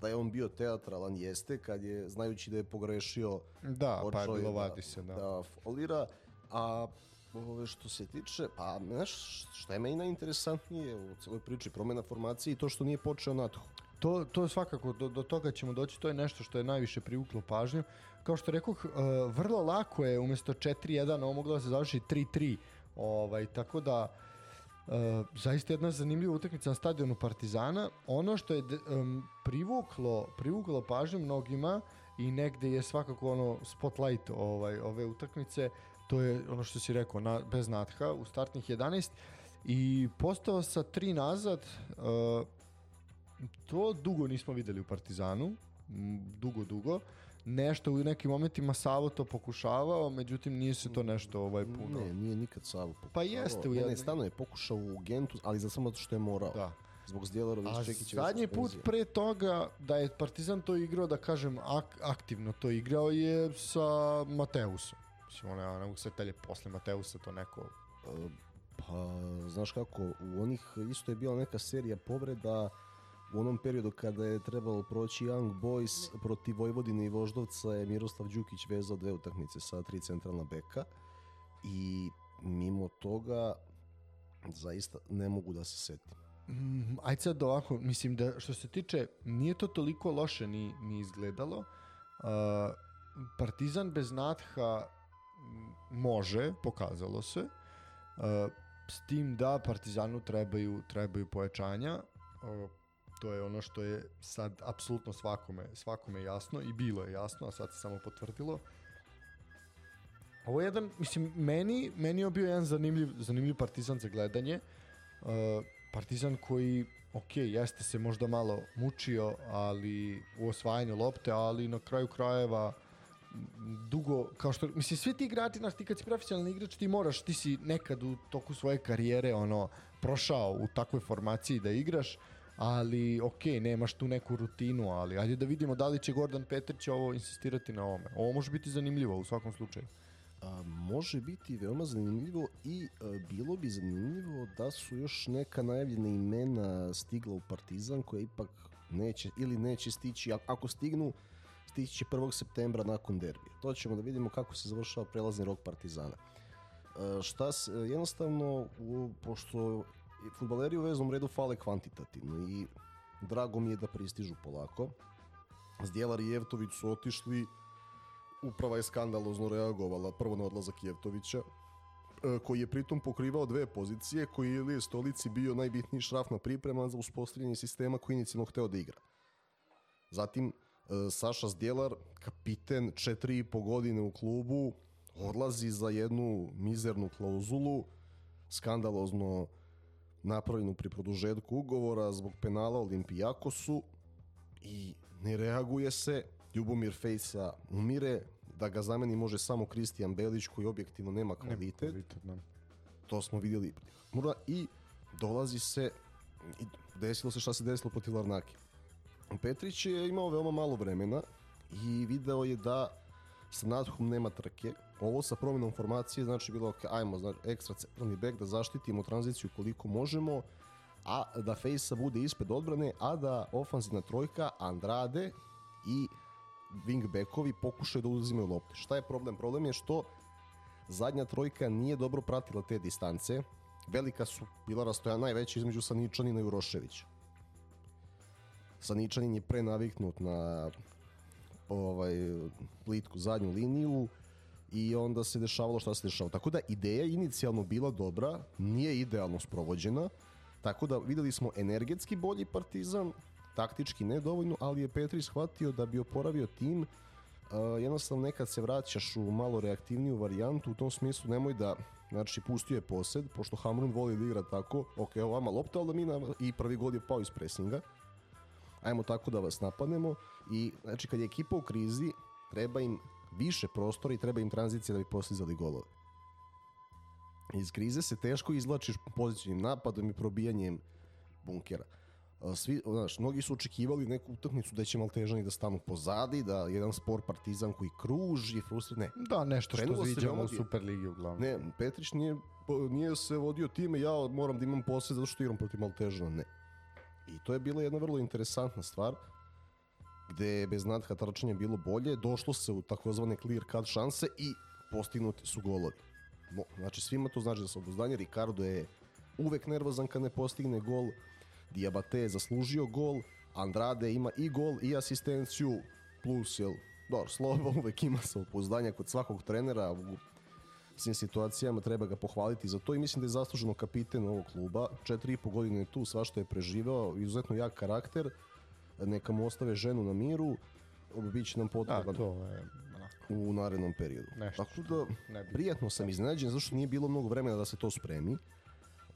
da 0.00 0.08
je 0.08 0.14
on 0.16 0.30
bio 0.30 0.48
teatralan 0.48 1.16
jeste, 1.16 1.58
kad 1.58 1.84
je, 1.84 2.08
znajući 2.08 2.50
da 2.50 2.56
je 2.56 2.64
pogrešio, 2.64 3.40
Da, 3.62 4.02
pa 4.12 4.20
je 4.22 4.26
bilo 4.28 4.52
da, 4.52 4.58
vadi 4.58 4.82
se, 4.82 5.02
da. 5.02 5.14
da 5.14 5.42
faulira, 5.42 6.06
a 6.50 6.86
ove 7.34 7.66
što 7.66 7.88
se 7.88 8.06
tiče, 8.06 8.48
pa 8.56 8.78
znaš 8.86 9.12
šta 9.52 9.72
je 9.72 9.78
meni 9.78 9.96
najinteresantnije 9.96 11.12
u 11.12 11.14
celoj 11.14 11.40
priči 11.40 11.70
promjena 11.70 12.02
formacije 12.02 12.52
i 12.52 12.56
to 12.56 12.68
što 12.68 12.84
nije 12.84 12.98
počeo 12.98 13.34
Nathu. 13.34 13.60
To, 13.98 14.24
to 14.24 14.42
je 14.42 14.48
svakako, 14.48 14.92
do, 14.92 15.08
do 15.08 15.22
toga 15.22 15.50
ćemo 15.50 15.72
doći, 15.72 16.00
to 16.00 16.08
je 16.08 16.14
nešto 16.14 16.44
što 16.44 16.58
je 16.58 16.64
najviše 16.64 17.00
privuklo 17.00 17.40
pažnju. 17.40 17.82
Kao 18.22 18.36
što 18.36 18.50
rekoh, 18.50 18.84
uh, 18.84 18.90
vrlo 19.36 19.62
lako 19.62 20.04
je 20.04 20.18
umjesto 20.18 20.52
4-1 20.52 21.22
ovo 21.22 21.32
moglo 21.32 21.54
da 21.54 21.60
se 21.60 21.68
završi 21.68 22.00
3-3, 22.00 22.56
ovaj, 22.96 23.46
tako 23.46 23.80
da 23.80 24.08
zaista 25.34 25.72
jedna 25.72 25.90
zanimljiva 25.90 26.34
utakmica 26.34 26.70
na 26.70 26.74
stadionu 26.74 27.14
Partizana. 27.14 27.90
Ono 28.06 28.36
što 28.36 28.54
je 28.54 28.62
um, 28.62 29.22
privuklo, 29.44 30.26
privuklo 30.38 30.86
pažnju 30.86 31.18
mnogima 31.18 31.80
i 32.18 32.30
negde 32.30 32.70
je 32.70 32.82
svakako 32.82 33.32
ono 33.32 33.58
spotlight 33.64 34.30
ovaj, 34.30 34.78
ove 34.78 35.04
utakmice, 35.04 35.70
to 36.10 36.20
je 36.20 36.40
ono 36.50 36.64
što 36.64 36.78
si 36.78 36.92
rekao, 36.92 37.20
na, 37.20 37.40
bez 37.50 37.68
natha 37.68 38.12
u 38.12 38.24
startnih 38.24 38.70
11 38.70 39.10
i 39.64 40.08
postao 40.18 40.62
sa 40.62 40.82
tri 40.82 41.12
nazad 41.14 41.66
uh, 41.88 42.46
to 43.66 43.92
dugo 43.92 44.26
nismo 44.26 44.54
videli 44.54 44.80
u 44.80 44.84
Partizanu 44.84 45.56
dugo, 46.40 46.64
dugo 46.64 47.00
nešto 47.44 47.92
u 47.92 47.98
nekim 47.98 48.30
momentima 48.30 48.74
Savo 48.74 49.08
to 49.08 49.24
pokušavao, 49.24 50.10
međutim 50.10 50.58
nije 50.58 50.74
se 50.74 50.92
to 50.92 51.02
nešto 51.02 51.40
ovaj 51.40 51.64
puno. 51.64 52.00
Ne, 52.00 52.14
nije 52.14 52.36
nikad 52.36 52.64
Savo 52.64 52.92
pokušavao. 52.92 53.12
Pa 53.12 53.22
jeste 53.22 53.68
u 53.68 53.74
jednom. 53.74 53.90
Ne, 53.90 53.96
stano 53.96 54.24
je 54.24 54.30
pokušao 54.30 54.76
u 54.76 54.98
Gentu, 54.98 55.38
ali 55.42 55.58
za 55.58 55.70
samo 55.70 55.92
što 55.94 56.14
je 56.14 56.18
morao. 56.18 56.52
Da. 56.54 56.72
Zbog 57.06 57.26
Zdjelarović 57.26 57.86
Čekića. 57.86 58.20
A 58.20 58.26
zadnji 58.26 58.46
put 58.46 58.76
pre 58.84 59.04
toga 59.04 59.70
da 59.78 59.96
je 59.96 60.08
Partizan 60.18 60.62
to 60.62 60.76
igrao, 60.76 61.06
da 61.06 61.16
kažem 61.16 61.58
ak 61.58 61.98
aktivno 62.02 62.52
to 62.52 62.70
igrao 62.70 63.10
je 63.10 63.52
sa 63.52 63.80
Mateusom. 64.28 64.98
Mislim, 65.30 65.52
ono, 65.52 65.78
ne 65.78 65.86
mogu 65.86 65.96
se 65.96 66.10
telje 66.10 66.32
posle 66.32 66.70
Mateusa 66.70 67.18
to 67.18 67.32
neko... 67.32 67.60
E, 67.60 68.28
pa, 68.76 68.94
znaš 69.48 69.72
kako, 69.72 70.02
u 70.02 70.42
onih 70.42 70.64
isto 70.90 71.12
je 71.12 71.16
bila 71.16 71.36
neka 71.36 71.58
serija 71.58 71.96
povreda 71.96 72.70
u 73.34 73.40
onom 73.40 73.58
periodu 73.58 73.90
kada 73.90 74.26
je 74.26 74.42
trebalo 74.42 74.82
proći 74.82 75.24
Young 75.24 75.60
Boys 75.60 76.20
protiv 76.22 76.56
Vojvodine 76.58 77.04
i 77.04 77.08
Voždovca 77.08 77.68
je 77.68 77.86
Miroslav 77.86 78.28
Đukić 78.28 78.66
vezao 78.70 78.96
dve 78.96 79.12
utakmice 79.12 79.60
sa 79.60 79.82
tri 79.82 80.00
centralna 80.00 80.44
beka 80.44 80.84
i 81.64 82.08
mimo 82.42 82.88
toga 82.88 83.54
zaista 84.54 84.98
ne 85.10 85.28
mogu 85.28 85.52
da 85.52 85.64
se 85.64 85.78
setim. 85.78 86.12
Mm, 86.48 86.98
ajde 87.02 87.22
sad 87.22 87.42
ovako, 87.42 87.78
mislim 87.78 88.16
da 88.16 88.40
što 88.40 88.54
se 88.54 88.68
tiče, 88.68 89.06
nije 89.24 89.54
to 89.54 89.66
toliko 89.66 90.10
loše 90.10 90.46
ni, 90.46 90.74
ni 90.82 91.00
izgledalo. 91.00 91.58
Uh, 91.58 91.64
Partizan 93.38 93.90
bez 93.90 94.12
Natha 94.12 94.99
može, 95.90 96.52
pokazalo 96.62 97.22
se. 97.22 97.40
Uh, 97.40 98.52
s 98.88 99.06
tim 99.06 99.36
da 99.36 99.58
Partizanu 99.58 100.20
trebaju, 100.20 100.82
trebaju 100.88 101.26
pojačanja. 101.26 101.94
Uh, 101.94 102.70
to 103.20 103.32
je 103.32 103.42
ono 103.42 103.62
što 103.62 103.82
je 103.82 104.10
sad 104.20 104.62
apsolutno 104.64 105.12
svakome, 105.12 105.64
svakome 105.74 106.22
jasno 106.22 106.60
i 106.62 106.72
bilo 106.72 107.04
je 107.04 107.12
jasno, 107.12 107.48
a 107.48 107.50
sad 107.50 107.72
se 107.72 107.78
samo 107.80 107.98
potvrdilo. 108.04 108.60
Ovo 110.46 110.60
je 110.60 110.64
jedan, 110.64 110.90
mislim, 110.98 111.32
meni, 111.36 111.92
meni 111.96 112.22
je 112.22 112.30
bio 112.30 112.46
jedan 112.46 112.64
zanimljiv, 112.64 113.08
zanimljiv 113.18 113.54
partizan 113.54 113.98
za 113.98 114.08
gledanje. 114.08 114.60
Uh, 115.22 115.28
partizan 115.92 116.36
koji, 116.36 116.86
ok, 117.12 117.36
jeste 117.36 117.84
se 117.84 117.98
možda 117.98 118.26
malo 118.26 118.58
mučio 118.76 119.36
ali 119.50 120.22
u 120.38 120.48
osvajanju 120.48 120.96
lopte, 120.96 121.30
ali 121.30 121.68
na 121.68 121.78
kraju 121.78 122.06
krajeva 122.06 122.72
dugo, 123.90 124.24
kao 124.36 124.52
što, 124.52 124.68
mislim, 124.68 124.96
svi 124.96 125.14
ti 125.14 125.24
igrači, 125.24 125.58
znaš, 125.58 125.74
ti 125.74 125.84
kad 125.84 125.98
si 125.98 126.04
profesionalni 126.04 126.50
igrač, 126.50 126.76
ti 126.76 126.88
moraš, 126.88 127.22
ti 127.22 127.34
si 127.34 127.58
nekad 127.64 128.02
u 128.02 128.16
toku 128.30 128.54
svoje 128.54 128.78
karijere, 128.78 129.34
ono, 129.34 129.68
prošao 130.00 130.50
u 130.50 130.66
takvoj 130.74 131.00
formaciji 131.00 131.60
da 131.60 131.70
igraš, 131.70 132.18
ali 132.56 133.20
ok, 133.20 133.44
nemaš 133.44 133.92
tu 133.92 134.08
neku 134.08 134.36
rutinu, 134.36 134.90
ali 134.90 135.18
ajde 135.18 135.36
da 135.36 135.46
vidimo 135.46 135.74
da 135.74 135.88
li 135.88 135.98
će 135.98 136.12
Gordon 136.12 136.44
Petrić 136.44 136.88
ovo 136.88 137.14
insistirati 137.14 137.72
na 137.72 137.84
ovome. 137.84 138.10
Ovo 138.16 138.32
može 138.32 138.50
biti 138.50 138.70
zanimljivo 138.70 139.18
u 139.18 139.24
svakom 139.24 139.52
slučaju. 139.52 139.86
A, 140.42 140.62
može 140.64 141.20
biti 141.20 141.56
veoma 141.56 141.84
zanimljivo 141.84 142.48
i 142.64 142.88
a, 143.00 143.18
bilo 143.30 143.56
bi 143.56 143.68
zanimljivo 143.68 144.46
da 144.58 144.70
su 144.70 144.96
još 144.96 145.26
neka 145.26 145.62
najavljena 145.62 146.08
imena 146.08 146.94
stigla 146.94 147.34
u 147.34 147.40
Partizan 147.48 148.02
koja 148.02 148.20
ipak 148.20 148.50
neće 148.90 149.30
ili 149.38 149.58
neće 149.58 149.90
stići, 149.90 150.32
ako 150.46 150.68
stignu 150.68 151.12
stići 151.70 151.94
će 151.94 152.04
1. 152.04 152.30
septembra 152.30 152.84
nakon 152.84 153.18
derbija. 153.18 153.52
To 153.62 153.74
ćemo 153.74 153.96
da 153.96 154.02
vidimo 154.02 154.28
kako 154.28 154.54
se 154.54 154.68
završava 154.68 155.06
prelazni 155.12 155.44
rok 155.44 155.58
Partizana. 155.64 156.16
A, 156.96 157.22
šta 157.22 157.52
se, 157.52 157.72
jednostavno, 157.72 158.66
u, 158.78 159.10
pošto 159.22 159.84
futbaleri 160.38 160.76
u 160.76 160.82
veznom 160.82 161.10
redu 161.10 161.28
fale 161.28 161.56
kvantitativno 161.56 162.48
i 162.48 162.66
drago 163.22 163.60
mi 163.60 163.70
je 163.70 163.76
da 163.76 163.86
pristižu 163.86 164.34
polako. 164.44 164.88
Zdjelar 165.82 166.20
i 166.20 166.28
Jevtović 166.28 166.70
su 166.80 166.90
otišli, 166.90 167.46
uprava 168.42 168.76
je 168.76 168.82
skandalozno 168.82 169.48
reagovala 169.48 170.12
prvo 170.12 170.36
na 170.36 170.44
odlazak 170.44 170.82
Jevtovića, 170.82 171.38
e, 171.38 172.38
koji 172.38 172.60
je 172.60 172.66
pritom 172.70 173.00
pokrivao 173.00 173.46
dve 173.46 173.66
pozicije, 173.66 174.26
koji 174.26 174.50
je 174.50 174.56
Ilije 174.56 174.80
Stolici 174.80 175.30
bio 175.30 175.54
najbitniji 175.54 176.00
šraf 176.00 176.30
na 176.30 176.38
priprema 176.38 176.88
za 176.88 176.98
uspostavljanje 176.98 177.54
sistema 177.54 177.98
koji 177.98 178.14
inicijalno 178.14 178.44
hteo 178.44 178.68
da 178.68 178.78
igra. 178.78 179.00
Zatim, 180.10 180.48
e, 180.48 180.69
Saša 181.10 181.48
Zdjelar, 181.48 181.94
kapiten, 182.14 182.92
četiri 182.94 183.38
i 183.38 183.44
po 183.44 183.60
godine 183.60 184.00
u 184.00 184.10
klubu, 184.10 184.72
odlazi 185.14 185.70
za 185.70 185.90
jednu 185.90 186.50
mizernu 186.56 187.08
klauzulu, 187.16 187.84
skandalozno 188.48 189.46
napravljenu 190.22 190.74
pri 190.74 190.90
produžetku 190.90 191.56
ugovora 191.56 192.12
zbog 192.12 192.32
penala 192.40 192.78
Olimpijakosu 192.78 193.82
i 194.62 194.94
ne 195.22 195.36
reaguje 195.36 195.90
se. 195.90 196.24
Ljubomir 196.54 196.92
Fejsa 196.92 197.52
umire, 197.70 198.22
da 198.58 198.68
ga 198.68 198.82
zameni 198.82 199.16
može 199.16 199.38
samo 199.38 199.66
Kristijan 199.66 200.14
Belić 200.14 200.46
koji 200.46 200.66
objektivno 200.66 201.10
nema 201.10 201.34
kvalitet. 201.34 201.82
Nema 201.82 201.92
kvalitet 201.92 202.24
da. 202.24 202.36
To 203.06 203.22
smo 203.22 203.38
vidjeli. 203.38 203.74
I 204.46 204.66
dolazi 205.20 205.58
se 205.58 205.90
i 206.60 206.64
desilo 207.00 207.30
se 207.30 207.40
šta 207.40 207.52
se 207.52 207.64
desilo 207.64 207.90
protiv 207.90 208.14
Larnake. 208.14 208.54
Petrić 209.38 209.86
je 209.86 210.08
imao 210.08 210.30
veoma 210.30 210.50
malo 210.50 210.74
vremena 210.74 211.22
i 211.72 212.06
video 212.06 212.44
je 212.44 212.56
da 212.56 213.00
sa 213.50 213.66
Nadhom 213.66 214.08
nema 214.08 214.30
trke. 214.30 214.72
Ovo 215.00 215.22
sa 215.22 215.36
promjenom 215.36 215.72
formacije 215.76 216.24
znači 216.24 216.52
bilo 216.52 216.68
ok, 216.68 216.84
ajmo 216.90 217.18
znači, 217.18 217.38
ekstra 217.44 217.74
centralni 217.74 218.16
back 218.16 218.38
da 218.38 218.46
zaštitimo 218.46 219.02
tranziciju 219.02 219.50
koliko 219.56 219.88
možemo, 219.88 220.42
a 221.04 221.24
da 221.40 221.54
Fejsa 221.54 221.94
bude 221.94 222.20
ispred 222.20 222.50
odbrane, 222.50 222.92
a 223.00 223.16
da 223.16 223.48
ofanzivna 223.52 224.00
trojka 224.00 224.50
Andrade 224.58 225.32
i 225.86 226.08
wingbackovi 226.86 227.52
pokušaju 227.62 228.02
da 228.02 228.08
uzimaju 228.08 228.46
lopte. 228.46 228.74
Šta 228.74 228.96
je 228.96 229.02
problem? 229.02 229.36
Problem 229.36 229.66
je 229.66 229.72
što 229.72 230.04
zadnja 230.88 231.24
trojka 231.24 231.68
nije 231.68 231.96
dobro 231.96 232.22
pratila 232.22 232.62
te 232.68 232.78
distance. 232.78 233.42
Velika 233.88 234.24
su 234.24 234.44
bila 234.66 234.84
rastoja 234.84 235.16
najveća 235.16 235.60
između 235.60 235.80
Saničanina 235.80 236.40
i 236.40 236.42
Uroševića. 236.42 237.09
Saničanin 238.80 239.34
je 239.34 239.40
prenaviknut 239.40 240.20
na 240.20 240.70
ovaj, 241.68 242.14
plitku 242.84 243.18
zadnju 243.18 243.50
liniju 243.50 244.08
i 244.72 244.94
onda 244.94 245.24
se 245.24 245.38
dešavalo 245.38 245.80
šta 245.80 245.94
se 245.94 246.06
dešavalo. 246.06 246.30
Tako 246.30 246.50
da 246.50 246.60
ideja 246.68 247.04
inicijalno 247.04 247.62
bila 247.62 247.90
dobra, 247.90 248.40
nije 248.58 249.00
idealno 249.00 249.40
sprovođena, 249.40 250.08
tako 250.62 250.86
da 250.86 250.98
videli 250.98 251.32
smo 251.32 251.50
energetski 251.56 252.16
bolji 252.16 252.44
partizan, 252.44 253.12
taktički 253.56 254.04
nedovoljno, 254.04 254.56
ali 254.60 254.80
je 254.80 254.88
Petri 254.88 255.22
shvatio 255.22 255.72
da 255.72 255.86
bi 255.86 255.98
oporavio 255.98 256.46
tim 256.46 256.86
Uh, 257.50 257.82
jednostavno 257.82 258.22
nekad 258.22 258.48
se 258.48 258.62
vraćaš 258.62 259.16
u 259.16 259.30
malo 259.30 259.60
reaktivniju 259.60 260.16
varijantu, 260.16 260.70
u 260.70 260.74
tom 260.74 260.90
smislu 260.90 261.30
nemoj 261.30 261.54
da, 261.54 261.74
znači 262.10 262.40
pustio 262.40 262.74
je 262.74 262.80
posed, 262.80 263.24
pošto 263.36 263.56
Hamrun 263.56 263.90
voli 263.92 264.16
da 264.16 264.24
igra 264.24 264.42
tako, 264.50 264.84
ok, 264.96 265.16
ovo 265.16 265.32
vama 265.32 265.50
lopta, 265.50 265.78
ali 265.78 265.86
da 265.86 265.92
mi 265.92 266.04
na, 266.04 266.20
i 266.40 266.52
prvi 266.52 266.76
gol 266.76 266.94
je 266.94 267.00
pao 267.08 267.20
iz 267.20 267.30
presinga, 267.30 267.80
ajmo 268.82 269.02
tako 269.02 269.30
da 269.30 269.40
vas 269.40 269.60
napadnemo 269.60 270.14
i 270.52 270.72
znači 270.84 271.08
kad 271.08 271.20
je 271.20 271.24
ekipa 271.24 271.56
u 271.56 271.62
krizi 271.62 272.12
treba 272.50 272.80
im 272.80 272.98
više 273.38 273.66
prostora 273.74 274.14
i 274.14 274.18
treba 274.18 274.40
im 274.40 274.50
tranzicija 274.50 274.92
da 274.92 274.98
bi 274.98 275.10
postizali 275.10 275.54
golove. 275.54 275.86
Iz 277.54 277.72
krize 277.72 278.02
se 278.02 278.16
teško 278.16 278.52
izvlačiš 278.52 278.96
pozicijnim 279.16 279.58
napadom 279.58 280.10
i 280.10 280.12
probijanjem 280.12 280.80
bunkera. 281.42 281.84
Svi, 282.54 282.82
znaš, 282.86 283.18
mnogi 283.18 283.42
su 283.42 283.52
očekivali 283.52 284.06
neku 284.06 284.32
utakmicu 284.32 284.74
da 284.74 284.84
će 284.84 284.98
Maltežani 284.98 285.42
da 285.42 285.50
stanu 285.50 285.78
pozadi, 285.86 286.42
da 286.42 286.68
jedan 286.68 286.92
spor 286.92 287.22
partizan 287.26 287.72
koji 287.72 287.90
kruži, 288.00 288.60
frustri, 288.68 288.96
ne. 288.96 289.10
Da, 289.28 289.44
nešto 289.44 289.76
što 289.76 289.86
Krenulo 289.86 290.04
viđamo 290.04 290.42
u 290.42 290.48
Superligi 290.48 291.06
uglavnom. 291.06 291.40
Ne, 291.40 291.58
Petrić 291.78 292.12
nije, 292.12 292.36
nije 292.90 293.16
se 293.16 293.36
vodio 293.36 293.68
time, 293.68 294.00
ja 294.00 294.12
moram 294.30 294.58
da 294.58 294.64
imam 294.64 294.82
posle 294.82 295.16
zato 295.16 295.26
što 295.26 295.42
igram 295.42 295.56
protiv 295.56 295.80
Maltežana, 295.80 296.30
ne. 296.30 296.44
I 297.28 297.38
to 297.44 297.52
je 297.52 297.58
bila 297.58 297.82
jedna 297.82 297.98
vrlo 297.98 298.18
interesantna 298.18 298.82
stvar 298.82 299.14
gde 300.30 300.46
je 300.46 300.66
bez 300.66 300.86
nadha 300.86 301.14
trčanja 301.14 301.54
bilo 301.54 301.76
bolje, 301.76 302.16
došlo 302.16 302.54
se 302.54 302.72
u 302.72 302.82
takozvane 302.82 303.36
clear 303.42 303.62
cut 303.70 303.86
šanse 303.86 304.26
i 304.38 304.54
postignuti 304.90 305.46
su 305.46 305.60
golovi. 305.60 305.96
Mo, 306.52 306.62
znači 306.76 307.00
svima 307.00 307.28
to 307.28 307.40
znači 307.40 307.60
da 307.60 307.68
se 307.68 307.78
obuzdanje, 307.78 308.16
Ricardo 308.16 308.64
je 308.64 308.86
uvek 309.38 309.66
nervozan 309.66 310.06
kad 310.06 310.22
ne 310.22 310.30
postigne 310.30 310.80
gol, 310.80 311.08
Diabate 311.70 312.18
je 312.18 312.28
zaslužio 312.28 312.86
gol, 312.86 313.22
Andrade 313.54 314.12
ima 314.12 314.30
i 314.38 314.48
gol 314.48 314.76
i 314.82 314.96
asistenciju, 314.96 315.70
plus, 316.22 316.58
jel, 316.58 316.72
dobro, 317.10 317.28
Slobo 317.28 317.68
uvek 317.80 318.02
ima 318.02 318.18
samopouzdanja 318.18 318.92
kod 318.92 319.08
svakog 319.08 319.42
trenera, 319.42 319.96
svim 321.00 321.14
situacijama, 321.14 321.80
treba 321.80 322.06
ga 322.06 322.16
pohvaliti 322.16 322.68
za 322.68 322.78
to 322.78 322.94
i 322.94 322.98
mislim 322.98 323.20
da 323.20 323.24
je 323.24 323.28
zasluženo 323.28 323.74
kapiten 323.74 324.28
ovog 324.28 324.46
kluba. 324.52 324.88
Četiri 325.04 325.32
i 325.32 325.36
po 325.36 325.50
godine 325.50 325.78
je 325.78 325.84
tu, 325.84 326.04
svašta 326.04 326.40
je 326.40 326.44
preživao, 326.44 327.16
izuzetno 327.16 327.56
jak 327.56 327.74
karakter, 327.74 328.30
neka 328.98 329.32
mu 329.32 329.46
ostave 329.46 329.74
ženu 329.74 330.04
na 330.04 330.12
miru, 330.12 330.56
bit 331.32 331.46
će 331.46 331.58
nam 331.58 331.66
Da, 331.66 331.72
potreban 331.72 332.14
to 332.14 332.34
je 332.44 332.62
u 333.28 333.52
narednom 333.52 333.92
periodu. 333.98 334.28
Nešto 334.36 334.64
Tako 334.64 334.82
da, 334.88 335.04
bi- 335.42 335.52
prijatno 335.52 335.90
sam 335.90 336.08
iznenađen, 336.08 336.50
zašto 336.50 336.74
nije 336.76 336.86
bilo 336.86 337.08
mnogo 337.08 337.28
vremena 337.28 337.56
da 337.56 337.64
se 337.64 337.76
to 337.76 337.90
spremi. 337.90 338.36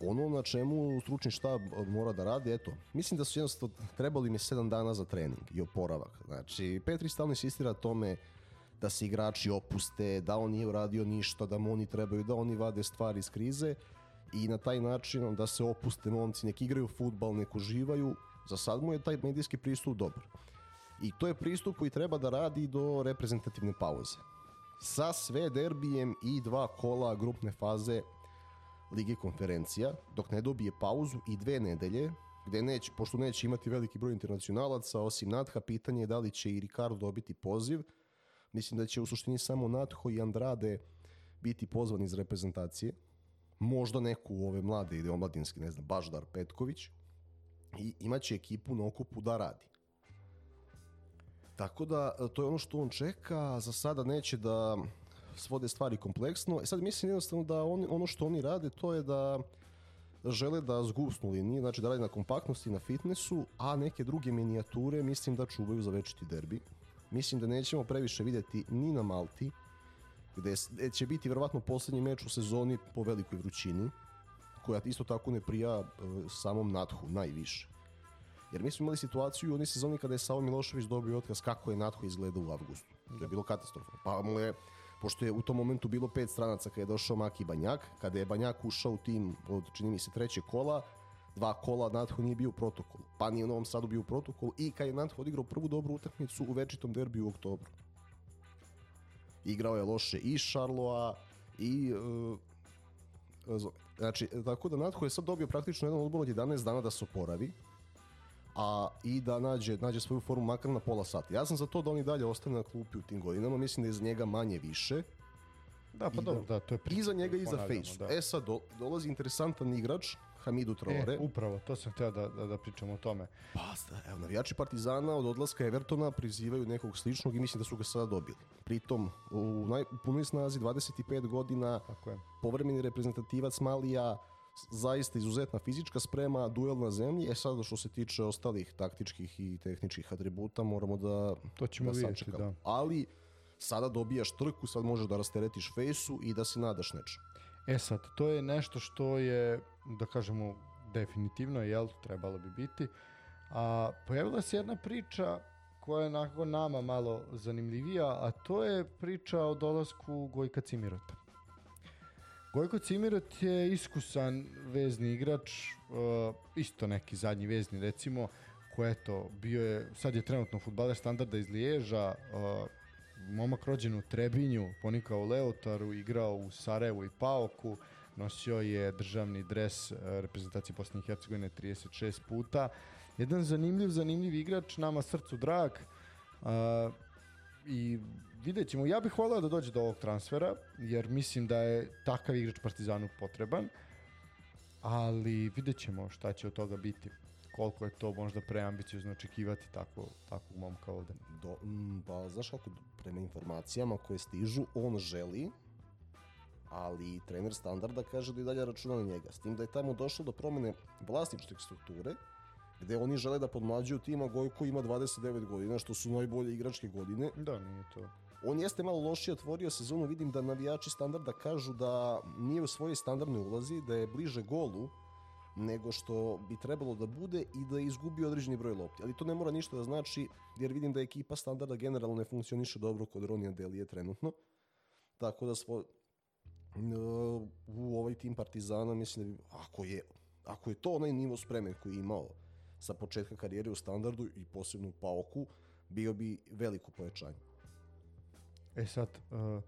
Ono 0.01 0.29
na 0.29 0.43
čemu 0.43 1.01
stručni 1.01 1.31
štab 1.31 1.61
mora 1.87 2.13
da 2.13 2.25
radi, 2.25 2.53
eto, 2.53 2.73
mislim 2.93 3.19
da 3.19 3.25
su 3.25 3.39
jednostavno 3.39 3.75
trebali 3.97 4.31
mi 4.31 4.39
7 4.39 4.69
dana 4.69 4.95
za 4.95 5.05
trening 5.05 5.43
i 5.55 5.61
oporavak. 5.61 6.11
Znači, 6.27 6.81
Petri 6.87 7.09
stalno 7.09 7.33
insistira 7.33 7.75
tome 7.75 8.17
da 8.85 8.91
se 8.91 9.07
igrači 9.07 9.51
opuste, 9.51 10.21
da 10.21 10.37
on 10.37 10.51
nije 10.51 10.67
uradio 10.69 11.05
ništa, 11.05 11.47
da 11.47 11.59
mu 11.59 11.73
oni 11.73 11.87
trebaju, 11.87 12.25
da 12.25 12.35
oni 12.35 12.57
vade 12.57 12.83
stvari 12.83 13.19
iz 13.19 13.31
krize 13.31 13.75
i 14.33 14.49
na 14.49 14.59
taj 14.59 14.81
način 14.81 15.35
da 15.35 15.47
se 15.47 15.65
opuste 15.65 16.11
momci, 16.11 16.47
nek 16.47 16.63
igraju 16.63 16.89
futbal, 16.89 17.33
nek 17.37 17.55
uživaju. 17.55 18.15
Za 18.51 18.57
sad 18.57 18.83
mu 18.83 18.93
je 18.93 19.03
taj 19.03 19.17
medijski 19.23 19.57
pristup 19.57 19.97
dobar. 19.97 20.27
I 21.03 21.13
to 21.19 21.27
je 21.27 21.35
pristup 21.35 21.79
koji 21.79 21.91
treba 21.91 22.19
da 22.19 22.31
radi 22.31 22.67
do 22.67 23.03
reprezentativne 23.03 23.73
pauze. 23.81 24.19
Sa 24.81 25.13
sve 25.13 25.49
derbijem 25.51 26.15
i 26.23 26.41
dva 26.41 26.67
kola 26.69 27.15
grupne 27.15 27.53
faze 27.53 28.03
Lige 28.93 29.15
konferencija, 29.15 29.95
dok 30.17 30.31
ne 30.31 30.41
dobije 30.41 30.73
pauzu 30.81 31.19
i 31.29 31.37
dve 31.37 31.61
nedelje, 31.61 32.13
gde 32.47 32.63
neće, 32.63 32.93
pošto 32.97 33.19
neće 33.19 33.47
imati 33.47 33.71
veliki 33.71 33.99
broj 33.99 34.13
internacionalaca, 34.13 35.01
osim 35.01 35.29
Natha, 35.29 35.61
pitanje 35.61 36.03
je 36.03 36.07
da 36.07 36.19
li 36.19 36.31
će 36.31 36.53
i 36.53 36.61
Ricardo 36.61 36.97
dobiti 36.97 37.35
poziv. 37.35 37.83
Mislim 38.55 38.79
da 38.79 38.87
će 38.87 39.01
u 39.01 39.07
suštini 39.07 39.39
samo 39.39 39.69
Natho 39.69 40.11
i 40.11 40.21
Andrade 40.21 40.79
biti 41.43 41.67
pozvani 41.67 42.05
iz 42.05 42.15
reprezentacije. 42.15 42.93
Možda 43.59 44.01
neku 44.01 44.47
ove 44.47 44.63
mlade 44.63 44.99
ili 44.99 45.09
omladinski, 45.09 45.61
ne 45.61 45.71
znam, 45.71 45.87
Baždar 45.87 46.25
Petković. 46.33 46.89
I 47.79 47.95
imaće 48.01 48.35
ekipu 48.35 48.75
na 48.75 48.87
okupu 48.87 49.21
da 49.21 49.37
radi. 49.37 49.65
Tako 51.57 51.85
da, 51.85 52.15
e, 52.21 52.29
to 52.29 52.43
je 52.43 52.49
ono 52.49 52.59
što 52.59 52.81
on 52.81 52.89
čeka, 52.89 53.61
za 53.61 53.73
sada 53.73 54.05
neće 54.05 54.37
da 54.37 54.77
svode 55.37 55.69
stvari 55.69 55.97
kompleksno. 55.97 56.61
E 56.63 56.67
sad 56.67 56.83
mislim 56.83 57.11
jednostavno 57.11 57.45
da 57.45 57.63
oni, 57.63 57.87
ono 57.91 58.07
što 58.07 58.27
oni 58.27 58.41
rade 58.41 58.71
to 58.71 58.95
je 58.95 59.03
da 59.03 59.39
žele 60.25 60.61
da 60.61 60.83
zgusnu 60.83 61.31
linije, 61.31 61.61
znači 61.61 61.81
da 61.81 61.89
rade 61.89 62.01
na 62.01 62.09
kompaktnosti, 62.09 62.71
na 62.71 62.79
fitnessu, 62.79 63.45
a 63.59 63.77
neke 63.77 64.05
druge 64.05 64.33
minijature 64.33 65.03
mislim 65.03 65.37
da 65.37 65.47
čuvaju 65.47 65.83
za 65.83 65.91
večiti 65.91 66.25
derbi. 66.31 66.61
Mislim 67.15 67.41
da 67.41 67.47
nećemo 67.47 67.85
previše 67.85 68.25
videti 68.25 68.65
ni 68.69 68.93
na 68.93 69.03
Malti, 69.03 69.51
gde 70.37 70.91
će 70.91 71.07
biti 71.07 71.29
verovatno 71.29 71.61
poslednji 71.61 72.01
meč 72.01 72.27
u 72.27 72.29
sezoni 72.29 72.79
po 72.95 73.03
velikoj 73.03 73.39
vrućini, 73.39 73.91
koja 74.67 74.81
isto 74.85 75.05
tako 75.05 75.31
ne 75.31 75.41
prija 75.41 75.81
e, 75.81 75.85
samom 76.29 76.73
Nathu 76.73 77.09
najviše. 77.09 77.69
Jer 78.53 78.63
mi 78.63 78.71
smo 78.71 78.85
imali 78.85 78.97
situaciju 78.97 79.51
u 79.51 79.55
onoj 79.55 79.67
sezoni 79.67 79.99
kada 79.99 80.15
je 80.15 80.19
Savo 80.19 80.41
Milošević 80.41 80.87
dobio 80.87 81.19
otkaz 81.19 81.41
kako 81.41 81.71
je 81.71 81.77
Natho 81.77 82.07
izgledao 82.07 82.43
u 82.43 82.51
avgustu. 82.51 82.95
To 83.19 83.25
je 83.25 83.29
bilo 83.29 83.43
katastrofa. 83.43 83.93
Pa 84.05 84.23
mu 84.23 84.41
je, 84.41 84.53
pošto 85.03 85.25
je 85.25 85.33
u 85.33 85.43
tom 85.43 85.57
momentu 85.57 85.89
bilo 85.89 86.09
pet 86.09 86.31
stranaca 86.31 86.71
kada 86.71 86.81
je 86.81 86.87
došao 86.87 87.17
Maki 87.17 87.45
Banjak, 87.45 87.81
kada 88.01 88.19
je 88.19 88.27
Banjak 88.27 88.65
ušao 88.65 88.93
u 88.93 88.97
tim 88.97 89.37
od, 89.49 89.71
čini 89.73 89.91
mi 89.91 89.99
se, 89.99 90.11
treće 90.15 90.41
kola, 90.41 90.83
dva 91.37 91.55
kola 91.55 91.89
Natho 91.89 92.23
nije 92.23 92.35
bio 92.35 92.49
u 92.49 92.53
protokolu. 92.53 93.05
Pa 93.19 93.31
nije 93.31 93.45
u 93.45 93.49
Novom 93.49 93.65
Sadu 93.65 93.87
bio 93.87 94.01
u 94.01 94.05
protokolu 94.05 94.53
i 94.59 94.71
kad 94.71 94.87
je 94.87 94.93
Natho 94.93 95.23
odigrao 95.23 95.45
prvu 95.45 95.69
dobru 95.69 95.95
utakmicu 95.95 96.45
u 96.49 96.53
večitom 96.53 96.93
derbiju 96.93 97.27
u 97.27 97.29
oktobru. 97.29 97.71
Igrao 99.45 99.77
je 99.77 99.83
loše 99.83 100.19
i 100.19 100.39
Šarloa 100.39 101.15
i 101.59 101.93
e, 101.93 102.55
Znači, 103.99 104.29
tako 104.45 104.69
da 104.69 104.77
Natho 104.77 105.07
je 105.07 105.11
sad 105.11 105.25
dobio 105.25 105.47
praktično 105.47 105.89
jedan 105.89 106.01
odbor 106.01 106.21
od 106.21 106.29
11 106.29 106.65
dana 106.65 106.81
da 106.81 106.91
se 106.91 107.05
oporavi, 107.05 107.53
a 108.55 108.89
i 109.05 109.21
da 109.21 109.39
nađe, 109.39 109.77
nađe 109.77 110.01
svoju 110.01 110.21
formu 110.21 110.45
makar 110.45 110.71
na 110.71 110.81
pola 110.81 111.05
sata. 111.05 111.35
Ja 111.35 111.47
sam 111.47 111.57
za 111.57 111.67
to 111.67 111.83
da 111.83 111.91
on 111.91 111.99
i 111.99 112.03
dalje 112.03 112.25
ostane 112.25 112.57
na 112.57 112.63
klupi 112.63 112.99
u 112.99 113.03
tim 113.03 113.21
godinama, 113.21 113.57
mislim 113.57 113.83
da 113.83 113.89
je 113.89 113.93
za 113.93 114.05
njega 114.05 114.25
manje 114.25 114.59
više. 114.59 115.03
Da, 115.93 116.11
pa 116.11 116.21
dobro, 116.21 116.43
da, 116.49 116.61
to 116.61 116.75
je 116.75 116.79
I 116.91 117.03
za 117.03 117.13
njega 117.13 117.37
i 117.37 117.45
za 117.45 117.67
Fejsu. 117.67 117.99
da. 117.99 118.09
E 118.11 118.23
sad 118.23 118.45
do, 118.45 118.61
dolazi 118.79 119.09
interesantan 119.09 119.75
igrač, 119.75 120.17
Hamidu 120.45 120.75
Traore. 120.75 121.15
E, 121.15 121.19
upravo, 121.21 121.59
to 121.59 121.77
sam 121.77 121.93
htio 121.93 122.11
da, 122.11 122.29
da, 122.29 122.47
da 122.47 122.59
pričam 122.59 122.91
o 122.91 122.97
tome. 122.97 123.27
Pa, 123.55 123.61
evo, 124.09 124.19
navijači 124.19 124.55
Partizana 124.55 125.13
od 125.13 125.27
odlaska 125.27 125.67
Evertona 125.67 126.11
prizivaju 126.11 126.67
nekog 126.67 126.99
sličnog 126.99 127.37
i 127.37 127.41
mislim 127.41 127.59
da 127.59 127.65
su 127.65 127.77
ga 127.77 127.85
sada 127.85 128.07
dobili. 128.07 128.39
Pritom, 128.65 129.11
u, 129.31 129.67
naj, 129.69 129.83
u 129.83 129.97
punoj 130.05 130.25
snazi 130.25 130.61
25 130.61 131.27
godina, 131.27 131.79
Tako 131.87 132.11
je. 132.11 132.19
povremeni 132.43 132.83
reprezentativac 132.83 133.61
Malija, 133.61 134.19
zaista 134.71 135.19
izuzetna 135.19 135.59
fizička 135.59 136.01
sprema, 136.01 136.49
duel 136.49 136.79
na 136.79 136.91
zemlji. 136.91 137.29
E 137.31 137.35
sad, 137.35 137.65
što 137.65 137.77
se 137.77 137.89
tiče 137.89 138.25
ostalih 138.25 138.75
taktičkih 138.77 139.41
i 139.41 139.59
tehničkih 139.59 140.13
atributa, 140.13 140.63
moramo 140.63 140.97
da, 140.97 141.35
To 141.55 141.67
ćemo 141.67 141.93
da 141.93 141.99
vidjeti, 141.99 142.19
sačekamo. 142.19 142.39
da. 142.45 142.55
Ali, 142.63 143.07
sada 143.59 143.89
dobijaš 143.89 144.37
trku, 144.37 144.67
sad 144.67 144.85
možeš 144.85 145.07
da 145.07 145.17
rasteretiš 145.17 145.73
fejsu 145.75 146.19
i 146.23 146.35
da 146.35 146.45
se 146.45 146.61
nadaš 146.61 146.93
nečem. 146.93 147.23
E 147.67 147.79
sad, 147.79 148.01
to 148.17 148.29
je 148.29 148.43
nešto 148.43 148.79
što 148.79 149.19
je, 149.19 149.61
da 149.99 150.07
kažemo, 150.07 150.55
definitivno, 150.95 151.63
jel, 151.63 151.89
trebalo 152.03 152.39
bi 152.39 152.51
biti. 152.57 152.87
A 153.51 153.91
pojavila 154.07 154.43
se 154.43 154.57
jedna 154.57 154.77
priča 154.77 155.41
koja 155.81 156.01
je 156.01 156.07
onako 156.07 156.45
nama 156.45 156.81
malo 156.81 157.23
zanimljivija, 157.33 158.07
a 158.07 158.31
to 158.31 158.65
je 158.65 158.85
priča 158.85 159.41
o 159.41 159.55
dolasku 159.55 160.27
Gojka 160.27 160.61
Cimirota. 160.61 161.15
Gojko 162.55 162.79
Cimirot 162.79 163.43
je 163.43 163.73
iskusan 163.73 164.47
vezni 164.67 165.13
igrač, 165.13 165.51
uh, 165.51 166.35
isto 166.57 166.87
neki 166.87 167.17
zadnji 167.17 167.47
vezni 167.47 167.81
recimo, 167.81 168.29
ko 168.77 168.87
eto, 168.87 169.31
bio 169.33 169.63
je, 169.67 169.91
sad 169.95 170.15
je 170.15 170.25
trenutno 170.25 170.59
futbaler 170.59 170.97
standarda 170.97 171.39
iz 171.39 171.49
Liježa, 171.49 172.15
uh, 172.33 172.69
momak 173.29 173.65
rođen 173.65 173.95
u 173.95 174.03
Trebinju, 174.03 174.75
ponikao 174.83 175.19
u 175.19 175.25
Leotaru, 175.25 175.93
igrao 175.93 176.35
u 176.35 176.51
Sarajevu 176.51 177.05
i 177.05 177.11
Paoku, 177.19 177.77
nosio 178.17 178.61
je 178.61 178.93
državni 178.93 179.43
dres 179.43 179.91
uh, 179.91 179.99
reprezentacije 180.03 180.75
Bosne 180.77 181.01
i 181.01 181.07
Hercegovine 181.07 181.51
36 181.51 182.21
puta. 182.29 182.69
Jedan 183.19 183.43
zanimljiv, 183.43 183.89
zanimljiv 183.89 184.35
igrač, 184.35 184.77
nama 184.77 185.03
srcu 185.03 185.37
drag. 185.37 185.71
Uh, 186.43 186.49
i 187.67 187.99
vidjet 188.45 188.69
ćemo. 188.69 188.87
Ja 188.87 189.01
bih 189.01 189.19
voleo 189.19 189.41
da 189.41 189.49
dođe 189.49 189.73
do 189.73 189.81
ovog 189.81 189.97
transfera, 189.99 190.55
jer 190.79 191.09
mislim 191.09 191.47
da 191.47 191.57
je 191.57 191.91
takav 192.05 192.37
igrač 192.37 192.59
Partizanu 192.63 193.09
potreban, 193.21 193.69
ali 194.83 195.49
vidjet 195.57 195.77
ćemo 195.77 196.11
šta 196.11 196.33
će 196.33 196.47
od 196.47 196.53
toga 196.53 196.77
biti. 196.77 197.11
Koliko 197.57 197.85
je 197.85 197.91
to 197.99 198.13
možda 198.15 198.41
preambiciozno 198.41 199.13
očekivati 199.13 199.69
tako, 199.73 200.07
takvog 200.29 200.59
momka 200.59 200.93
ovde. 200.93 201.15
Do, 201.43 201.57
mm, 201.63 202.03
pa, 202.07 202.29
znaš 202.29 202.51
kako, 202.51 202.71
prema 203.03 203.21
informacijama 203.21 203.97
koje 204.07 204.19
stižu, 204.19 204.67
on 204.75 204.99
želi, 204.99 205.51
ali 206.71 207.21
trener 207.27 207.55
standarda 207.55 208.03
kaže 208.03 208.33
da 208.33 208.41
i 208.41 208.45
dalje 208.45 208.65
računa 208.65 208.97
na 208.97 209.03
njega. 209.03 209.33
S 209.33 209.39
tim 209.39 209.57
da 209.57 209.63
je 209.63 209.73
tamo 209.73 209.95
došlo 209.95 210.25
do 210.25 210.33
promene 210.33 210.75
vlasničke 211.01 211.55
strukture, 211.59 212.15
gde 212.81 212.97
oni 212.97 213.17
žele 213.17 213.39
da 213.39 213.49
podmlađuju 213.49 213.99
tima 213.99 214.27
Gojko 214.29 214.65
ima 214.65 214.83
29 214.83 215.47
godina, 215.47 215.79
što 215.79 215.95
su 215.95 216.11
najbolje 216.11 216.55
igračke 216.55 216.89
godine. 216.89 217.31
Da, 217.37 217.59
nije 217.59 217.85
to. 217.95 218.01
On 218.47 218.61
jeste 218.61 218.83
malo 218.83 219.01
lošije 219.01 219.33
otvorio 219.33 219.71
sezonu, 219.71 220.05
vidim 220.05 220.31
da 220.31 220.43
navijači 220.43 220.91
standarda 220.91 221.33
kažu 221.33 221.73
da 221.73 222.21
nije 222.39 222.63
u 222.63 222.67
svojoj 222.67 222.97
standardnoj 222.97 223.41
ulazi, 223.41 223.83
da 223.87 223.95
je 223.95 224.07
bliže 224.07 224.43
golu 224.43 224.89
nego 225.57 225.93
što 225.93 226.47
bi 226.49 226.57
trebalo 226.63 226.95
da 226.95 227.07
bude 227.07 227.41
i 227.41 227.65
da 227.71 227.79
je 227.79 227.87
izgubio 227.87 228.27
određeni 228.27 228.57
broj 228.57 228.75
lopti. 228.75 229.03
Ali 229.03 229.17
to 229.17 229.25
ne 229.25 229.35
mora 229.35 229.51
ništa 229.51 229.77
da 229.77 229.85
znači, 229.85 230.29
jer 230.61 230.73
vidim 230.73 230.93
da 230.93 231.01
ekipa 231.01 231.37
standarda 231.37 231.77
generalno 231.77 232.17
ne 232.17 232.25
funkcioniše 232.25 232.79
dobro 232.79 233.07
kod 233.07 233.25
Ronija 233.25 233.51
Delije 233.51 233.87
trenutno. 233.87 234.33
Tako 235.19 235.47
da 235.47 235.55
svo, 235.55 235.85
u 237.67 237.99
ovaj 237.99 238.15
tim 238.15 238.35
Partizana 238.35 238.95
mislim 238.95 239.25
da 239.25 239.33
bi, 239.33 239.43
ako 239.51 239.85
je, 239.85 240.03
ako 240.45 240.71
je 240.71 240.75
to 240.75 240.93
onaj 240.93 241.13
nivo 241.13 241.37
spreme 241.37 241.75
koji 241.83 241.95
je 241.95 242.01
imao 242.01 242.29
sa 242.79 242.95
početka 242.95 243.37
karijere 243.37 243.71
u 243.71 243.75
standardu 243.75 244.29
i 244.37 244.45
posebno 244.45 244.89
u 244.89 244.93
Paoku, 244.93 245.47
bio 245.89 246.13
bi 246.13 246.39
veliko 246.51 246.91
pojačanje. 246.91 247.39
E 248.77 248.87
sad, 248.87 249.09
uh, 249.31 249.63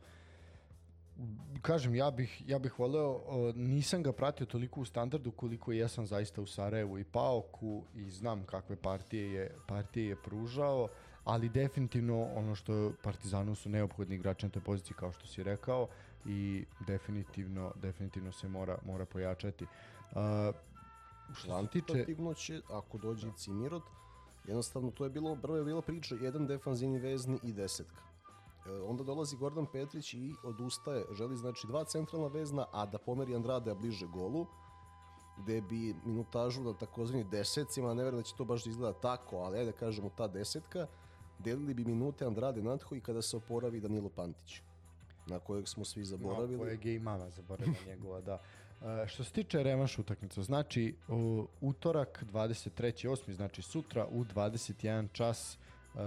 kažem, 1.62 1.94
ja 1.94 2.10
bih, 2.10 2.42
ja 2.46 2.58
bih 2.58 2.78
voleo, 2.78 3.20
nisam 3.54 4.02
ga 4.02 4.12
pratio 4.12 4.46
toliko 4.46 4.80
u 4.80 4.84
standardu 4.84 5.30
koliko 5.30 5.72
jesam 5.72 6.06
zaista 6.06 6.42
u 6.42 6.46
Sarajevu 6.46 6.98
i 6.98 7.04
Paoku 7.04 7.82
i 7.94 8.10
znam 8.10 8.44
kakve 8.44 8.76
partije 8.76 9.32
je, 9.32 9.54
partije 9.66 10.08
je 10.08 10.16
pružao, 10.16 10.88
ali 11.24 11.48
definitivno 11.48 12.28
ono 12.34 12.54
što 12.54 12.92
Partizanu 13.02 13.54
su 13.54 13.68
neophodni 13.68 14.14
igrači 14.14 14.46
na 14.46 14.50
toj 14.50 14.62
poziciji 14.62 14.96
kao 14.96 15.12
što 15.12 15.26
si 15.26 15.42
rekao 15.42 15.88
i 16.26 16.64
definitivno, 16.86 17.72
definitivno 17.82 18.32
se 18.32 18.48
mora, 18.48 18.78
mora 18.86 19.04
pojačati. 19.04 19.64
Uh, 19.64 20.18
što 21.34 21.62
se 21.62 21.68
tiče... 21.68 22.06
Će, 22.36 22.60
ako 22.70 22.98
dođe 22.98 23.28
i 23.28 23.32
Cimirot, 23.36 23.82
jednostavno 24.46 24.90
to 24.90 25.04
je 25.04 25.10
bilo, 25.10 25.36
prvo 25.36 25.56
je 25.58 25.64
bila 25.64 25.82
priča, 25.82 26.14
jedan 26.14 26.46
defanzivni 26.46 26.98
vezni 26.98 27.38
i 27.42 27.52
desetka. 27.52 28.02
E, 28.68 28.82
onda 28.82 29.04
dolazi 29.04 29.36
Gordon 29.36 29.66
Petrić 29.66 30.14
i 30.14 30.34
odustaje, 30.44 31.04
želi 31.12 31.36
znači 31.36 31.66
dva 31.66 31.84
centralna 31.84 32.26
vezna, 32.26 32.66
a 32.72 32.86
da 32.86 32.98
pomeri 32.98 33.34
Andrade 33.34 33.74
bliže 33.74 34.06
golu, 34.06 34.46
gde 35.38 35.60
bi 35.60 35.94
minutažu 36.04 36.62
na 36.62 36.72
takozvani 36.72 37.24
desecima, 37.24 37.94
ne 37.94 38.04
verujem 38.04 38.22
da 38.22 38.26
će 38.26 38.34
to 38.36 38.44
baš 38.44 38.64
da 38.64 38.70
izgleda 38.70 38.98
tako, 39.00 39.36
ali 39.36 39.58
ajde 39.58 39.72
da 39.72 39.78
kažemo 39.78 40.10
ta 40.16 40.28
desetka, 40.28 40.86
delili 41.38 41.74
bi 41.74 41.84
minute 41.84 42.24
Andrade 42.24 42.62
Natho 42.62 42.94
i 42.94 43.00
kada 43.00 43.22
se 43.22 43.36
oporavi 43.36 43.80
Danilo 43.80 44.08
Pantić 44.08 44.62
na 45.26 45.38
kojeg 45.38 45.68
smo 45.68 45.84
svi 45.84 46.04
zaboravili. 46.04 46.52
Na 46.52 46.58
kojeg 46.58 46.84
je 46.84 46.94
i 46.94 46.98
mama 46.98 47.30
zaboravila 47.30 47.76
njegova, 47.86 48.20
da. 48.20 48.34
Uh, 48.80 49.06
što 49.06 49.24
se 49.24 49.32
tiče 49.32 49.62
revanš 49.62 49.98
utakmica, 49.98 50.42
znači 50.42 50.94
u 51.08 51.46
utorak 51.60 52.24
23.8. 52.32 53.32
znači 53.32 53.62
sutra 53.62 54.06
u 54.06 54.24
21 54.24 55.08
čas 55.12 55.58
uh, 55.94 56.00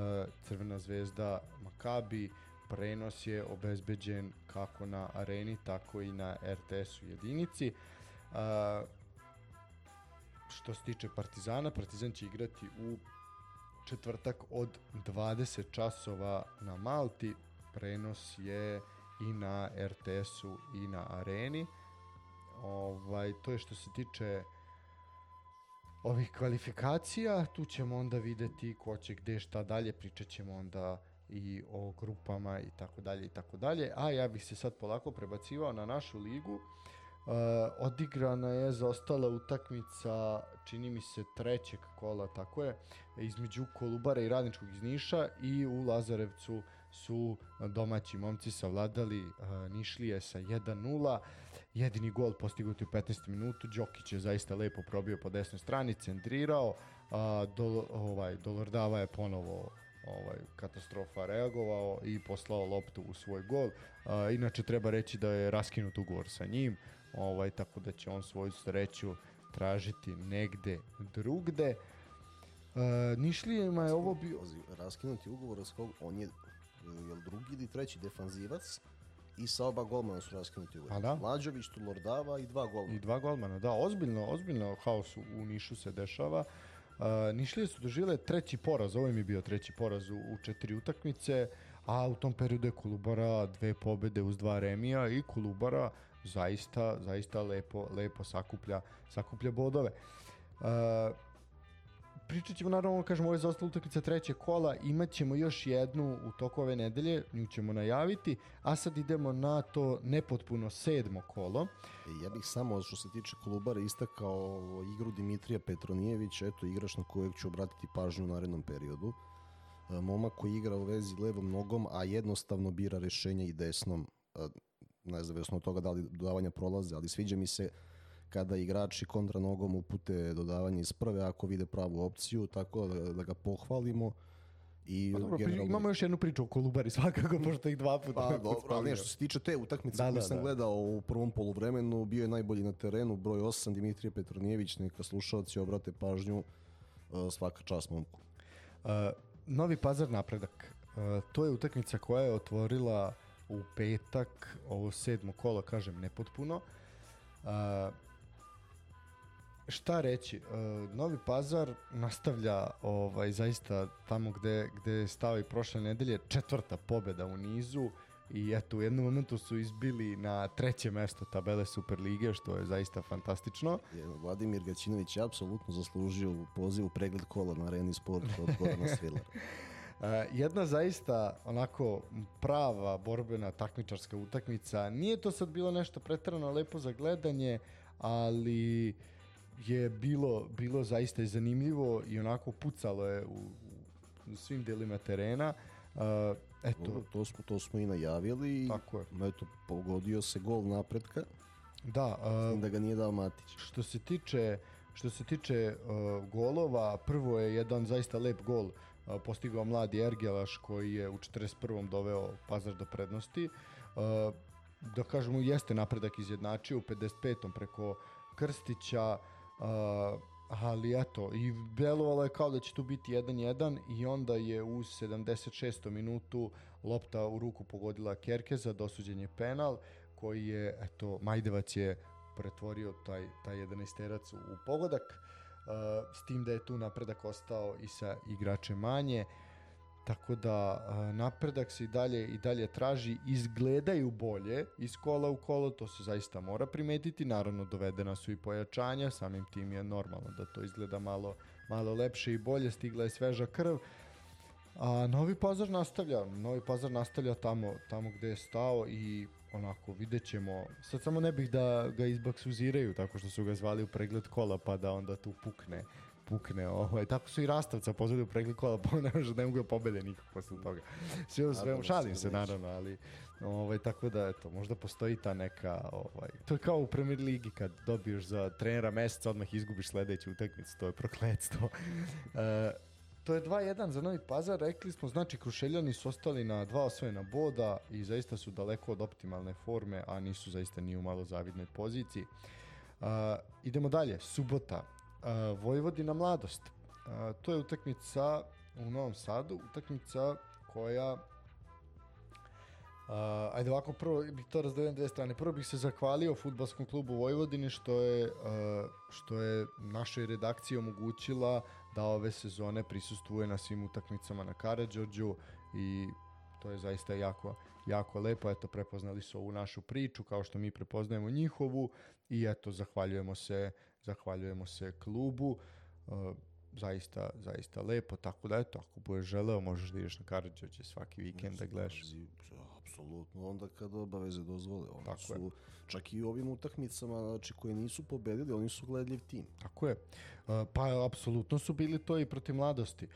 Crvena 0.43 0.79
zvezda 0.79 1.39
Makabi 1.63 2.29
prenos 2.69 3.27
je 3.27 3.43
obezbeđen 3.43 4.31
kako 4.47 4.85
na 4.85 5.09
areni, 5.13 5.57
tako 5.63 6.01
i 6.01 6.11
na 6.11 6.35
RTS-u 6.43 7.05
jedinici. 7.05 7.73
Uh, 8.31 8.37
što 10.49 10.73
se 10.73 10.83
tiče 10.83 11.09
Partizana, 11.15 11.71
Partizan 11.71 12.11
će 12.11 12.25
igrati 12.25 12.65
u 12.79 12.97
četvrtak 13.85 14.35
od 14.51 14.79
20 15.05 15.71
časova 15.71 16.43
na 16.61 16.77
Malti. 16.77 17.35
Prenos 17.73 18.35
je 18.37 18.81
i 19.21 19.33
na 19.33 19.69
RTS-u 19.77 20.57
i 20.75 20.87
na 20.87 21.05
areni. 21.09 21.65
Ovaj, 22.63 23.33
to 23.43 23.51
je 23.51 23.57
što 23.57 23.75
se 23.75 23.89
tiče 23.95 24.43
ovih 26.03 26.31
kvalifikacija, 26.37 27.45
tu 27.45 27.65
ćemo 27.65 27.97
onda 27.97 28.17
videti 28.17 28.75
ko 28.79 28.97
će 28.97 29.13
gde 29.13 29.39
šta 29.39 29.63
dalje, 29.63 29.93
pričat 29.93 30.27
ćemo 30.27 30.55
onda 30.55 31.01
i 31.29 31.63
o 31.71 31.91
grupama 31.91 32.59
i 32.59 32.69
tako 32.69 33.01
dalje 33.01 33.25
i 33.25 33.29
tako 33.29 33.57
dalje. 33.57 33.91
A 33.95 34.11
ja 34.11 34.27
bih 34.27 34.45
se 34.45 34.55
sad 34.55 34.73
polako 34.79 35.11
prebacivao 35.11 35.73
na 35.73 35.85
našu 35.85 36.19
ligu. 36.19 36.53
Uh, 36.53 37.35
odigrana 37.79 38.49
je 38.49 38.71
zaostala 38.71 39.27
utakmica, 39.27 40.41
čini 40.65 40.89
mi 40.89 41.01
se 41.01 41.23
trećeg 41.37 41.79
kola, 41.99 42.27
tako 42.27 42.63
je, 42.63 42.77
između 43.17 43.65
Kolubara 43.79 44.21
i 44.21 44.29
Radničkog 44.29 44.69
iz 44.69 44.83
Niša 44.83 45.27
i 45.43 45.65
u 45.65 45.83
Lazarevcu 45.83 46.61
su 46.91 47.37
domaći 47.69 48.17
momci 48.17 48.51
savladali 48.51 49.25
uh, 49.25 49.33
Nišlije 49.71 50.21
sa 50.21 50.39
1-0. 50.39 51.19
Jedini 51.73 52.11
gol 52.11 52.33
postignut 52.33 52.81
u 52.81 52.85
15. 52.85 53.27
minutu, 53.27 53.67
Đokić 53.67 54.13
je 54.13 54.19
zaista 54.19 54.55
lepo 54.55 54.81
probio 54.87 55.17
po 55.21 55.29
desnoj 55.29 55.59
strani, 55.59 55.93
centrirao, 55.93 56.75
a, 57.11 57.45
do, 57.55 57.87
ovaj, 57.89 58.35
Dolordava 58.35 58.99
je 58.99 59.07
ponovo 59.07 59.71
ovaj, 60.09 60.37
katastrofa 60.55 61.25
reagovao 61.25 61.99
i 62.03 62.23
poslao 62.23 62.65
loptu 62.65 63.01
u 63.01 63.13
svoj 63.13 63.43
gol. 63.43 63.69
A, 64.05 64.29
inače 64.29 64.63
treba 64.63 64.89
reći 64.89 65.17
da 65.17 65.29
je 65.29 65.51
raskinut 65.51 65.97
ugovor 65.97 66.29
sa 66.29 66.45
njim, 66.45 66.77
ovaj, 67.13 67.49
tako 67.49 67.79
da 67.79 67.91
će 67.91 68.09
on 68.09 68.23
svoju 68.23 68.51
sreću 68.51 69.15
tražiti 69.51 70.15
negde 70.15 70.79
drugde. 71.13 71.75
Uh, 72.75 73.17
Nišlijema 73.17 73.85
je 73.85 73.93
ovo 73.93 74.15
bio... 74.15 74.39
Raskinuti 74.77 75.29
ugovor 75.29 75.65
s 75.65 75.71
kog 75.71 75.89
on 75.99 76.17
je 76.17 76.29
jel 77.07 77.21
drugi 77.25 77.53
ili 77.53 77.67
treći 77.67 77.99
defanzivac 77.99 78.81
i 79.37 79.47
sa 79.47 79.65
oba 79.65 79.83
golmana 79.83 80.21
su 80.21 80.35
raskinuti 80.35 80.79
ugovor. 80.79 80.97
A 80.97 80.99
da? 80.99 81.15
Mlađović, 81.15 81.65
Lordava 81.87 82.39
i 82.39 82.47
dva 82.47 82.65
golmana. 82.65 82.95
I 82.95 82.99
dva 82.99 83.19
golmana, 83.19 83.59
da, 83.59 83.71
ozbiljno, 83.71 84.25
ozbiljno 84.25 84.75
haos 84.83 85.17
u, 85.17 85.21
u 85.41 85.45
Nišu 85.45 85.75
se 85.75 85.91
dešava. 85.91 86.39
Uh, 86.39 86.45
Nišlije 87.33 87.67
su 87.67 87.81
doživjele 87.81 88.17
treći 88.17 88.57
poraz, 88.57 88.95
ovo 88.95 89.07
im 89.07 89.17
je 89.17 89.23
bio 89.23 89.41
treći 89.41 89.73
poraz 89.77 90.09
u, 90.09 90.15
u 90.15 90.37
četiri 90.43 90.75
utakmice, 90.75 91.49
a 91.85 92.07
u 92.07 92.15
tom 92.15 92.33
periodu 92.33 92.67
je 92.67 92.71
Kolubara 92.71 93.45
dve 93.45 93.73
pobede 93.73 94.21
uz 94.21 94.37
dva 94.37 94.59
remija 94.59 95.07
i 95.07 95.21
Kolubara 95.21 95.91
zaista, 96.23 96.99
zaista 96.99 97.41
lepo, 97.43 97.87
lepo 97.95 98.23
sakuplja, 98.23 98.81
sakuplja 99.09 99.51
bodove. 99.51 99.91
Uh, 100.59 100.65
pričat 102.29 102.57
ćemo 102.57 102.69
naravno, 102.69 103.03
kažemo, 103.03 103.27
ovo 103.27 103.33
je 103.33 103.39
za 103.39 103.49
ostalo 103.49 103.69
utakmica 103.69 104.01
treće 104.01 104.33
kola, 104.33 104.75
imat 104.75 105.11
ćemo 105.11 105.35
još 105.35 105.67
jednu 105.67 106.17
u 106.25 106.31
toku 106.31 106.61
ove 106.61 106.75
nedelje, 106.75 107.23
nju 107.33 107.47
ćemo 107.47 107.73
najaviti, 107.73 108.35
a 108.61 108.75
sad 108.75 108.97
idemo 108.97 109.33
na 109.33 109.61
to 109.61 109.99
nepotpuno 110.03 110.69
sedmo 110.69 111.21
kolo. 111.27 111.61
E, 111.61 112.23
ja 112.23 112.29
bih 112.29 112.45
samo, 112.45 112.81
što 112.81 112.95
se 112.95 113.09
tiče 113.13 113.35
Kolubara, 113.43 113.79
istakao 113.79 114.61
igru 114.93 115.11
Dimitrija 115.11 115.59
Petronijevića, 115.59 116.47
eto 116.47 116.65
igrač 116.65 116.97
na 116.97 117.03
kojeg 117.03 117.31
ću 117.35 117.47
obratiti 117.47 117.87
pažnju 117.95 118.25
u 118.25 118.27
narednom 118.27 118.63
periodu. 118.63 119.13
E, 119.89 120.01
momak 120.01 120.33
koji 120.33 120.55
igra 120.55 120.75
u 120.75 120.83
vezi 120.83 121.15
levom 121.21 121.51
nogom, 121.51 121.87
a 121.91 122.03
jednostavno 122.03 122.71
bira 122.71 122.99
rešenja 122.99 123.45
i 123.45 123.53
desnom, 123.53 124.07
e, 124.35 124.39
nezavisno 125.03 125.57
od 125.57 125.63
toga 125.63 125.81
da 125.81 125.91
li 125.91 126.09
dodavanja 126.11 126.51
prolaze, 126.51 126.95
ali 126.95 127.09
sviđa 127.09 127.35
mi 127.35 127.47
se 127.47 127.69
kada 128.29 128.57
igrači 128.57 129.05
kontra 129.05 129.39
nogom 129.39 129.75
upute 129.75 130.33
dodavanje 130.33 130.81
iz 130.81 130.93
prve 130.93 131.21
ako 131.23 131.47
vide 131.47 131.65
pravu 131.65 132.01
opciju, 132.01 132.47
tako 132.47 132.87
da, 132.87 133.13
da 133.13 133.23
ga 133.23 133.33
pohvalimo. 133.33 134.11
I 134.85 135.13
pa 135.13 135.19
dobro, 135.19 135.37
generalno... 135.37 135.69
imamo 135.69 135.89
još 135.89 136.01
jednu 136.01 136.17
priču 136.17 136.43
o 136.43 136.47
Kolubari 136.47 136.89
svakako, 136.89 137.39
pošto 137.43 137.69
ih 137.69 137.77
dva 137.77 137.99
puta 137.99 138.13
Pa 138.13 138.37
dobro, 138.49 138.75
ali 138.75 138.89
nešto 138.89 139.07
se 139.07 139.17
tiče 139.17 139.39
te 139.39 139.57
utakmice 139.57 139.97
da, 139.97 140.09
koju 140.09 140.15
da, 140.15 140.21
sam 140.21 140.37
da. 140.37 140.43
gledao 140.43 140.73
u 140.73 141.01
prvom 141.01 141.31
poluvremenu, 141.31 142.05
bio 142.05 142.21
je 142.21 142.27
najbolji 142.27 142.63
na 142.63 142.71
terenu, 142.71 143.15
broj 143.15 143.39
8, 143.39 143.73
Dimitrije 143.73 144.11
Petronijević, 144.11 144.77
neka 144.77 145.03
slušalci 145.03 145.59
obrate 145.59 145.91
pažnju, 145.91 146.37
uh, 146.37 147.31
svaka 147.31 147.63
čast 147.63 147.89
momku. 147.89 148.19
Uh, 148.83 148.89
Novi 149.47 149.77
pazar 149.77 150.09
napredak. 150.09 150.75
Uh, 150.95 151.23
to 151.31 151.45
je 151.45 151.51
utakmica 151.51 151.97
koja 151.97 152.23
je 152.23 152.33
otvorila 152.33 153.13
u 153.49 153.61
petak 153.75 154.57
ovo 154.69 154.91
sedmo 154.91 155.31
kolo, 155.31 155.61
kažem, 155.61 155.99
nepotpuno. 155.99 156.61
Uh, 157.43 157.49
šta 159.69 160.01
reći, 160.01 160.37
uh, 160.37 160.95
Novi 160.95 161.17
Pazar 161.25 161.73
nastavlja 161.91 162.67
ovaj 162.81 163.31
zaista 163.31 163.87
tamo 164.07 164.31
gde, 164.31 164.69
gde 164.81 164.91
je 164.91 165.07
stao 165.07 165.39
i 165.39 165.43
prošle 165.43 165.81
nedelje 165.81 166.17
četvrta 166.27 166.77
pobeda 166.77 167.25
u 167.25 167.37
nizu 167.37 167.89
i 168.29 168.53
eto 168.53 168.77
u 168.77 168.81
jednom 168.81 169.05
momentu 169.05 169.37
su 169.37 169.57
izbili 169.57 170.15
na 170.15 170.47
treće 170.47 170.91
mesto 170.91 171.25
tabele 171.25 171.65
Superlige 171.65 172.33
što 172.33 172.57
je 172.57 172.65
zaista 172.65 173.01
fantastično. 173.01 173.79
Je, 173.93 174.05
Vladimir 174.05 174.61
Gaćinović 174.63 175.17
je 175.17 175.23
apsolutno 175.23 175.73
zaslužio 175.73 176.45
poziv 176.55 176.85
u 176.85 176.89
pregled 176.89 177.25
kola 177.25 177.53
na 177.53 177.65
Areni 177.65 177.93
Sport 177.93 178.25
od 178.39 178.49
Gorana 178.59 178.87
Svilara. 178.97 179.25
Uh, 179.99 180.05
jedna 180.33 180.65
zaista 180.65 181.39
onako 181.45 182.01
prava 182.39 182.97
borbena 182.97 183.51
takmičarska 183.51 184.17
utakmica. 184.17 184.89
Nije 184.89 185.21
to 185.21 185.31
sad 185.31 185.49
bilo 185.49 185.71
nešto 185.71 185.99
pretrano 185.99 186.51
lepo 186.51 186.79
za 186.79 186.91
gledanje, 186.91 187.59
ali 187.97 188.95
je 189.67 189.89
bilo, 189.89 190.47
bilo 190.57 190.83
zaista 190.83 191.25
zanimljivo 191.25 192.03
i 192.07 192.19
onako 192.19 192.51
pucalo 192.51 193.05
je 193.05 193.25
u, 193.25 193.49
u 194.33 194.35
svim 194.35 194.63
delima 194.63 194.97
terena. 194.97 195.53
Uh, 195.95 196.01
eto, 196.63 197.03
to, 197.13 197.25
smo, 197.25 197.43
to 197.45 197.59
smo 197.59 197.79
i 197.79 197.85
najavili 197.85 198.67
tako 198.67 198.99
je. 198.99 199.05
eto, 199.27 199.45
pogodio 199.67 200.21
se 200.21 200.39
gol 200.39 200.63
napretka. 200.63 201.23
Da, 201.83 202.17
uh, 202.53 202.59
da 202.59 202.69
ga 202.69 202.79
nije 202.79 202.95
dao 202.95 203.11
Matić. 203.11 203.57
Što 203.57 203.83
se 203.83 203.99
tiče 203.99 204.57
što 204.93 205.09
se 205.09 205.23
tiče 205.23 205.75
uh, 205.75 206.29
golova, 206.29 206.97
prvo 206.97 207.39
je 207.39 207.55
jedan 207.55 207.85
zaista 207.85 208.17
lep 208.17 208.41
gol 208.41 208.65
uh, 208.65 209.21
postigao 209.25 209.65
mladi 209.65 209.99
Ergelaš 210.01 210.57
koji 210.57 210.93
je 210.93 211.09
u 211.09 211.17
41. 211.17 211.89
doveo 211.89 212.29
Pazar 212.47 212.75
do 212.75 212.85
prednosti. 212.85 213.45
Uh, 213.45 214.33
da 214.95 215.03
kažemo 215.03 215.39
jeste 215.39 215.73
napredak 215.73 216.19
izjednačio 216.19 216.77
u 216.77 216.81
55. 216.81 217.51
preko 217.55 217.95
Krstića, 218.35 219.17
Uh, 219.17 219.38
ali 220.49 221.01
eto, 221.01 221.31
i 221.33 221.53
delovalo 221.77 222.23
je 222.23 222.29
kao 222.29 222.49
da 222.49 222.59
će 222.59 222.73
tu 222.73 222.83
biti 222.83 223.11
1-1 223.11 223.77
i 223.99 224.05
onda 224.05 224.33
je 224.33 224.63
u 224.63 224.79
76. 224.79 225.89
minutu 225.89 226.51
lopta 226.83 227.27
u 227.27 227.39
ruku 227.39 227.63
pogodila 227.63 228.15
Kerkeza, 228.15 228.73
dosuđen 228.73 229.19
je 229.19 229.27
penal 229.27 229.77
koji 230.15 230.47
je, 230.47 230.77
eto, 230.81 231.19
Majdevac 231.21 231.75
je 231.75 232.03
pretvorio 232.37 232.93
taj, 233.05 233.27
taj 233.45 233.55
11 233.55 234.35
u 234.35 234.57
pogodak, 234.65 235.01
uh, 235.01 236.05
s 236.13 236.25
tim 236.25 236.43
da 236.43 236.51
je 236.51 236.65
tu 236.65 236.77
napredak 236.77 237.25
ostao 237.25 237.75
i 237.81 237.87
sa 237.87 238.15
igrače 238.29 238.75
manje. 238.75 239.25
Uh, 239.27 239.48
Tako 240.09 240.35
da 240.35 240.85
napredak 241.13 241.71
se 241.71 241.83
i 241.83 241.87
dalje 241.87 242.27
i 242.27 242.37
dalje 242.37 242.67
traži, 242.67 243.17
izgledaju 243.27 244.11
bolje 244.11 244.65
iz 244.77 244.97
kola 244.97 245.29
u 245.29 245.35
kolo, 245.35 245.69
to 245.69 245.87
se 245.87 246.03
zaista 246.03 246.41
mora 246.41 246.65
primetiti, 246.65 247.25
naravno 247.25 247.65
dovedena 247.65 248.15
su 248.15 248.31
i 248.31 248.37
pojačanja, 248.37 249.11
samim 249.11 249.45
tim 249.53 249.71
je 249.71 249.83
normalno 249.83 250.29
da 250.37 250.45
to 250.45 250.63
izgleda 250.63 250.99
malo, 250.99 251.35
malo 251.69 251.93
lepše 251.93 252.33
i 252.33 252.37
bolje, 252.37 252.71
stigla 252.71 253.03
je 253.03 253.09
sveža 253.09 253.45
krv. 253.45 253.77
A 254.75 255.07
Novi 255.07 255.35
Pazar 255.35 255.69
nastavlja, 255.69 256.25
Novi 256.25 256.61
Pazar 256.67 256.91
nastavlja 256.91 257.33
tamo, 257.33 257.75
tamo 257.89 258.09
gde 258.17 258.27
je 258.27 258.35
stao 258.35 258.85
i 258.87 259.27
onako 259.53 259.93
vidjet 259.93 260.23
ćemo, 260.25 260.65
sad 260.81 261.03
samo 261.03 261.19
ne 261.19 261.31
bih 261.31 261.51
da 261.51 261.87
ga 261.97 262.05
izbaksuziraju 262.05 262.93
tako 262.93 263.19
što 263.19 263.29
su 263.29 263.43
ga 263.43 263.55
zvali 263.55 263.83
u 263.83 263.87
pregled 263.87 264.27
kola 264.27 264.57
pa 264.57 264.77
da 264.77 264.91
onda 264.91 265.15
tu 265.15 265.33
pukne 265.43 265.83
pukne. 266.29 266.67
Ovaj. 266.67 267.05
Tako 267.05 267.29
su 267.29 267.41
i 267.41 267.47
Rastavca 267.47 267.93
pozvali 267.93 268.21
u 268.21 268.27
pregli 268.27 268.53
kola, 268.53 268.81
pa 268.81 269.01
ne, 269.01 269.11
može, 269.13 269.33
ne 269.33 269.45
mogu 269.45 269.57
da 269.57 269.63
pobede 269.63 270.03
nikako 270.03 270.29
posle 270.33 270.57
toga. 270.63 270.81
Sve 271.27 271.47
u 271.47 271.53
svemu, 271.53 271.83
šalim 271.83 272.15
se 272.15 272.31
naravno, 272.31 272.67
ali 272.67 272.97
ovaj, 273.41 273.77
tako 273.77 274.09
da, 274.09 274.27
eto, 274.27 274.49
možda 274.49 274.75
postoji 274.75 275.15
ta 275.15 275.33
neka, 275.33 275.89
ovaj, 275.91 276.29
to 276.45 276.53
je 276.53 276.57
kao 276.57 276.77
u 276.77 276.87
Premier 276.87 277.19
Ligi 277.19 277.49
kad 277.49 277.71
dobiješ 277.85 278.25
za 278.25 278.49
trenera 278.49 278.91
meseca, 278.91 279.29
odmah 279.29 279.53
izgubiš 279.53 279.89
sledeću 279.89 280.31
utakmicu, 280.31 280.77
to 280.79 280.85
je 280.85 280.91
prokledstvo. 280.91 281.69
e, 282.35 282.71
to 283.23 283.33
je 283.33 283.43
2-1 283.43 283.89
za 283.89 284.01
Novi 284.01 284.19
Pazar, 284.27 284.59
rekli 284.59 284.91
smo, 284.91 285.09
znači 285.09 285.37
Krušeljani 285.37 285.93
su 285.93 286.09
ostali 286.09 286.43
na 286.43 286.65
dva 286.65 286.83
osvojena 286.83 287.23
boda 287.23 287.77
i 287.89 288.03
zaista 288.03 288.37
su 288.37 288.51
daleko 288.51 288.91
od 288.91 289.01
optimalne 289.01 289.53
forme, 289.53 290.03
a 290.07 290.19
nisu 290.19 290.51
zaista 290.51 290.81
ni 290.81 290.97
u 290.97 291.01
malo 291.01 291.25
zavidnoj 291.25 291.65
poziciji. 291.65 292.23
Uh, 293.01 293.07
idemo 293.63 293.89
dalje, 293.89 294.19
subota, 294.19 294.83
uh, 295.23 295.59
Vojvodina 295.63 296.13
Mladost. 296.13 296.61
Uh, 296.61 297.35
to 297.41 297.51
je 297.51 297.57
utakmica 297.57 298.43
u 298.75 298.91
Novom 298.91 299.13
Sadu, 299.13 299.59
utakmica 299.71 300.35
koja 300.73 301.17
Uh, 303.09 303.15
ajde 303.53 303.71
ovako, 303.71 303.93
prvo 303.93 304.23
bih 304.31 304.45
to 304.49 304.61
razdelio 304.61 304.91
na 304.91 304.95
dve 304.95 305.07
strane. 305.07 305.33
Prvo 305.33 305.51
bih 305.51 305.67
se 305.67 305.77
zahvalio 305.77 306.35
futbalskom 306.35 306.85
klubu 306.85 307.15
Vojvodine 307.15 307.69
što 307.69 308.01
je, 308.01 308.25
uh, 308.25 308.89
što 309.09 309.41
je 309.41 309.65
našoj 309.79 310.25
redakciji 310.25 310.77
omogućila 310.77 311.61
da 311.95 312.03
ove 312.03 312.31
sezone 312.31 312.83
prisustuje 312.83 313.47
na 313.47 313.57
svim 313.57 313.83
utakmicama 313.83 314.43
na 314.43 314.53
Karadžođu 314.53 315.35
i 315.75 316.07
to 316.61 316.71
je 316.71 316.77
zaista 316.77 317.13
jako, 317.13 317.55
jako 317.87 318.19
lepo. 318.19 318.49
Eto, 318.49 318.67
prepoznali 318.67 319.21
su 319.21 319.37
ovu 319.37 319.51
našu 319.51 319.81
priču 319.81 320.23
kao 320.23 320.43
što 320.43 320.59
mi 320.59 320.71
prepoznajemo 320.71 321.29
njihovu 321.29 321.89
i 322.29 322.45
eto, 322.45 322.71
zahvaljujemo 322.71 323.35
se, 323.35 323.71
zahvaljujemo 324.03 324.65
se 324.65 324.91
klubu. 324.91 325.57
Uh, 326.07 326.35
zaista, 326.77 327.29
zaista 327.35 327.81
lepo, 327.81 328.15
tako 328.15 328.47
da 328.47 328.57
eto, 328.57 328.79
ako 328.79 328.99
budeš 328.99 329.25
želeo, 329.25 329.61
možeš 329.61 329.89
da 329.89 329.99
ideš 329.99 330.19
na 330.19 330.25
Karadžođe 330.25 330.83
svaki 330.83 331.21
vikend 331.21 331.59
da 331.59 331.65
gledaš. 331.65 332.15
Apsolutno, 332.77 333.49
onda 333.49 333.67
kada 333.67 333.97
obaveze 333.97 334.43
dozvole. 334.43 334.87
Oni 334.89 335.05
Tako 335.05 335.21
su, 335.21 335.33
je. 335.33 335.49
čak 335.87 336.13
i 336.13 336.23
ovim 336.23 336.47
utakmicama, 336.47 337.19
znači, 337.19 337.53
koje 337.53 337.75
nisu 337.75 338.03
pobedili, 338.03 338.53
oni 338.53 338.69
su 338.69 338.85
gledljiv 338.85 339.19
tim. 339.19 339.45
Tako 339.61 339.87
je. 339.87 339.95
Uh, 339.95 340.67
pa, 340.73 341.05
apsolutno 341.05 341.59
su 341.59 341.73
bili 341.73 341.99
to 341.99 342.19
i 342.19 342.25
protiv 342.25 342.55
mladosti. 342.55 343.05
Uh, 343.05 343.11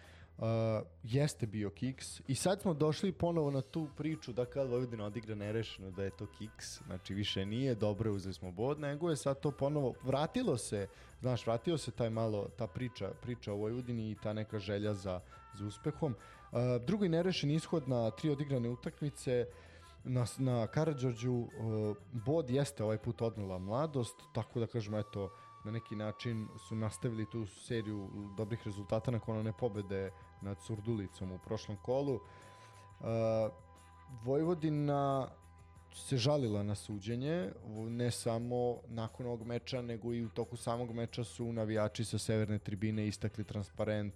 jeste 1.03 1.47
bio 1.47 1.69
kiks 1.69 2.21
i 2.27 2.35
sad 2.35 2.61
smo 2.61 2.73
došli 2.73 3.11
ponovo 3.11 3.51
na 3.51 3.61
tu 3.61 3.87
priču 3.97 4.33
da 4.33 4.45
kad 4.45 4.69
Vojvodina 4.69 5.05
odigra 5.05 5.35
nerešeno 5.35 5.91
da 5.91 6.03
je 6.03 6.09
to 6.09 6.25
kiks, 6.25 6.81
znači 6.85 7.13
više 7.13 7.45
nije 7.45 7.75
dobro 7.75 8.13
uzeli 8.13 8.33
smo 8.33 8.51
bod, 8.51 8.79
nego 8.79 9.09
je 9.09 9.15
sad 9.15 9.39
to 9.39 9.51
ponovo 9.51 9.93
vratilo 10.03 10.57
se, 10.57 10.87
znaš, 11.21 11.45
vratio 11.45 11.77
se 11.77 11.91
taj 11.91 12.09
malo 12.09 12.49
ta 12.57 12.67
priča, 12.67 13.11
priča 13.21 13.53
o 13.53 13.55
Vojvodini 13.55 14.11
i 14.11 14.17
ta 14.23 14.33
neka 14.33 14.59
želja 14.59 14.93
za, 14.93 15.19
za 15.53 15.65
uspehom. 15.65 16.15
Uh, 16.51 16.59
drugi 16.85 17.09
nerešen 17.09 17.51
ishod 17.51 17.87
na 17.87 18.11
tri 18.11 18.29
odigrane 18.29 18.69
utakmice 18.69 19.45
uh, 19.49 19.73
na, 20.03 20.25
na 20.37 20.67
Karadžođu 20.67 21.33
uh, 21.33 21.49
bod 22.11 22.49
jeste 22.49 22.83
ovaj 22.83 22.97
put 22.97 23.21
odnela 23.21 23.57
mladost, 23.57 24.15
tako 24.33 24.59
da 24.59 24.67
kažemo, 24.67 24.99
eto, 24.99 25.29
na 25.63 25.71
neki 25.71 25.95
način 25.95 26.47
su 26.67 26.75
nastavili 26.75 27.29
tu 27.29 27.45
seriju 27.45 28.09
dobrih 28.37 28.61
rezultata 28.65 29.11
nakon 29.11 29.37
one 29.37 29.53
pobede 29.59 30.11
nad 30.41 30.61
Surdulicom 30.61 31.31
u 31.31 31.39
prošlom 31.39 31.77
kolu. 31.77 32.15
Uh, 32.15 33.07
Vojvodina 34.23 35.29
se 35.95 36.17
žalila 36.17 36.63
na 36.63 36.75
suđenje, 36.75 37.51
ne 37.89 38.11
samo 38.11 38.77
nakon 38.87 39.25
ovog 39.25 39.45
meča, 39.45 39.81
nego 39.81 40.13
i 40.13 40.25
u 40.25 40.29
toku 40.29 40.57
samog 40.57 40.91
meča 40.91 41.23
su 41.23 41.53
navijači 41.53 42.05
sa 42.05 42.17
severne 42.17 42.59
tribine 42.59 43.07
istakli 43.07 43.43
transparent 43.43 44.13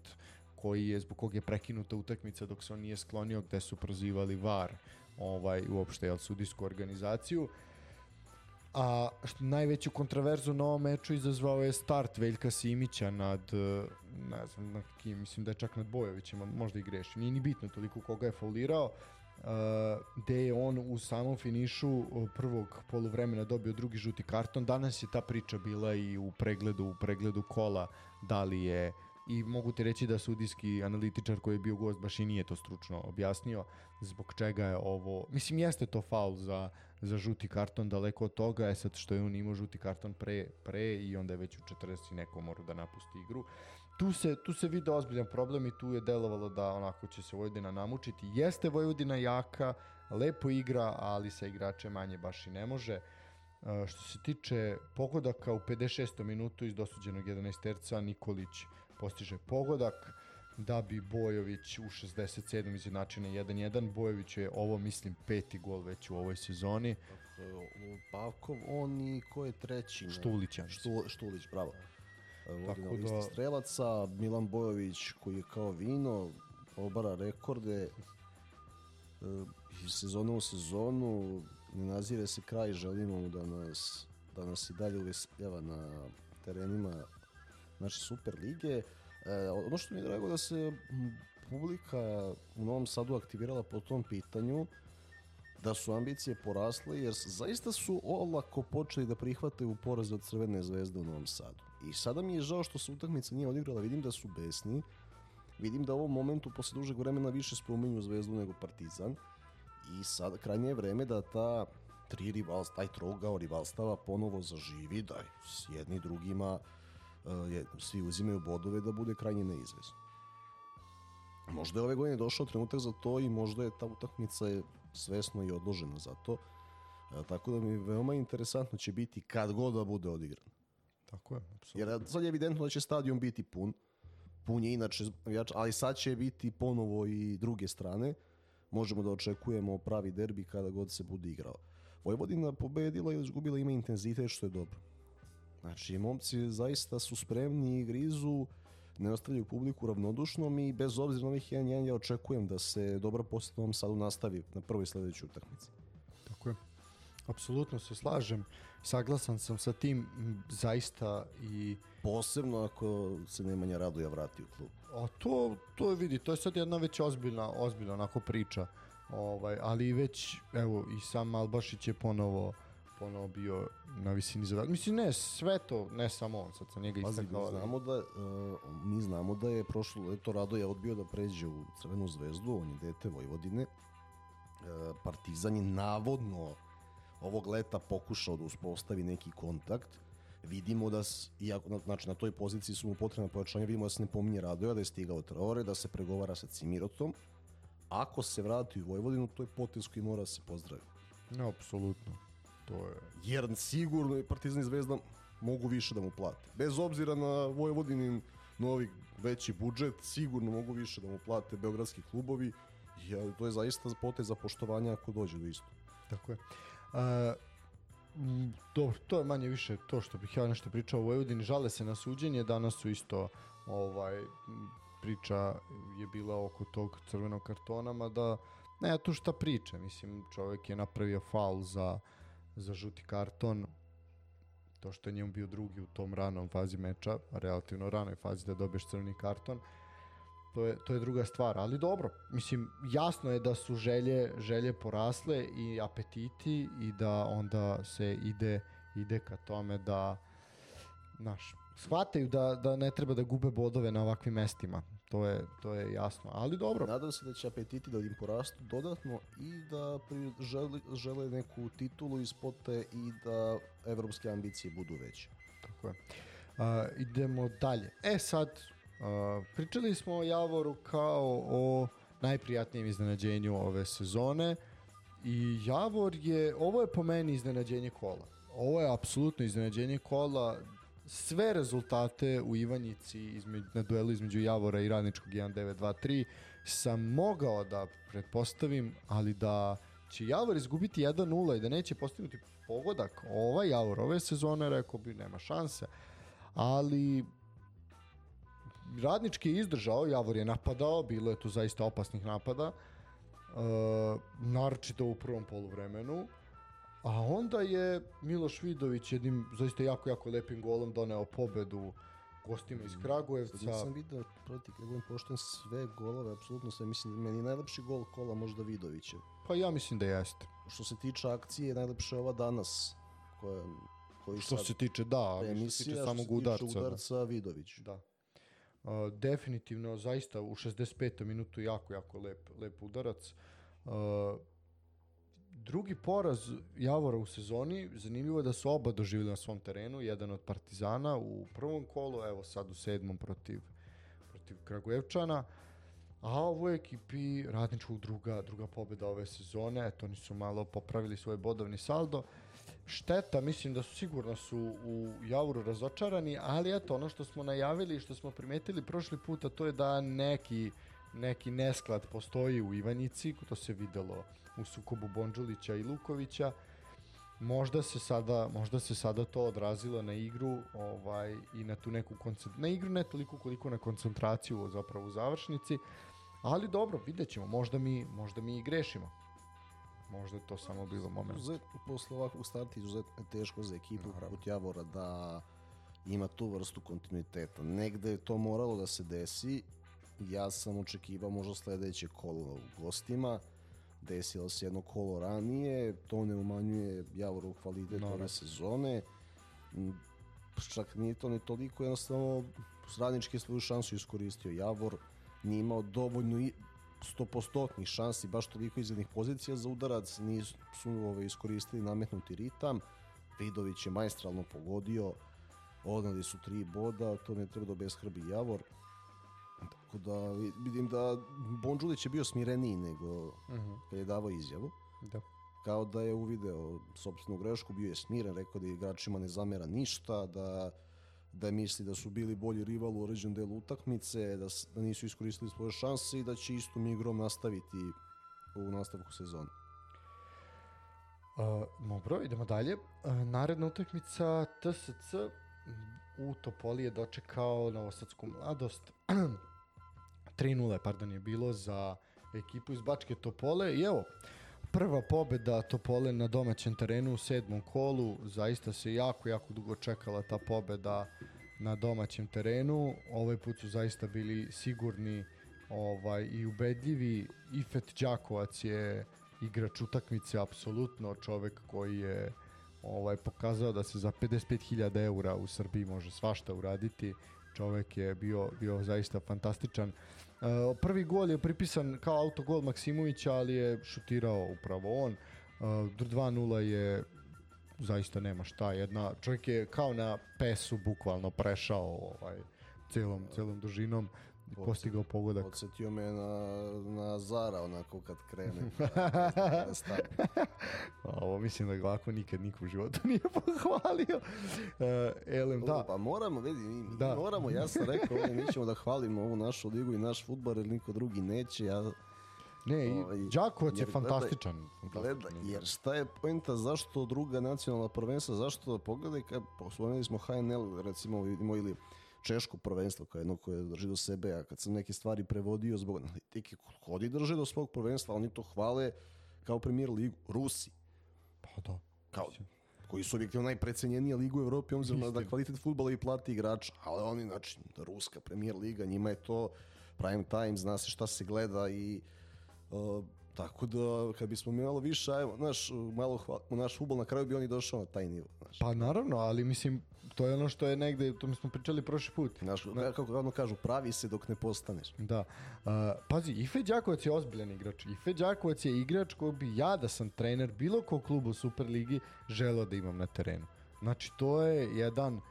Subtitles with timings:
[0.56, 4.36] koji je, zbog kog je prekinuta utakmica dok se on nije sklonio, gde su prozivali
[4.36, 4.74] VAR
[5.18, 7.48] ovaj, uopšte jel, sudijsku organizaciju.
[8.80, 13.42] A što, najveću kontraverzu na ovom meču izazvao je start Veljka Simića nad,
[14.30, 17.20] ne znam, na kim, mislim da je čak nad Bojovićima, možda i greši.
[17.20, 19.44] Nije ni bitno toliko koga je faulirao, uh,
[20.16, 22.04] gde je on u samom finišu
[22.36, 24.66] prvog poluvremena dobio drugi žuti karton.
[24.66, 27.88] Danas je ta priča bila i u pregledu, u pregledu kola,
[28.22, 28.94] da li je
[29.28, 32.56] i mogu ti reći da sudijski analitičar koji je bio gost baš i nije to
[32.56, 33.66] stručno objasnio
[34.02, 36.70] zbog čega je ovo, mislim jeste to faul za,
[37.02, 40.48] za žuti karton daleko od toga, je sad što je on imao žuti karton pre,
[40.64, 43.44] pre i onda je već u 40 neko mora da napusti igru.
[44.00, 47.36] Tu se, tu se vide ozbiljan problem i tu je delovalo da onako će se
[47.36, 48.32] Vojvodina namučiti.
[48.36, 49.74] Jeste Vojvodina jaka,
[50.12, 53.00] lepo igra, ali sa igrače manje baš i ne može.
[53.62, 56.24] Uh, što se tiče pogodaka u 56.
[56.24, 58.66] minutu iz dosuđenog 11 terca Nikolić
[59.00, 60.14] postiže pogodak
[60.58, 62.76] da bi Bojović u 67.
[62.76, 63.92] izjednačio na 1-1.
[63.94, 66.96] Bojović je ovo, mislim, peti gol već u ovoj sezoni.
[68.12, 70.10] Pavkov, on i ko je treći?
[70.10, 70.60] Štulić.
[70.68, 71.72] Štu, Štulić, bravo.
[72.92, 73.22] Listi da...
[73.22, 76.32] strelaca, Milan Bojović koji je kao vino,
[76.76, 77.90] obara rekorde e,
[79.86, 81.42] iz sezone u sezonu,
[81.74, 86.10] ne nazire se kraj, želimo mu da nas, da nas i dalje uvesljava na
[86.46, 87.04] terenima
[87.78, 88.82] znači Super lige.
[89.26, 90.72] E, ono što mi je drago da se
[91.50, 94.66] publika u Novom Sadu aktivirala po tom pitanju,
[95.64, 101.00] da su ambicije porasle, jer zaista su olako počeli da prihvataju poraze od Crvene zvezde
[101.00, 101.64] u Novom Sadu.
[101.90, 104.82] I sada mi je žao što se utakmica nije odigrala, vidim da su besni,
[105.60, 109.16] vidim da u ovom momentu posle dužeg vremena više spominju Zvezdu nego Partizan
[110.00, 111.66] i sad krajnje je vreme da ta
[112.08, 115.16] tri rivalstva, taj trogao rivalstava ponovo zaživi, da
[115.46, 116.60] s jedni drugima
[117.32, 119.98] je, svi uzimaju bodove da bude krajnje neizvesno.
[121.52, 124.64] Možda je ove godine došao trenutak za to i možda je ta utakmica je
[124.94, 126.34] svesno i odložena za to.
[126.34, 130.46] Uh, tako da mi veoma interesantno će biti kad god da bude odigran.
[131.06, 131.94] Tako je, apsolutno.
[131.94, 133.74] Jer sad je evidentno da će stadion biti pun.
[134.46, 135.06] Pun je inače,
[135.56, 138.14] ali sad će biti ponovo i druge strane.
[138.72, 141.56] Možemo da očekujemo pravi derbi kada god se bude igrao.
[142.04, 144.80] Vojvodina pobedila ili izgubila ima intenzitet što je dobro.
[145.68, 148.46] Znači, momci zaista su spremni i grizu,
[148.98, 153.24] ne ostavljaju publiku ravnodušnom i bez obzira na ovih 1-1 ja očekujem da se dobra
[153.24, 155.68] poseta ovom sadu nastavi na prvoj sledećoj utakmici.
[156.28, 156.56] Tako je.
[157.28, 158.46] Apsolutno se slažem.
[158.84, 160.06] Saglasan sam sa tim
[160.50, 161.78] zaista i...
[162.04, 164.70] Posebno ako se Nemanja Radoja vrati u klub.
[164.94, 168.68] A to, to je vidi, to je sad jedna već ozbiljna, ozbiljna onako priča.
[169.10, 172.54] Ovaj, ali već, evo, i sam Albašić je ponovo
[173.00, 173.68] ponovo bio
[173.98, 174.72] na visini zadatka.
[174.72, 177.40] Mislim, ne, sve to, ne samo on, sad sam njega Pazi, istakao.
[177.42, 178.04] mi ali- znamo da, uh,
[178.86, 182.78] mi znamo da je prošlo leto Radoje odbio da pređe u Crvenu zvezdu, on je
[182.78, 183.64] dete Vojvodine.
[183.64, 184.68] Uh,
[185.04, 186.56] Partizan je navodno
[187.22, 190.00] ovog leta pokušao da uspostavi neki kontakt.
[190.44, 193.90] Vidimo da, s, iako, na- znači na toj poziciji su mu potrebna pojačanja, vidimo da
[193.90, 197.14] se ne pominje Radoja, da je stigao Traore, da se pregovara sa Cimirotom.
[197.90, 200.82] Ako se vrati u Vojvodinu, to je potez koji mora da se pozdravi.
[201.32, 202.14] No, apsolutno.
[202.68, 202.96] To je...
[203.24, 204.98] jer sigurno je Partizan i Zvezda
[205.42, 206.50] mogu više da mu plate.
[206.56, 208.22] Bez obzira na Vojvodinin
[208.58, 208.90] novi
[209.24, 212.52] veći budžet, sigurno mogu više da mu plate beogradski klubovi.
[213.10, 215.66] Ja, to je zaista potez za poštovanje ako dođe do isto.
[216.10, 216.38] Tako je.
[216.94, 217.34] A,
[218.76, 221.44] dobro, to je manje više to što bih ja nešto pričao o Vojvodini.
[221.44, 223.30] Žale se na suđenje, danas su isto
[223.68, 224.22] ovaj,
[225.02, 225.56] priča
[226.00, 228.38] je bila oko tog crvenog kartona, mada
[228.82, 232.00] ne, tu šta priča, mislim, čovjek je napravio faul za,
[232.58, 233.66] za žuti karton,
[234.80, 238.54] to što je njemu bio drugi u tom ranom fazi meča, relativno ranoj fazi da
[238.54, 239.60] dobiješ crveni karton,
[240.54, 244.74] to je, to je druga stvar, ali dobro, mislim, jasno je da su želje, želje
[244.74, 248.60] porasle i apetiti i da onda se ide,
[248.96, 250.18] ide ka tome da,
[251.20, 255.74] znaš, shvataju da, da ne treba da gube bodove na ovakvim mestima, to je, to
[255.74, 260.00] je jasno, ali dobro, Nadam se da će apetiti da im porastu dodatno i da
[260.40, 263.60] žele, žele neku titulu iz pote i da
[263.92, 265.30] evropske ambicije budu veće.
[265.62, 265.94] Tako je.
[266.58, 267.90] A, idemo dalje.
[268.04, 268.50] E sad,
[269.02, 271.88] a, pričali smo o Javoru kao o
[272.22, 274.56] najprijatnijem iznenađenju ove sezone
[275.24, 278.26] i Javor je, ovo je po meni iznenađenje kola.
[278.56, 280.58] Ovo je apsolutno iznenađenje kola.
[281.08, 286.26] Sve rezultate u Ivanjici između, na duelu između Javora i Radničkog 1923
[286.66, 289.78] sam mogao da pretpostavim, ali da
[290.12, 292.38] će Javor izgubiti 1-0 i da neće postignuti
[292.68, 295.86] pogodak ovaj Javor ove sezone, rekao bi nema šanse.
[296.54, 297.26] Ali
[299.02, 305.16] Radnički je izdržao, Javor je napadao, bilo je tu zaista opasnih napada, uh, naročito u
[305.16, 306.28] prvom poluvremenu,
[307.08, 311.94] a onda je Miloš Vidović jednim zaista jako, jako lepim golom doneo pobedu
[312.48, 313.66] gostima iz Sad Kragujevca.
[313.66, 318.06] nisam vidio, proti kad budem pošten, sve golove, apsolutno sve, mislim, meni je najlepši gol
[318.06, 319.20] kola možda Vidovićev.
[319.48, 320.46] Pa ja mislim da jeste.
[320.70, 322.96] Što se tiče akcije, najlepša je ova danas,
[323.40, 323.64] koja,
[324.26, 326.66] koji Što sad se tiče, da, ali što se emisija, tiče samog se tiče udarca.
[326.66, 326.80] da.
[326.80, 327.80] udarca Vidović.
[327.80, 327.94] Da.
[327.94, 331.26] Uh, definitivno, zaista u 65.
[331.26, 333.34] minutu jako, jako lep, lep udarac.
[333.86, 333.94] Uh,
[335.68, 340.32] drugi poraz Javora u sezoni, zanimljivo je da su oba doživjeli na svom terenu, jedan
[340.32, 343.62] od Partizana u prvom kolu, evo sad u sedmom protiv,
[344.30, 345.44] protiv Kragujevčana,
[346.22, 351.38] a ovoj ekipi radničkog druga, druga pobjeda ove sezone, eto oni su malo popravili svoj
[351.38, 352.24] bodovni saldo.
[352.86, 357.96] Šteta, mislim da su sigurno su u Javuru razočarani, ali eto ono što smo najavili
[357.96, 360.72] i što smo primetili prošli puta, to je da neki
[361.14, 364.24] neki nesklad postoji u Ivanjici, to se videlo
[364.58, 366.52] u sukobu Bonđulića i Lukovića.
[367.40, 372.16] Možda se sada, možda se sada to odrazilo na igru, ovaj i na tu neku
[372.16, 372.58] koncent...
[372.58, 375.78] na igru ne toliko koliko na koncentraciju zapravo u završnici.
[376.42, 379.12] Ali dobro, vidjet ćemo, možda mi, možda mi i grešimo.
[380.10, 381.40] Možda je to samo bilo moment.
[381.40, 385.42] Uzet, posle ovakvog starta izuzetno je teško za ekipu poput Javora da
[386.06, 387.64] ima tu vrstu kontinuiteta.
[387.64, 389.64] Negde je to moralo da se desi.
[390.20, 393.40] Ja sam očekivao možda sledeće kolo u gostima.
[394.08, 395.94] Desilo se jedno kolo ranije.
[396.08, 398.16] To ne umanjuje Javorov kvalitet Naravno.
[398.16, 399.02] ove sezone.
[399.76, 399.94] M,
[400.74, 402.44] Čak nije to ni toliko, jednostavno
[403.00, 404.52] Radnički je svoju šansu iskoristio.
[404.52, 404.98] Javor
[405.44, 406.50] nije imao dovoljno
[407.18, 412.80] 100% šansi, baš toliko izglednih pozicija za udarac, nisu su, ove, iskoristili nametnuti ritam.
[413.40, 415.14] Vidović je majstralno pogodio,
[415.84, 418.64] odnali su tri boda, to ne treba da obeshrbi Javor.
[419.88, 421.18] Tako da vi- vidim da
[421.64, 424.72] Bonđulić je bio smireniji nego Mhm, kad je davao izjavu.
[425.04, 425.22] Da.
[425.66, 430.26] Kao da je uvideo sobstvenu grešku, bio je smiren, rekao da igračima ne zamera ništa,
[430.26, 430.72] da
[431.34, 435.50] da misli da su bili bolji rival u uređenom delu utakmice, da, da nisu iskoristili
[435.52, 437.78] svoje šanse i da će istom igrom nastaviti
[438.56, 439.50] u nastavku sezone.
[441.38, 442.76] Uh, dobro, idemo dalje.
[442.76, 442.82] Uh,
[443.24, 445.14] naredna utakmica TSC
[446.20, 448.92] u Topoli je dočekao Novosadsku mladost.
[450.38, 451.96] 3-0, pardon, je bilo za
[452.34, 454.04] ekipu iz Bačke Topole i evo,
[454.72, 460.22] prva pobeda Topole na domaćem terenu u sedmom kolu, zaista se jako, jako dugo čekala
[460.22, 461.08] ta pobeda
[461.60, 462.94] na domaćem terenu.
[463.12, 465.24] Ovaj put su zaista bili sigurni
[465.70, 467.28] ovaj i ubedljivi.
[467.54, 469.06] Ifet Đakovac je
[469.42, 472.34] igrač utakmice apsolutno čovek koji je
[472.82, 477.14] ovaj, pokazao da se za 55.000 eura u Srbiji može svašta uraditi.
[477.58, 479.90] Čovek je bio, bio zaista fantastičan.
[479.90, 485.12] Uh, prvi gol je pripisan kao autogol Maksimovića, ali je šutirao upravo on.
[485.12, 487.04] Uh, 2-0 je
[487.80, 488.74] zaista nema šta.
[488.74, 492.38] Jedna, čovjek je kao na pesu bukvalno prešao ovaj,
[492.90, 494.10] celom, celom dužinom
[494.56, 495.44] postigao pogodak.
[495.44, 496.48] Podsjetio me na,
[496.86, 498.62] na Zara, onako kad krene.
[498.80, 498.86] da,
[499.66, 500.02] da stane.
[501.04, 504.18] Ovo mislim da ga ovako nikad niko u životu nije pohvalio.
[504.18, 504.86] Uh,
[505.28, 505.84] elem, da.
[505.88, 507.16] Pa moramo, vidi, mi, Da.
[507.16, 510.58] moramo, ja sam rekao, ovdje, mi ćemo da hvalimo ovu našu ligu i naš futbol,
[510.58, 511.92] jer niko drugi neće, ja
[512.66, 514.70] Ne, Ovaj, Đakovac je jer gledaj- fantastičan.
[514.84, 520.18] Gleda, fantastičan jer šta je poenta, zašto druga nacionalna prvenstva, zašto, pogledaj, kad spomenuli smo
[520.18, 521.76] HNL, recimo, vidimo, ili
[522.28, 525.98] Češko prvenstvo, kao jedno koje drži do sebe, a kad sam neke stvari prevodio zbog
[525.98, 526.56] analitike,
[526.86, 528.92] hodi drže do svog prvenstva, oni to hvale
[529.44, 530.72] kao premijer ligu, Rusi,
[531.42, 531.80] Pa da.
[532.12, 532.28] kao,
[532.88, 536.74] koji su objektivno najprecenjenija liga u Evropi, obzirom na da kvalitet futbola i plati igrača,
[536.84, 539.50] ali oni, znači, Ruska premijer liga, njima je to
[539.98, 542.02] prime time, zna se šta se gleda i
[542.72, 543.06] uh,
[543.38, 547.06] tako da kad bismo mi malo više, ajmo, znaš, malo hva, u naš futbol na
[547.06, 548.60] kraju bi oni došao na taj nivo, znaš.
[548.60, 549.82] Pa naravno, ali mislim,
[550.16, 552.40] to je ono što je negde, to mi smo pričali prošli put.
[552.40, 552.64] Znaš,
[552.96, 554.94] kako ono kažu, pravi se dok ne postaneš.
[554.98, 555.20] Da.
[555.20, 555.72] Uh,
[556.10, 557.86] pazi, Ife Đakovac je ozbiljan igrač.
[557.86, 562.00] Ife Đakovac je igrač koji bi ja da sam trener bilo kog kluba u Superligi
[562.30, 563.46] želeo da imam na terenu.
[563.82, 565.22] Znači, to je jedan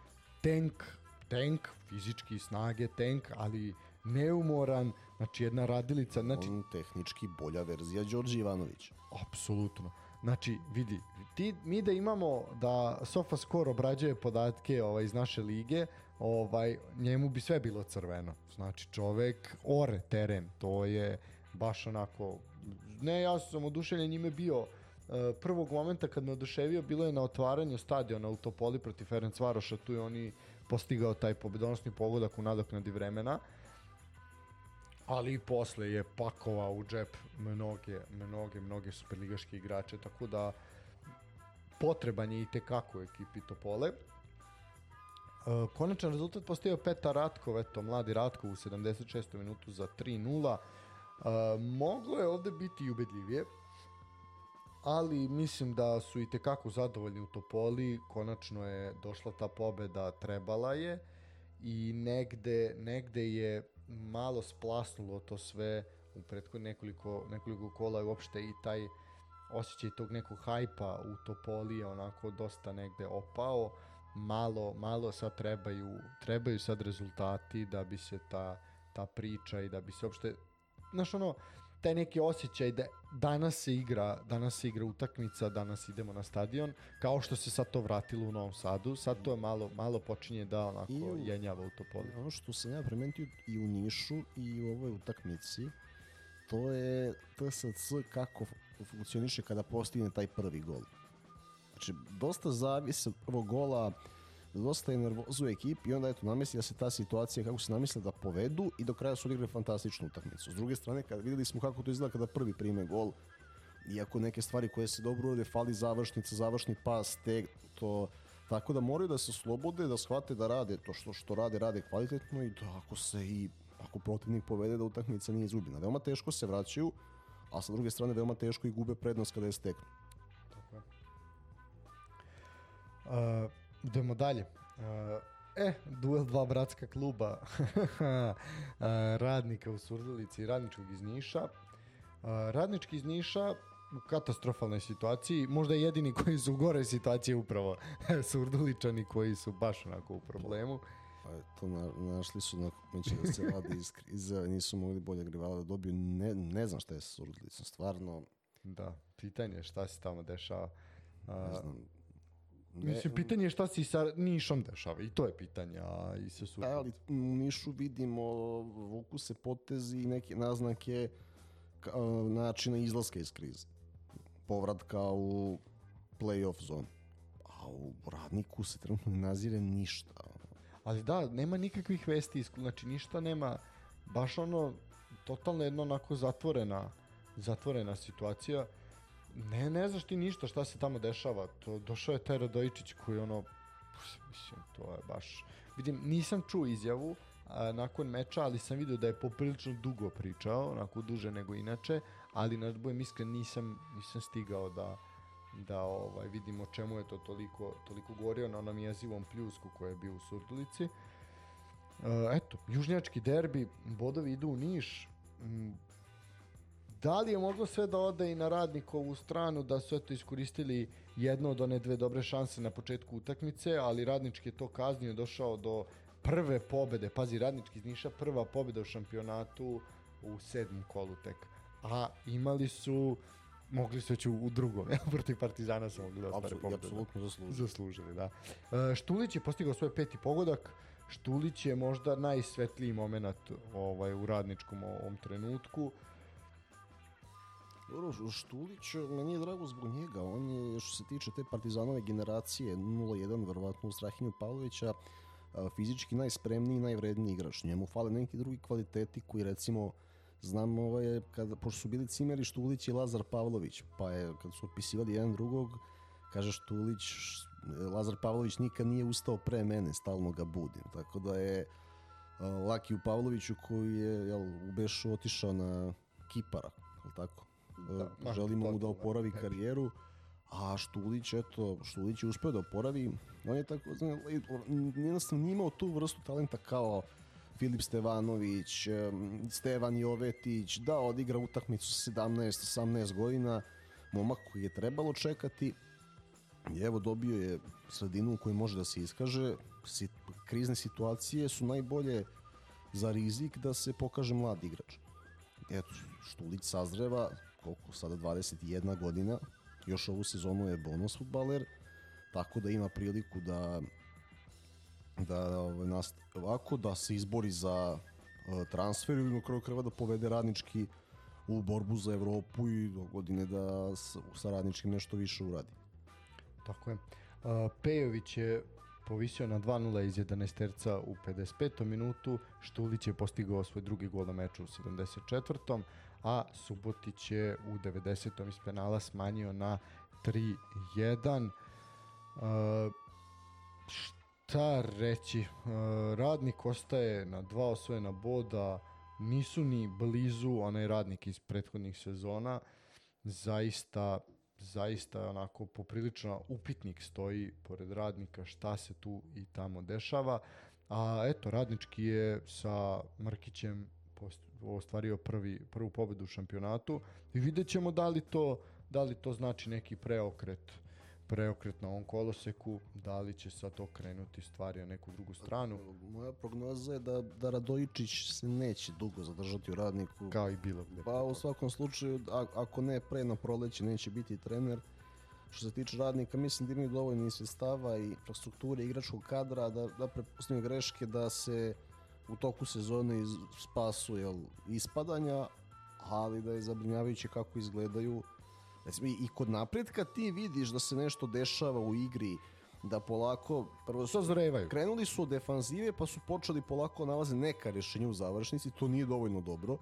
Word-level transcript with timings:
tank, 0.40 0.84
tank, 1.28 1.68
fizički 1.88 2.38
snage 2.38 2.88
tank, 2.96 3.30
ali 3.36 3.74
neumoran, 4.04 4.92
znači 5.16 5.44
jedna 5.44 5.66
radilica, 5.66 6.20
znači 6.20 6.48
On 6.48 6.62
tehnički 6.72 7.26
bolja 7.38 7.62
verzija 7.62 8.04
Đorđe 8.04 8.38
Ivanović. 8.38 8.92
Apsolutno. 9.28 9.90
Znači, 10.22 10.58
vidi, 10.74 11.00
ti, 11.34 11.54
mi 11.64 11.82
da 11.82 11.92
imamo 11.92 12.44
da 12.60 12.98
SofaScore 13.04 13.70
obrađuje 13.70 14.14
podatke 14.14 14.82
ovaj, 14.82 15.04
iz 15.04 15.14
naše 15.14 15.42
lige, 15.42 15.86
ovaj, 16.18 16.76
njemu 16.98 17.28
bi 17.28 17.40
sve 17.40 17.60
bilo 17.60 17.82
crveno. 17.82 18.34
Znači, 18.54 18.88
čovek 18.92 19.56
ore 19.64 20.00
teren, 20.08 20.50
to 20.58 20.84
je 20.84 21.18
baš 21.52 21.86
onako... 21.86 22.38
Ne, 23.00 23.20
ja 23.20 23.38
sam 23.38 23.64
oduševljen 23.64 24.10
njime 24.10 24.30
bio 24.30 24.66
e, 25.08 25.32
prvog 25.40 25.72
momenta 25.72 26.08
kad 26.08 26.24
me 26.24 26.32
oduševio 26.32 26.82
bilo 26.82 27.04
je 27.06 27.12
na 27.12 27.22
otvaranju 27.22 27.78
stadiona 27.78 28.28
u 28.28 28.36
Topoli 28.36 28.78
protiv 28.78 29.04
Ferencvaroša, 29.04 29.76
tu 29.76 29.92
je 29.92 30.00
oni 30.00 30.32
postigao 30.68 31.14
taj 31.14 31.34
pobedonosni 31.34 31.90
pogodak 31.90 32.38
u 32.38 32.42
nadoknadi 32.42 32.90
vremena 32.90 33.38
ali 35.06 35.32
i 35.32 35.38
posle 35.38 35.90
je 35.90 36.04
pakovao 36.16 36.72
u 36.72 36.84
džep 36.84 37.16
mnoge, 37.38 38.00
mnoge, 38.10 38.60
mnoge 38.60 38.92
superligaške 38.92 39.56
igrače, 39.56 39.98
tako 39.98 40.26
da 40.26 40.52
potreban 41.80 42.32
je 42.32 42.42
i 42.42 42.46
tekako 42.52 43.02
ekipi 43.02 43.40
Topole. 43.48 43.88
E, 43.88 43.92
konačan 45.76 46.10
rezultat 46.12 46.44
postavio 46.44 46.76
Petar 46.76 47.14
Ratkov, 47.14 47.58
eto, 47.58 47.82
mladi 47.82 48.14
Ratkov 48.14 48.50
u 48.50 48.54
76. 48.54 49.34
minutu 49.38 49.72
za 49.72 49.86
3-0. 49.98 50.56
E, 50.56 51.58
moglo 51.58 52.18
je 52.18 52.28
ovde 52.28 52.50
biti 52.50 52.84
i 52.84 52.90
ubedljivije, 52.90 53.44
ali 54.82 55.28
mislim 55.28 55.74
da 55.74 56.00
su 56.00 56.20
i 56.20 56.30
tekako 56.30 56.70
zadovoljni 56.70 57.20
u 57.20 57.26
Topoli, 57.26 58.00
konačno 58.08 58.64
je 58.64 58.94
došla 59.02 59.32
ta 59.38 59.48
pobeda, 59.48 60.10
trebala 60.10 60.74
je 60.74 60.98
i 61.62 61.92
negde, 61.94 62.74
negde 62.78 63.28
je 63.32 63.75
malo 63.88 64.42
splasnulo 64.42 65.20
to 65.20 65.38
sve 65.38 65.84
u 66.14 66.22
prethodnih 66.22 66.74
nekoliko, 66.74 67.26
nekoliko 67.30 67.70
kola 67.70 68.00
i 68.00 68.04
uopšte 68.04 68.40
i 68.40 68.52
taj 68.62 68.80
osjećaj 69.52 69.90
tog 69.96 70.12
nekog 70.12 70.38
hajpa 70.44 71.00
u 71.04 71.24
Topoli 71.26 71.78
je 71.78 71.86
onako 71.86 72.30
dosta 72.30 72.72
negde 72.72 73.06
opao. 73.06 73.72
Malo, 74.16 74.74
malo 74.74 75.12
sad 75.12 75.36
trebaju 75.36 75.98
trebaju 76.20 76.58
sad 76.58 76.80
rezultati 76.80 77.66
da 77.66 77.84
bi 77.84 77.98
se 77.98 78.18
ta, 78.30 78.60
ta 78.94 79.06
priča 79.06 79.60
i 79.60 79.68
da 79.68 79.80
bi 79.80 79.92
se 79.92 80.06
uopšte 80.06 80.34
znaš 80.92 81.14
ono 81.14 81.34
taj 81.86 81.94
neki 81.94 82.20
osjećaj 82.20 82.72
da 82.72 82.84
danas 83.12 83.54
se 83.56 83.74
igra, 83.74 84.18
danas 84.24 84.54
se 84.54 84.68
igra 84.68 84.84
utakmica, 84.84 85.48
danas 85.48 85.88
idemo 85.88 86.12
na 86.12 86.22
stadion, 86.22 86.72
kao 86.98 87.20
što 87.20 87.36
se 87.36 87.50
sad 87.50 87.70
to 87.70 87.80
vratilo 87.80 88.28
u 88.28 88.32
Novom 88.32 88.52
Sadu, 88.52 88.96
sad 88.96 89.22
to 89.22 89.30
je 89.30 89.36
malo, 89.36 89.70
malo 89.70 89.98
počinje 89.98 90.44
da 90.44 90.66
onako 90.66 90.92
I 90.92 91.02
u- 91.02 91.18
jenjava 91.18 91.62
u 91.62 91.70
Topoli. 91.70 92.12
Ono 92.16 92.30
što 92.30 92.52
sam 92.52 92.72
ja 92.72 92.82
primetio 92.82 93.26
i 93.46 93.58
u 93.58 93.68
Nišu 93.68 94.14
i 94.36 94.62
u 94.62 94.72
ovoj 94.72 94.90
utakmici, 94.90 95.62
to 96.48 96.58
je 96.58 97.14
TSC 97.36 97.64
kako 98.10 98.44
fu- 98.44 98.54
funkcioniše 98.84 99.42
kada 99.42 99.62
postigne 99.62 100.10
taj 100.10 100.26
prvi 100.26 100.60
gol. 100.60 100.82
Znači, 101.72 101.92
dosta 102.10 102.50
zavisi 102.50 103.08
od 103.26 103.44
gola, 103.44 103.92
dosta 104.62 104.92
je 104.92 104.98
nervozu 104.98 105.44
u 105.44 105.48
ekipi 105.48 105.90
i 105.90 105.94
onda 105.94 106.08
eto 106.08 106.26
namesila 106.26 106.62
se 106.62 106.74
ta 106.74 106.90
situacija 106.90 107.44
kako 107.44 107.58
se 107.58 107.72
namisle 107.72 108.02
da 108.02 108.12
povedu 108.12 108.70
i 108.78 108.84
do 108.84 108.94
kraja 108.94 109.16
su 109.16 109.28
odigrali 109.28 109.52
fantastičnu 109.52 110.06
utakmicu. 110.06 110.52
S 110.52 110.54
druge 110.54 110.76
strane, 110.76 111.02
kad 111.02 111.24
videli 111.24 111.44
smo 111.44 111.60
kako 111.60 111.82
to 111.82 111.90
izgleda 111.90 112.12
kada 112.12 112.26
prvi 112.26 112.52
prime 112.52 112.84
gol, 112.84 113.12
iako 113.88 114.18
neke 114.20 114.42
stvari 114.42 114.68
koje 114.68 114.88
se 114.88 115.02
dobro 115.02 115.28
urade, 115.28 115.44
fali 115.44 115.74
završnica, 115.74 116.36
završni 116.36 116.74
pas, 116.84 117.16
teg, 117.24 117.46
to 117.74 118.08
tako 118.48 118.72
da 118.72 118.80
moraju 118.80 119.08
da 119.08 119.18
se 119.18 119.32
slobode, 119.32 119.86
da 119.86 119.96
shvate 119.96 120.34
da 120.34 120.46
rade 120.46 120.76
to 120.76 120.92
što 120.92 121.12
što 121.12 121.34
rade, 121.34 121.58
rade 121.58 121.82
kvalitetno 121.90 122.42
i 122.42 122.50
da 122.50 122.76
ako 122.76 122.96
se 122.96 123.26
i 123.26 123.48
ako 123.80 123.98
protivnik 123.98 124.44
povede 124.44 124.76
da 124.76 124.84
utakmica 124.84 125.32
nije 125.32 125.44
izgubljena. 125.44 125.78
Veoma 125.78 125.98
teško 125.98 126.32
se 126.32 126.46
vraćaju, 126.46 126.92
a 127.52 127.62
sa 127.62 127.72
druge 127.72 127.90
strane 127.90 128.14
veoma 128.14 128.34
teško 128.34 128.66
i 128.66 128.70
gube 128.70 128.94
prednost 128.94 129.34
kada 129.34 129.46
je 129.46 129.52
steknu. 129.52 129.84
Uh, 133.04 133.50
idemo 133.86 134.14
dalje. 134.14 134.46
Uh, 134.76 134.82
e, 135.56 135.72
duel 136.02 136.24
dva 136.24 136.44
bratska 136.46 136.86
kluba 136.86 137.38
uh, 137.40 138.36
radnika 139.24 139.70
u 139.70 139.78
Surdulici 139.78 140.42
i 140.42 140.46
radničkog 140.46 140.90
iz 140.92 141.02
Niša. 141.02 141.42
Uh, 141.42 142.28
radnički 142.50 142.96
iz 142.96 143.04
Niša 143.04 143.54
u 143.96 144.08
katastrofalnoj 144.08 144.80
situaciji, 144.80 145.46
možda 145.46 145.74
jedini 145.74 146.12
koji 146.12 146.38
su 146.38 146.52
u 146.52 146.56
gore 146.56 146.84
situaciji 146.84 147.34
upravo 147.34 147.76
Surduličani 148.30 149.04
koji 149.04 149.34
su 149.34 149.52
baš 149.52 149.86
onako 149.86 150.14
u 150.14 150.20
problemu. 150.20 150.78
Pa 151.24 151.30
to 151.60 151.68
na, 151.68 151.92
našli 151.98 152.40
su 152.40 152.56
na 152.58 152.70
meće 152.94 153.16
da 153.22 153.32
se 153.32 153.50
vade 153.54 153.74
iz 153.74 153.92
krize, 153.92 154.48
nisu 154.48 154.76
mogli 154.76 155.00
bolje 155.00 155.24
rivala 155.24 155.56
da 155.56 155.62
dobiju. 155.62 155.92
Ne, 155.92 156.34
ne 156.34 156.66
znam 156.66 156.80
šta 156.80 156.94
je 156.94 157.00
sa 157.00 157.08
Surdulicom, 157.08 157.64
stvarno. 157.64 158.22
Da, 158.62 158.96
pitanje 159.16 159.56
je 159.56 159.62
šta 159.62 159.86
se 159.86 160.00
tamo 160.00 160.22
dešava. 160.22 160.70
Ne 161.28 161.54
znam. 161.54 161.95
Mislim, 162.76 163.14
pitanje 163.14 163.44
je 163.44 163.50
šta 163.50 163.66
se 163.66 163.84
sa 163.84 164.12
Nišom 164.16 164.62
dešava 164.62 165.02
i 165.02 165.08
to 165.08 165.26
je 165.26 165.36
pitanje, 165.36 165.78
a 165.78 166.14
i 166.26 166.30
sa 166.30 166.40
Da, 166.40 166.46
Surdulicom. 166.46 166.76
ali 166.76 166.92
u 167.08 167.36
Nišu 167.36 167.70
vidimo, 167.70 168.22
vuku 168.62 169.18
se 169.18 169.34
potezi 169.34 169.98
i 169.98 170.06
neke 170.06 170.36
naznake 170.36 171.08
ka, 171.80 171.90
načina 172.28 172.78
izlaska 172.78 173.18
iz 173.18 173.32
krize. 173.32 173.66
Povratka 174.46 175.00
u 175.12 175.58
play-off 176.20 176.66
zonu. 176.66 176.86
A 177.44 177.66
u 177.68 177.92
radniku 178.10 178.64
se 178.64 178.78
trenutno 178.78 179.12
ne 179.12 179.18
nazire 179.18 179.60
ništa. 179.60 180.14
Ali 180.84 181.02
da, 181.02 181.28
nema 181.28 181.56
nikakvih 181.56 182.08
vesti, 182.08 182.42
znači 182.42 182.86
ništa 182.86 183.20
nema, 183.20 183.58
baš 184.14 184.38
ono, 184.38 184.72
totalno 185.24 185.64
jedno 185.64 185.82
onako 185.82 186.16
zatvorena, 186.16 186.90
zatvorena 187.36 187.96
situacija. 187.96 188.66
Ne, 189.44 189.70
ne 189.70 189.88
znaš 189.88 190.04
ti 190.04 190.16
ništa 190.16 190.46
šta 190.46 190.64
se 190.64 190.78
tamo 190.78 190.98
dešava. 190.98 191.46
To, 191.64 191.78
došao 191.78 192.12
je 192.12 192.18
taj 192.18 192.38
Radojičić 192.38 192.92
koji 192.92 193.18
ono, 193.18 193.44
mislim, 194.30 194.60
to 194.76 194.92
je 194.92 194.98
baš... 195.08 195.44
Vidim, 195.76 196.00
nisam 196.04 196.42
čuo 196.48 196.66
izjavu 196.66 197.16
a, 197.48 197.72
nakon 197.72 198.06
meča, 198.06 198.42
ali 198.42 198.58
sam 198.58 198.78
vidio 198.78 198.96
da 198.96 199.06
je 199.06 199.20
poprilično 199.20 199.72
dugo 199.82 200.10
pričao, 200.10 200.70
onako 200.72 201.02
duže 201.02 201.30
nego 201.30 201.54
inače, 201.54 202.00
ali 202.32 202.56
na 202.56 202.72
budem 202.72 203.00
iskren 203.00 203.32
nisam, 203.32 203.78
nisam 203.96 204.20
stigao 204.20 204.70
da, 204.70 204.96
da 205.68 205.80
ovaj 205.80 206.28
vidimo 206.28 206.66
čemu 206.66 206.98
je 206.98 207.08
to 207.08 207.18
toliko, 207.18 207.74
toliko 207.88 208.14
gorio 208.14 208.48
na 208.48 208.58
onom 208.58 208.78
jezivom 208.78 209.24
pljusku 209.32 209.68
koji 209.78 209.90
je 209.90 209.96
bio 209.96 210.14
u 210.14 210.20
Surdulici. 210.20 210.84
E, 210.84 210.88
eto, 212.32 212.58
južnjački 212.68 213.20
derbi, 213.20 213.68
bodovi 213.84 214.32
idu 214.32 214.48
u 214.48 214.56
Niš. 214.56 215.08
Da 217.06 217.20
li 217.20 217.32
je 217.32 217.38
moglo 217.38 217.66
sve 217.66 217.86
da 217.86 217.98
ode 217.98 218.32
i 218.32 218.34
na 218.34 218.48
radnikovu 218.48 219.14
stranu, 219.14 219.62
da 219.62 219.80
su 219.80 219.94
eto 219.94 220.12
iskoristili 220.12 220.88
jedno 221.16 221.50
od 221.50 221.60
one 221.60 221.78
dve 221.78 221.96
dobre 221.96 222.22
šanse 222.22 222.60
na 222.60 222.70
početku 222.70 223.16
utakmice, 223.16 223.76
ali 223.76 224.04
radnički 224.04 224.48
je 224.48 224.56
to 224.56 224.68
kaznio, 224.68 225.12
došao 225.12 225.56
do 225.56 225.84
prve 226.22 226.58
pobede. 226.60 227.08
Pazi, 227.08 227.38
radnički 227.38 227.78
iz 227.78 227.84
Niša 227.84 228.10
prva 228.10 228.44
pobeda 228.44 228.80
u 228.80 228.84
šampionatu 228.84 229.80
u 230.22 230.38
sedmom 230.38 230.82
kolu 230.88 231.16
tek. 231.24 231.36
A 231.82 232.08
imali 232.26 232.68
su 232.68 233.16
mogli 233.70 234.00
su 234.00 234.12
već 234.12 234.26
u, 234.26 234.32
u 234.32 234.50
drugom, 234.50 234.90
ja, 234.92 234.98
protiv 235.10 235.38
Partizana 235.38 235.90
su 235.90 236.02
mogli 236.02 236.20
da 236.20 236.28
ostvare 236.28 236.46
Apsolutno, 236.46 236.70
pobedu. 236.70 236.86
apsolutno 236.86 237.20
zaslužio. 237.20 237.66
Zaslužili, 237.66 238.14
da. 238.14 238.30
E, 238.90 238.94
Štulić 238.94 239.36
je 239.36 239.40
postigao 239.40 239.74
svoj 239.74 239.94
peti 239.94 240.18
pogodak. 240.22 240.72
Štulić 241.08 241.66
je 241.66 241.76
možda 241.76 242.16
najsvetliji 242.16 242.92
moment 242.92 243.50
ovaj, 243.74 244.14
u 244.14 244.26
radničkom 244.26 244.82
ovom 244.82 245.16
trenutku. 245.16 245.92
Dobro, 247.88 248.30
Štulić, 248.30 248.94
meni 249.10 249.32
je 249.32 249.38
drago 249.38 249.66
zbog 249.66 249.88
njega. 249.94 250.22
On 250.22 250.48
je, 250.48 250.80
što 250.80 250.96
se 250.96 251.04
tiče 251.08 251.30
te 251.36 251.44
partizanove 251.50 252.00
generacije 252.00 252.76
0-1, 252.76 253.46
verovatno 253.46 253.88
u 253.88 253.92
Strahinju 253.92 254.32
Pavlovića, 254.40 254.92
fizički 255.76 256.14
najspremniji 256.14 256.76
i 256.76 256.80
najvredniji 256.80 257.32
igrač. 257.32 257.64
Njemu 257.64 257.86
fale 257.86 258.10
neki 258.10 258.36
drugi 258.36 258.58
kvaliteti 258.58 259.20
koji 259.26 259.44
recimo 259.44 259.92
znam 260.42 260.78
ovaj, 260.78 261.20
kada, 261.30 261.56
pošto 261.56 261.80
su 261.80 261.88
bili 261.88 262.08
Cimeri 262.08 262.44
Štulić 262.44 262.88
i 262.88 262.92
Lazar 262.92 263.22
Pavlović, 263.22 263.82
pa 263.98 264.10
je 264.10 264.32
kad 264.42 264.54
su 264.54 264.66
opisivali 264.66 265.12
jedan 265.12 265.32
drugog, 265.32 265.68
kaže 266.32 266.52
Štulić, 266.52 267.02
Lazar 267.92 268.16
Pavlović 268.22 268.58
nikad 268.58 268.86
nije 268.86 269.04
ustao 269.04 269.36
pre 269.36 269.64
mene, 269.64 269.94
stalno 269.94 270.32
ga 270.32 270.44
budim. 270.44 270.82
Tako 270.92 271.18
da 271.18 271.38
je 271.38 271.66
Lakiju 272.40 272.98
Pavloviću 273.04 273.54
koji 273.68 273.94
je 273.94 274.28
jel, 274.28 274.42
u 274.68 274.72
Bešu 274.76 275.12
otišao 275.12 275.52
na 275.52 275.92
Kipara, 276.32 276.70
je 277.04 277.10
tako? 277.16 277.45
Da, 277.88 278.10
ma, 278.24 278.32
želimo 278.32 278.70
mu 278.70 278.78
da 278.78 278.86
oporavi 278.86 279.30
da. 279.30 279.38
karijeru 279.38 279.90
a 280.50 280.76
Štulić, 280.76 281.32
eto, 281.32 281.78
Štulić 281.84 282.22
je 282.22 282.28
uspeo 282.28 282.52
da 282.52 282.58
oporavi 282.58 283.10
on 283.48 283.56
je 283.56 283.64
tako, 283.64 283.94
znam, 283.94 284.20
jednostavno 284.96 285.44
nije 285.44 285.52
imao 285.52 285.70
tu 285.70 285.92
vrstu 285.92 286.20
talenta 286.26 286.56
kao 286.56 287.02
Filip 287.58 287.82
Stevanović, 287.82 288.88
Stevan 289.50 289.96
Jovetić, 289.96 290.78
da 290.78 290.98
odigra 290.98 291.38
utakmicu 291.38 291.92
sa 291.92 292.10
17-18 292.10 293.16
godina, 293.16 293.62
momak 294.12 294.38
koji 294.52 294.62
je 294.62 294.74
trebalo 294.74 295.12
čekati 295.12 295.74
i 296.74 296.80
evo 296.80 296.98
dobio 296.98 297.40
je 297.40 297.58
sredinu 297.88 298.34
u 298.34 298.36
kojoj 298.36 298.54
može 298.54 298.78
da 298.78 298.84
se 298.84 299.00
iskaže. 299.00 299.54
Krizne 300.46 300.74
situacije 300.74 301.48
su 301.48 301.66
najbolje 301.66 302.24
za 302.92 303.12
rizik 303.12 303.58
da 303.58 303.74
se 303.74 303.92
pokaže 303.92 304.34
mlad 304.34 304.64
igrač. 304.64 304.98
Eto, 305.70 305.94
Štulić 306.30 306.64
sazreva, 306.64 307.30
koliko 307.74 307.92
sada 307.92 308.16
21 308.16 309.00
godina, 309.00 309.38
još 309.86 310.08
ovu 310.08 310.24
sezonu 310.24 310.68
je 310.68 310.76
bonus 310.76 311.18
futbaler, 311.18 311.64
tako 312.32 312.60
da 312.60 312.70
ima 312.70 312.88
priliku 312.88 313.40
da 313.40 313.80
da 315.18 315.58
ovaj, 315.58 315.86
nastavi 315.86 316.24
ovako, 316.34 316.76
da 316.76 316.94
se 316.94 317.14
izbori 317.14 317.50
za 317.50 317.98
uh, 317.98 318.68
transfer 318.68 319.18
ili 319.18 319.34
na 319.34 319.40
kraju 319.40 319.60
kreva 319.60 319.82
da 319.82 319.90
povede 319.90 320.28
radnički 320.28 320.86
u 321.48 321.62
borbu 321.62 321.96
za 321.96 322.14
Evropu 322.14 322.68
i 322.68 322.88
do 322.88 323.04
godine 323.04 323.46
da 323.46 323.96
s, 323.96 324.16
sa 324.34 324.50
radničkim 324.50 324.90
nešto 324.90 325.16
više 325.16 325.44
uradi. 325.44 325.68
Tako 326.66 326.90
je. 326.90 326.96
Uh, 326.96 327.70
Pejović 327.82 328.36
je 328.36 328.62
povisio 329.06 329.46
na 329.46 329.60
2-0 329.60 330.04
iz 330.04 330.16
11 330.16 330.54
terca 330.54 330.98
u 330.98 331.14
55. 331.26 331.84
minutu, 331.84 332.38
Štulić 332.60 333.06
je 333.06 333.14
postigao 333.14 333.64
svoj 333.64 333.82
drugi 333.82 334.08
gol 334.08 334.26
na 334.26 334.32
meču 334.32 334.62
u 334.62 334.66
74. 334.66 335.82
a 336.26 336.42
Subotić 336.52 337.30
je 337.30 337.56
u 337.56 337.78
90. 337.78 338.48
iz 338.48 338.54
penala 338.64 339.00
smanjio 339.00 339.52
na 339.52 339.78
3-1. 340.24 341.50
Uh, 342.36 342.92
šta 343.86 344.82
reći? 344.98 345.40
Uh, 345.40 345.70
radnik 346.18 346.66
ostaje 346.66 347.26
na 347.26 347.42
dva 347.42 347.66
osvojena 347.66 348.12
boda, 348.12 348.78
nisu 349.20 349.64
ni 349.64 349.88
blizu 349.98 350.58
onaj 350.60 350.86
radnik 350.86 351.26
iz 351.26 351.38
prethodnih 351.38 351.98
sezona. 351.98 352.60
Zaista 353.24 354.18
zaista 354.58 355.28
onako 355.28 355.66
poprilično 355.66 356.42
upitnik 356.48 357.02
stoji 357.02 357.52
pored 357.62 357.92
radnika 357.92 358.44
šta 358.44 358.76
se 358.76 358.94
tu 358.94 359.22
i 359.34 359.44
tamo 359.44 359.82
dešava. 359.82 360.38
A 360.88 361.22
eto, 361.26 361.50
radnički 361.50 362.04
je 362.04 362.40
sa 362.46 363.00
Mrkićem 363.18 363.95
ostvario 364.62 365.16
prvi, 365.16 365.60
prvu 365.70 365.90
pobedu 365.90 366.24
u 366.24 366.26
šampionatu 366.26 367.00
i 367.34 367.40
vidjet 367.40 367.68
ćemo 367.68 367.90
da 367.90 368.08
li 368.08 368.20
to, 368.20 368.58
da 368.90 369.02
li 369.02 369.14
to 369.14 369.32
znači 369.32 369.70
neki 369.70 369.96
preokret 369.96 370.72
preokret 371.26 371.82
na 371.82 371.88
ovom 371.88 372.04
koloseku, 372.04 372.80
da 372.94 373.20
li 373.20 373.34
će 373.34 373.50
sad 373.50 373.74
to 373.74 373.86
krenuti 373.86 374.40
stvari 374.40 374.80
na 374.80 374.86
neku 374.86 375.12
drugu 375.12 375.34
stranu, 375.34 375.78
Moja 376.10 376.32
prognoza 376.32 376.92
je 376.92 376.98
da, 376.98 377.22
da 377.22 377.50
Radojičić 377.50 378.32
se 378.32 378.48
neće 378.48 378.92
dugo 378.98 379.22
zadržati 379.22 379.72
u 379.72 379.74
radniku. 379.74 380.30
kao 380.32 380.50
i 380.50 380.56
bilo 380.56 380.84
gde. 380.84 381.02
Pa 381.04 381.22
u 381.22 381.34
svakom 381.34 381.70
slučaju, 381.70 382.20
ako 382.54 382.82
ne 382.82 383.00
pre 383.00 383.24
na 383.24 383.36
proleće, 383.36 383.84
neće 383.84 384.10
biti 384.10 384.36
trener. 384.36 384.80
Što 385.50 385.68
se 385.68 385.74
tiče 385.74 385.96
radnika, 385.96 386.38
mislim 386.38 386.66
da 386.66 386.72
imaju 386.72 386.88
dovoljno 386.88 387.26
i 387.26 387.30
sredstava 387.30 387.96
i 387.96 388.04
infrastrukture 388.04 388.84
igračkog 388.84 389.22
kadra 389.22 389.70
da, 389.70 389.86
da 389.98 390.08
prepustimo 390.08 390.60
greške 390.60 391.06
da 391.06 391.30
se 391.30 391.74
u 392.28 392.36
toku 392.36 392.64
sezone 392.64 393.20
iz, 393.20 393.28
spasu 393.58 394.16
jel, 394.16 394.34
ispadanja, 394.68 395.48
ali 395.98 396.42
da 396.42 396.52
je 396.52 396.60
zabrinjavajuće 396.60 397.28
kako 397.28 397.58
izgledaju. 397.58 398.22
Recimo, 398.84 399.06
i, 399.06 399.28
kod 399.34 399.50
napretka 399.50 400.04
ti 400.04 400.30
vidiš 400.30 400.68
da 400.68 400.78
se 400.78 400.96
nešto 400.96 401.26
dešava 401.26 401.80
u 401.80 401.94
igri, 401.94 402.36
da 402.82 403.00
polako, 403.00 403.66
prvo 403.86 404.06
su, 404.06 404.12
Sazrevaju. 404.12 404.68
krenuli 404.68 405.04
su 405.04 405.22
od 405.22 405.28
defanzive 405.28 405.92
pa 405.92 406.06
su 406.06 406.20
počeli 406.26 406.62
polako 406.62 407.06
nalaze 407.06 407.36
neka 407.36 407.70
rešenja 407.70 408.08
u 408.08 408.14
završnici, 408.14 408.70
to 408.70 408.88
nije 408.88 409.06
dovoljno 409.06 409.40
dobro. 409.40 409.78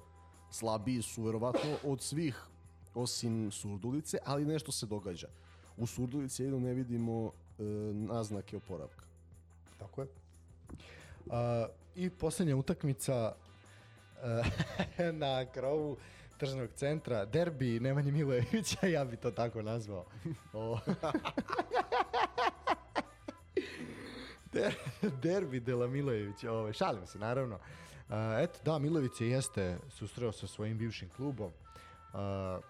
Slabiji 0.50 1.02
su 1.02 1.22
verovatno 1.22 1.76
od 1.84 2.00
svih 2.00 2.46
osim 2.94 3.50
Surdulice, 3.50 4.18
ali 4.24 4.44
nešto 4.44 4.72
se 4.72 4.86
događa. 4.86 5.28
U 5.76 5.86
Surdulici 5.86 6.42
jedino 6.42 6.60
ne 6.60 6.74
vidimo 6.74 7.32
e, 7.58 7.62
naznake 7.94 8.56
oporavka. 8.56 9.04
Tako 9.78 10.00
je. 10.00 10.08
A, 11.30 11.66
I 11.94 12.10
poslednja 12.10 12.56
utakmica 12.56 13.34
e, 14.98 15.12
na 15.22 15.46
krovu 15.46 15.96
tržnog 16.36 16.70
centra, 16.74 17.24
derbi 17.24 17.80
Nemanje 17.80 18.12
Milojevića, 18.12 18.86
ja 18.86 19.04
bi 19.04 19.16
to 19.16 19.30
tako 19.30 19.62
nazvao. 19.62 20.04
Derbi 25.22 25.60
Dela 25.60 25.86
Milojevića, 25.86 26.52
ovaj, 26.52 26.72
šalim 26.72 27.06
se 27.06 27.18
naravno. 27.18 27.58
A, 28.08 28.38
eto, 28.40 28.58
da, 28.64 28.78
Milojević 28.78 29.12
se 29.18 29.28
jeste 29.28 29.78
susreo 29.88 30.32
sa 30.32 30.46
svojim 30.46 30.78
bivšim 30.78 31.10
klubom. 31.16 31.50
A, 32.12 32.60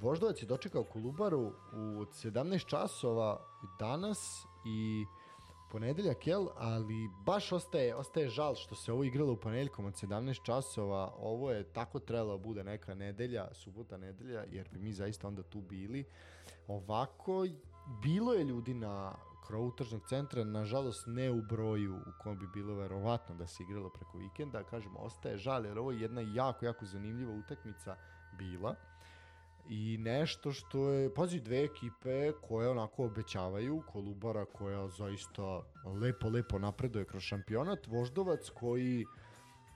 Voždovac 0.00 0.42
je 0.42 0.46
dočekao 0.46 0.84
Kolubaru 0.84 1.52
u 1.72 2.04
17 2.04 2.66
časova 2.66 3.40
danas 3.78 4.46
i 4.66 5.04
ponedeljak, 5.70 6.26
jel? 6.26 6.46
Ali 6.56 7.08
baš 7.24 7.52
ostaje, 7.52 7.94
ostaje 7.94 8.28
žal 8.28 8.54
što 8.54 8.74
se 8.74 8.92
ovo 8.92 9.04
igralo 9.04 9.32
u 9.32 9.36
ponedeljkom 9.36 9.84
od 9.84 9.94
17 9.94 10.42
časova. 10.44 11.14
Ovo 11.18 11.50
je 11.50 11.64
tako 11.64 11.98
trebalo 11.98 12.36
da 12.36 12.44
bude 12.44 12.64
neka 12.64 12.94
nedelja, 12.94 13.48
subota 13.54 13.96
nedelja, 13.96 14.44
jer 14.50 14.68
bi 14.72 14.78
mi 14.78 14.92
zaista 14.92 15.28
onda 15.28 15.42
tu 15.42 15.60
bili. 15.60 16.04
Ovako, 16.68 17.46
bilo 18.02 18.32
je 18.32 18.44
ljudi 18.44 18.74
na 18.74 19.14
krovu 19.46 19.70
tržnog 19.70 20.02
centra, 20.08 20.44
nažalost 20.44 21.04
ne 21.06 21.30
u 21.30 21.42
broju 21.42 21.94
u 21.96 22.22
kom 22.22 22.38
bi 22.38 22.46
bilo 22.54 22.74
verovatno 22.74 23.34
da 23.34 23.46
se 23.46 23.62
igralo 23.62 23.90
preko 23.90 24.18
vikenda. 24.18 24.62
Kažem, 24.62 24.96
ostaje 24.96 25.36
žal, 25.36 25.66
jer 25.66 25.78
ovo 25.78 25.92
je 25.92 26.00
jedna 26.00 26.20
jako, 26.20 26.64
jako 26.64 26.84
zanimljiva 26.84 27.32
utakmica 27.32 27.96
bila 28.38 28.74
i 29.68 29.98
nešto 29.98 30.52
što 30.52 30.88
je, 30.88 31.14
pazi, 31.14 31.40
dve 31.40 31.64
ekipe 31.64 32.32
koje 32.48 32.68
onako 32.68 33.04
obećavaju, 33.04 33.82
Kolubara 33.92 34.44
koja 34.44 34.88
zaista 34.88 35.62
lepo, 36.00 36.28
lepo 36.28 36.58
napreduje 36.58 37.04
kroz 37.04 37.22
šampionat, 37.22 37.86
Voždovac 37.86 38.50
koji 38.50 39.04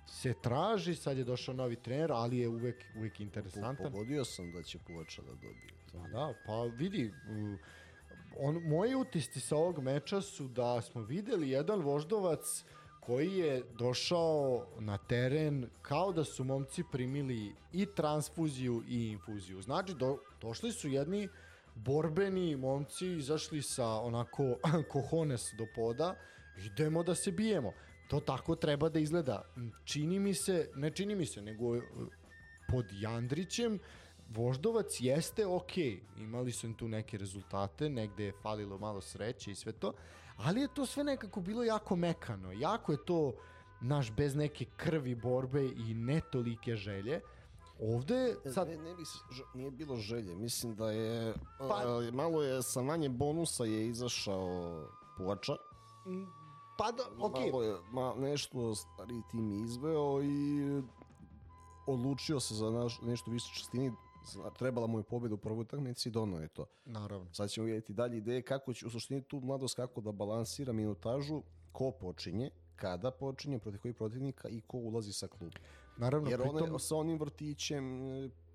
se 0.06 0.34
traži, 0.42 0.94
sad 0.94 1.18
je 1.18 1.24
došao 1.24 1.54
novi 1.54 1.76
trener, 1.76 2.12
ali 2.12 2.38
je 2.38 2.48
uvek, 2.48 2.84
uvek 2.96 3.20
interesantan. 3.20 3.92
Pogodio 3.92 4.24
sam 4.24 4.52
da 4.52 4.62
će 4.62 4.78
Puvača 4.78 5.22
da 5.22 5.32
dobije. 5.34 5.72
To. 5.92 5.98
Pa 5.98 6.08
da, 6.08 6.34
pa 6.46 6.62
vidi, 6.62 7.12
on, 8.38 8.62
moji 8.62 8.94
utisci 8.94 9.40
sa 9.40 9.56
ovog 9.56 9.78
meča 9.78 10.20
su 10.20 10.48
da 10.48 10.80
smo 10.82 11.02
videli 11.02 11.50
jedan 11.50 11.80
voždovac 11.80 12.64
koji 13.00 13.36
je 13.36 13.62
došao 13.78 14.66
na 14.78 14.98
teren 14.98 15.66
kao 15.82 16.12
da 16.12 16.24
su 16.24 16.44
momci 16.44 16.84
primili 16.92 17.54
i 17.72 17.86
transfuziju 17.96 18.82
i 18.88 19.10
infuziju. 19.10 19.62
Znači, 19.62 19.94
do, 19.94 20.18
došli 20.40 20.72
su 20.72 20.88
jedni 20.88 21.28
borbeni 21.74 22.56
momci 22.56 23.06
izašli 23.06 23.62
sa 23.62 23.86
onako 23.86 24.56
kohones 24.92 25.42
do 25.58 25.66
poda, 25.74 26.14
idemo 26.66 27.02
da 27.02 27.14
se 27.14 27.32
bijemo. 27.32 27.72
To 28.08 28.20
tako 28.20 28.56
treba 28.56 28.88
da 28.88 28.98
izgleda. 28.98 29.42
Čini 29.84 30.18
mi 30.18 30.34
se, 30.34 30.70
ne 30.74 30.90
čini 30.90 31.14
mi 31.14 31.26
se, 31.26 31.42
nego 31.42 31.76
e, 31.76 31.80
pod 32.68 32.86
Jandrićem 32.92 33.78
Voždovac 34.30 35.00
jeste 35.00 35.46
ok, 35.46 35.76
imali 36.18 36.52
su 36.52 36.66
im 36.66 36.74
tu 36.74 36.88
neke 36.88 37.18
rezultate, 37.18 37.88
negde 37.88 38.24
je 38.24 38.32
falilo 38.42 38.78
malo 38.78 39.00
sreće 39.00 39.50
i 39.50 39.54
sve 39.54 39.72
to, 39.72 39.92
ali 40.44 40.60
je 40.60 40.68
to 40.68 40.86
sve 40.86 41.04
nekako 41.04 41.40
bilo 41.40 41.64
jako 41.64 41.96
mekano, 41.96 42.52
jako 42.52 42.92
je 42.92 43.04
to 43.04 43.32
naš 43.80 44.12
bez 44.12 44.34
neke 44.34 44.64
krvi 44.76 45.14
borbe 45.14 45.64
i 45.64 45.94
ne 45.94 46.20
tolike 46.32 46.76
želje. 46.76 47.20
Ovde 47.80 48.36
sad... 48.54 48.68
Ne, 48.68 48.76
ne 48.76 48.94
bi, 48.94 49.02
nije 49.54 49.70
bilo 49.70 49.96
želje, 49.96 50.34
mislim 50.34 50.74
da 50.74 50.90
je 50.90 51.34
pa... 51.58 51.64
a, 51.64 52.10
malo 52.12 52.42
je 52.42 52.62
sa 52.62 52.82
manje 52.82 53.08
bonusa 53.08 53.64
je 53.64 53.88
izašao 53.88 54.84
Puača. 55.16 55.56
Pa 56.78 56.92
da, 56.92 57.02
ok. 57.18 57.34
Malo 57.34 57.62
je 57.62 57.76
ma, 57.92 58.14
nešto 58.16 58.74
stari 58.74 59.22
tim 59.30 59.64
izveo 59.64 60.22
i 60.22 60.82
odlučio 61.86 62.40
se 62.40 62.54
za 62.54 62.70
naš, 62.70 63.00
nešto 63.02 63.30
više 63.30 63.64
čestini 64.24 64.44
trebala 64.58 64.86
mu 64.86 64.98
je 64.98 65.02
pobjeda 65.02 65.34
u 65.34 65.38
prvoj 65.38 65.62
utakmici 65.62 66.08
i 66.08 66.12
dono 66.12 66.40
je 66.40 66.48
to. 66.48 66.66
Naravno. 66.84 67.34
Sad 67.34 67.50
ćemo 67.50 67.64
vidjeti 67.64 67.92
dalje 67.92 68.16
ideje 68.16 68.42
kako 68.42 68.72
će 68.72 68.86
u 68.86 68.90
suštini 68.90 69.22
tu 69.22 69.40
mladost 69.40 69.76
kako 69.76 70.00
da 70.00 70.12
balansira 70.12 70.72
minutažu, 70.72 71.42
ko 71.72 71.90
počinje, 71.90 72.50
kada 72.76 73.10
počinje, 73.10 73.58
protiv 73.58 73.80
kojih 73.80 73.96
protivnika 73.96 74.48
i 74.48 74.60
ko 74.60 74.76
ulazi 74.76 75.12
sa 75.12 75.28
klubu. 75.28 75.56
Naravno, 75.96 76.30
Jer 76.30 76.40
pritom... 76.40 76.62
one, 76.62 76.78
sa 76.78 76.96
onim 76.96 77.18
vrtićem 77.18 78.00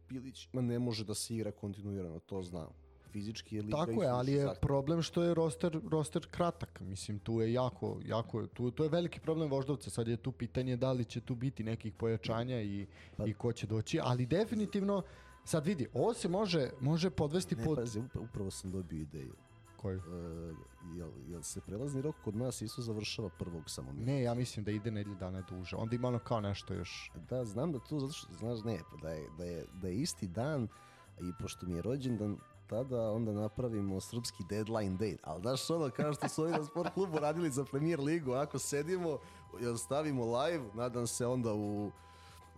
Pilić 0.07 0.47
ma 0.53 0.61
ne 0.61 0.79
može 0.79 1.05
da 1.05 1.13
se 1.13 1.35
igra 1.35 1.51
kontinuirano, 1.51 2.19
to 2.19 2.41
znam. 2.41 2.67
Fizički 3.11 3.55
je 3.55 3.61
liga 3.61 3.77
Tako 3.77 4.03
je, 4.03 4.09
ali 4.09 4.31
je 4.31 4.41
zahtjeva. 4.41 4.59
problem 4.61 5.01
što 5.01 5.23
je 5.23 5.33
roster, 5.33 5.79
roster 5.91 6.27
kratak. 6.31 6.81
Mislim, 6.81 7.19
tu 7.19 7.41
je 7.41 7.53
jako, 7.53 7.99
jako, 8.05 8.47
tu, 8.47 8.71
to 8.71 8.83
je 8.83 8.89
veliki 8.89 9.19
problem 9.19 9.49
Voždovca. 9.49 9.89
Sad 9.89 10.07
je 10.07 10.17
tu 10.17 10.31
pitanje 10.31 10.77
da 10.77 10.91
li 10.91 11.05
će 11.05 11.21
tu 11.21 11.35
biti 11.35 11.63
nekih 11.63 11.93
pojačanja 11.93 12.61
i, 12.61 12.87
pa, 13.17 13.25
i 13.25 13.33
ko 13.33 13.53
će 13.53 13.67
doći, 13.67 13.99
ali 14.03 14.25
definitivno 14.25 15.03
Sad 15.45 15.65
vidi, 15.65 15.87
ovo 15.93 16.13
se 16.13 16.29
može, 16.29 16.69
može 16.79 17.09
podvesti 17.09 17.55
ne, 17.55 17.65
pod... 17.65 17.77
Pazi, 17.77 18.01
upravo 18.15 18.51
sam 18.51 18.71
dobio 18.71 19.01
ideju. 19.01 19.33
Koju? 19.77 19.97
Uh, 19.97 20.57
jel, 20.97 21.09
jel 21.27 21.41
se 21.41 21.61
prelazni 21.61 22.01
rok 22.01 22.15
kod 22.23 22.35
nas 22.35 22.61
isto 22.61 22.81
završava 22.81 23.29
prvog 23.39 23.63
samo 23.69 23.93
mi? 23.93 24.05
Ne, 24.05 24.21
ja 24.21 24.33
mislim 24.33 24.65
da 24.65 24.71
ide 24.71 24.91
nedelju 24.91 25.15
dana 25.15 25.41
duže. 25.41 25.75
Onda 25.75 25.95
ima 25.95 26.07
ono 26.07 26.19
kao 26.19 26.41
nešto 26.41 26.73
još. 26.73 27.11
Da, 27.29 27.45
znam 27.45 27.71
da 27.71 27.79
tu, 27.79 27.99
zato 27.99 28.13
što, 28.13 28.33
znaš, 28.33 28.63
ne, 28.63 28.79
pa 28.91 28.97
da 28.97 29.09
je, 29.09 29.29
da 29.37 29.43
je, 29.43 29.65
da 29.81 29.87
je 29.87 29.95
isti 29.95 30.27
dan 30.27 30.67
i 31.21 31.31
pošto 31.41 31.65
mi 31.65 31.75
je 31.75 31.81
rođendan, 31.81 32.37
tada 32.67 33.11
onda 33.11 33.31
napravimo 33.31 34.01
srpski 34.01 34.43
deadline 34.49 34.91
date. 34.91 35.17
Ali 35.23 35.41
znaš 35.41 35.69
ono, 35.69 35.89
kao 35.89 36.13
što 36.13 36.29
su 36.29 36.41
ovi 36.41 36.51
na 36.51 36.63
sport 36.63 36.93
klubu 36.93 37.19
radili 37.19 37.51
za 37.51 37.65
premier 37.65 37.99
ligu, 37.99 38.31
ako 38.31 38.59
sedimo, 38.59 39.17
stavimo 39.77 40.37
live, 40.37 40.65
nadam 40.73 41.07
se 41.07 41.25
onda 41.25 41.53
u 41.53 41.91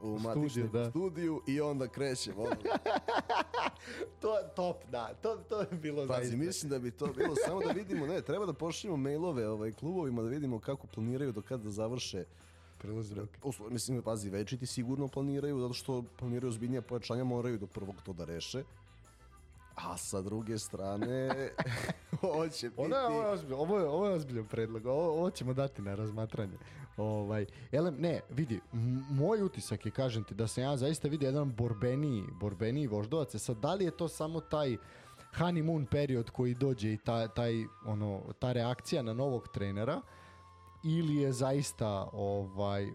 u 0.01 0.19
matičnom 0.19 0.69
da. 0.73 0.89
studiju 0.89 1.41
i 1.47 1.61
onda 1.61 1.87
krećemo. 1.87 2.43
to 4.21 4.37
je 4.37 4.43
top, 4.55 4.77
da. 4.91 5.13
To, 5.21 5.37
to 5.49 5.59
je 5.59 5.67
bilo 5.71 6.07
Pazi, 6.07 6.19
zaista. 6.19 6.37
mislim 6.37 6.69
da 6.69 6.79
bi 6.79 6.91
to 6.91 7.07
bilo 7.07 7.35
samo 7.45 7.61
da 7.61 7.71
vidimo, 7.71 8.07
ne, 8.07 8.21
treba 8.21 8.45
da 8.45 8.53
pošaljemo 8.53 8.97
mailove 8.97 9.49
ovaj, 9.49 9.71
klubovima 9.71 10.21
da 10.21 10.29
vidimo 10.29 10.59
kako 10.59 10.87
planiraju 10.87 11.31
do 11.31 11.41
kada 11.41 11.63
da 11.63 11.71
završe 11.71 12.23
prelaz 12.77 13.11
rok. 13.11 13.29
Mislim, 13.69 14.01
pazi, 14.01 14.29
večiti 14.29 14.65
sigurno 14.65 15.07
planiraju, 15.07 15.59
zato 15.59 15.73
što 15.73 16.03
planiraju 16.19 16.51
zbiljnija 16.51 16.81
pojačanja, 16.81 17.23
moraju 17.23 17.57
do 17.57 17.67
prvog 17.67 17.95
to 18.05 18.13
da 18.13 18.25
reše. 18.25 18.63
A 19.75 19.97
sa 19.97 20.21
druge 20.21 20.57
strane, 20.59 21.29
ovo 22.21 22.49
će 22.49 22.69
biti... 22.69 22.81
Je, 22.81 23.05
ovo 23.07 23.21
je, 23.21 23.27
ozbiljan, 23.27 23.59
ovo 23.59 23.79
je, 23.79 23.87
ovo 23.87 24.07
je 24.07 24.13
ozbiljan 24.13 24.45
predlog, 24.45 24.85
ovo, 24.85 25.11
ovo 25.11 25.29
ćemo 25.29 25.53
dati 25.53 25.81
na 25.81 25.95
razmatranje. 25.95 26.57
Ovaj, 26.97 27.45
elem, 27.71 27.95
ne, 27.99 28.21
vidi, 28.29 28.59
moj 29.09 29.41
utisak 29.41 29.85
je, 29.85 29.91
kažem 29.91 30.23
ti, 30.23 30.35
da 30.35 30.47
sam 30.47 30.63
ja 30.63 30.77
zaista 30.77 31.07
vidio 31.07 31.27
jedan 31.27 31.53
borbeniji, 31.53 32.23
borbeniji 32.39 32.87
voždovac. 32.87 33.35
E 33.35 33.39
sad, 33.39 33.57
da 33.57 33.73
li 33.73 33.85
je 33.85 33.97
to 33.97 34.07
samo 34.07 34.39
taj 34.39 34.77
honeymoon 35.37 35.85
period 35.85 36.29
koji 36.29 36.53
dođe 36.53 36.93
i 36.93 36.97
ta, 36.97 37.27
taj, 37.27 37.53
ono, 37.85 38.21
ta 38.39 38.51
reakcija 38.51 39.01
na 39.01 39.13
novog 39.13 39.47
trenera, 39.53 40.01
ili 40.83 41.15
je 41.15 41.31
zaista 41.31 42.09
ovaj 42.13 42.87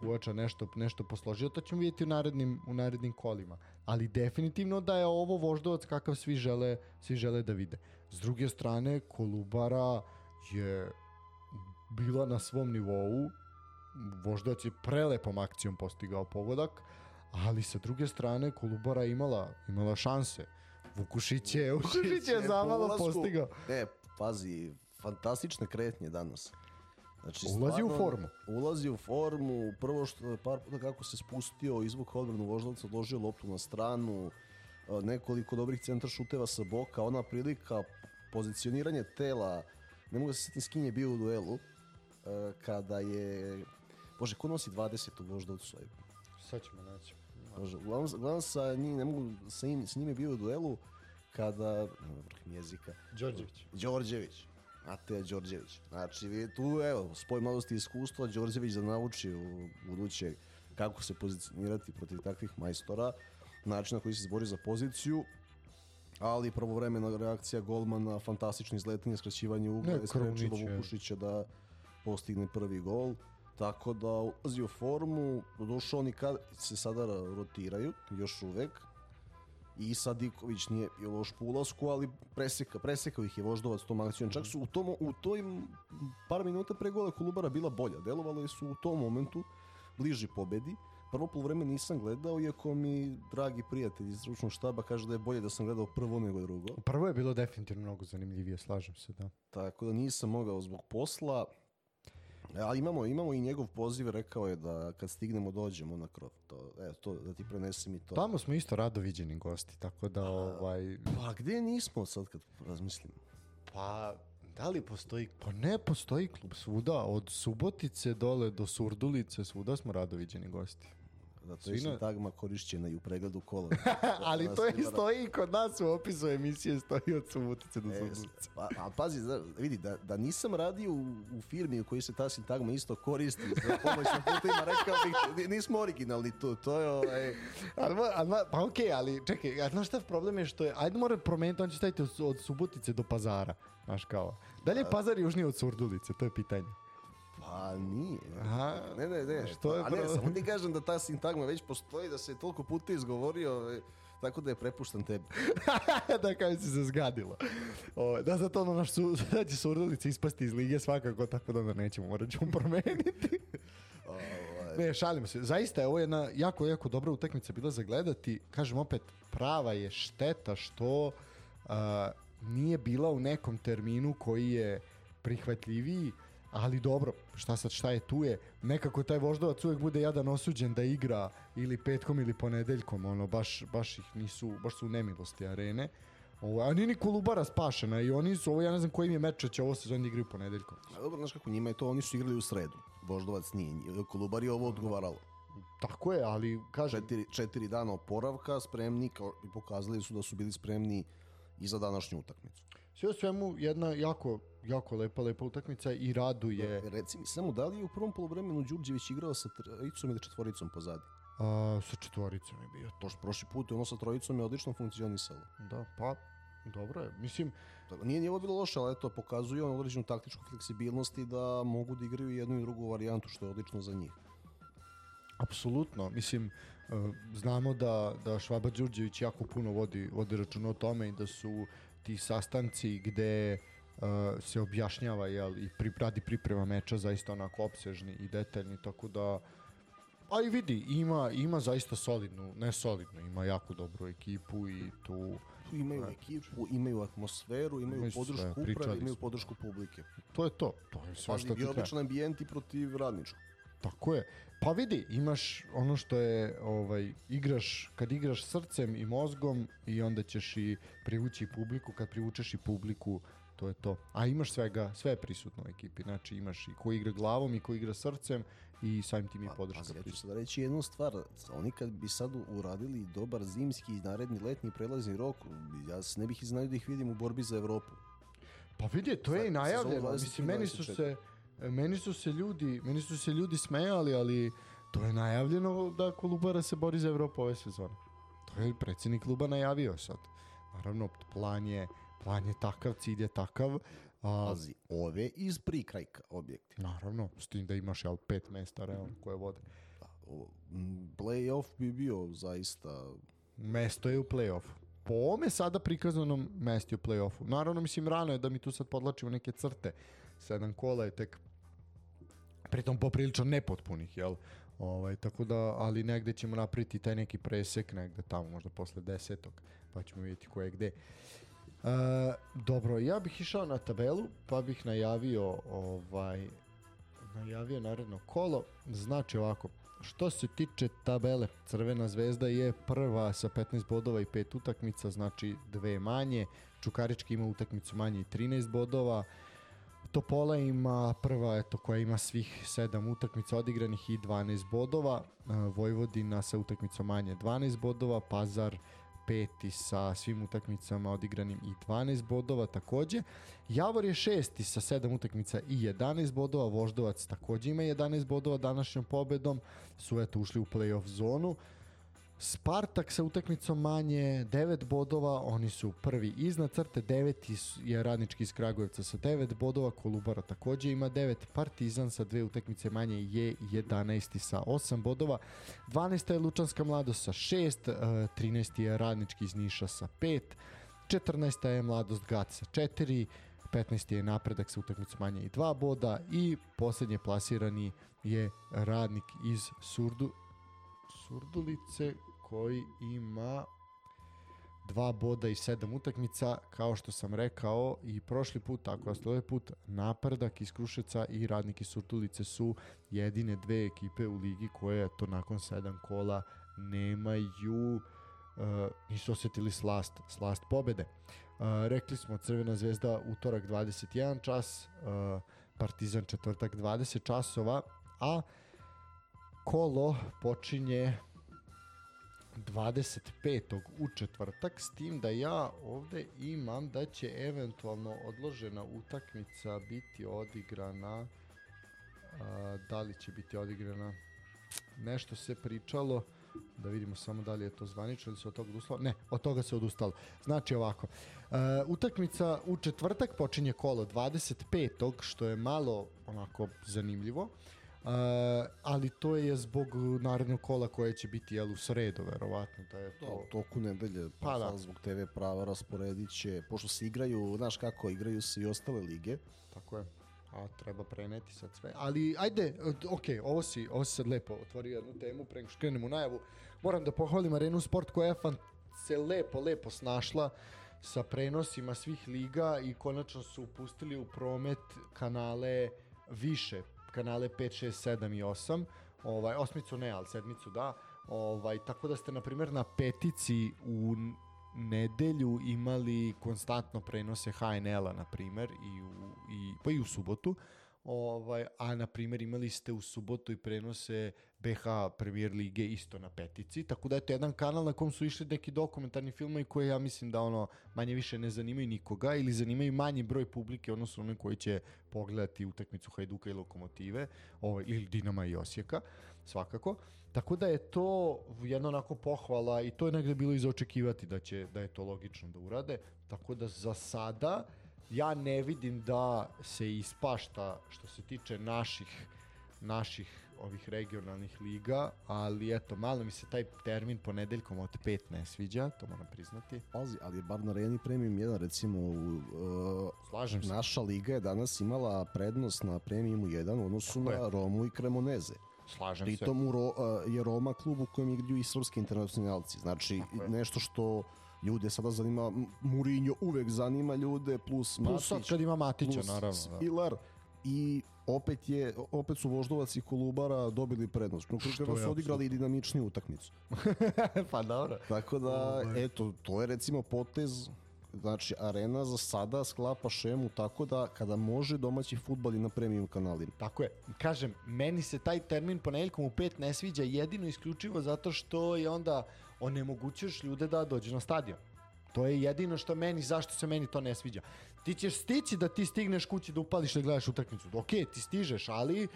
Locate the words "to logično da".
514.88-515.58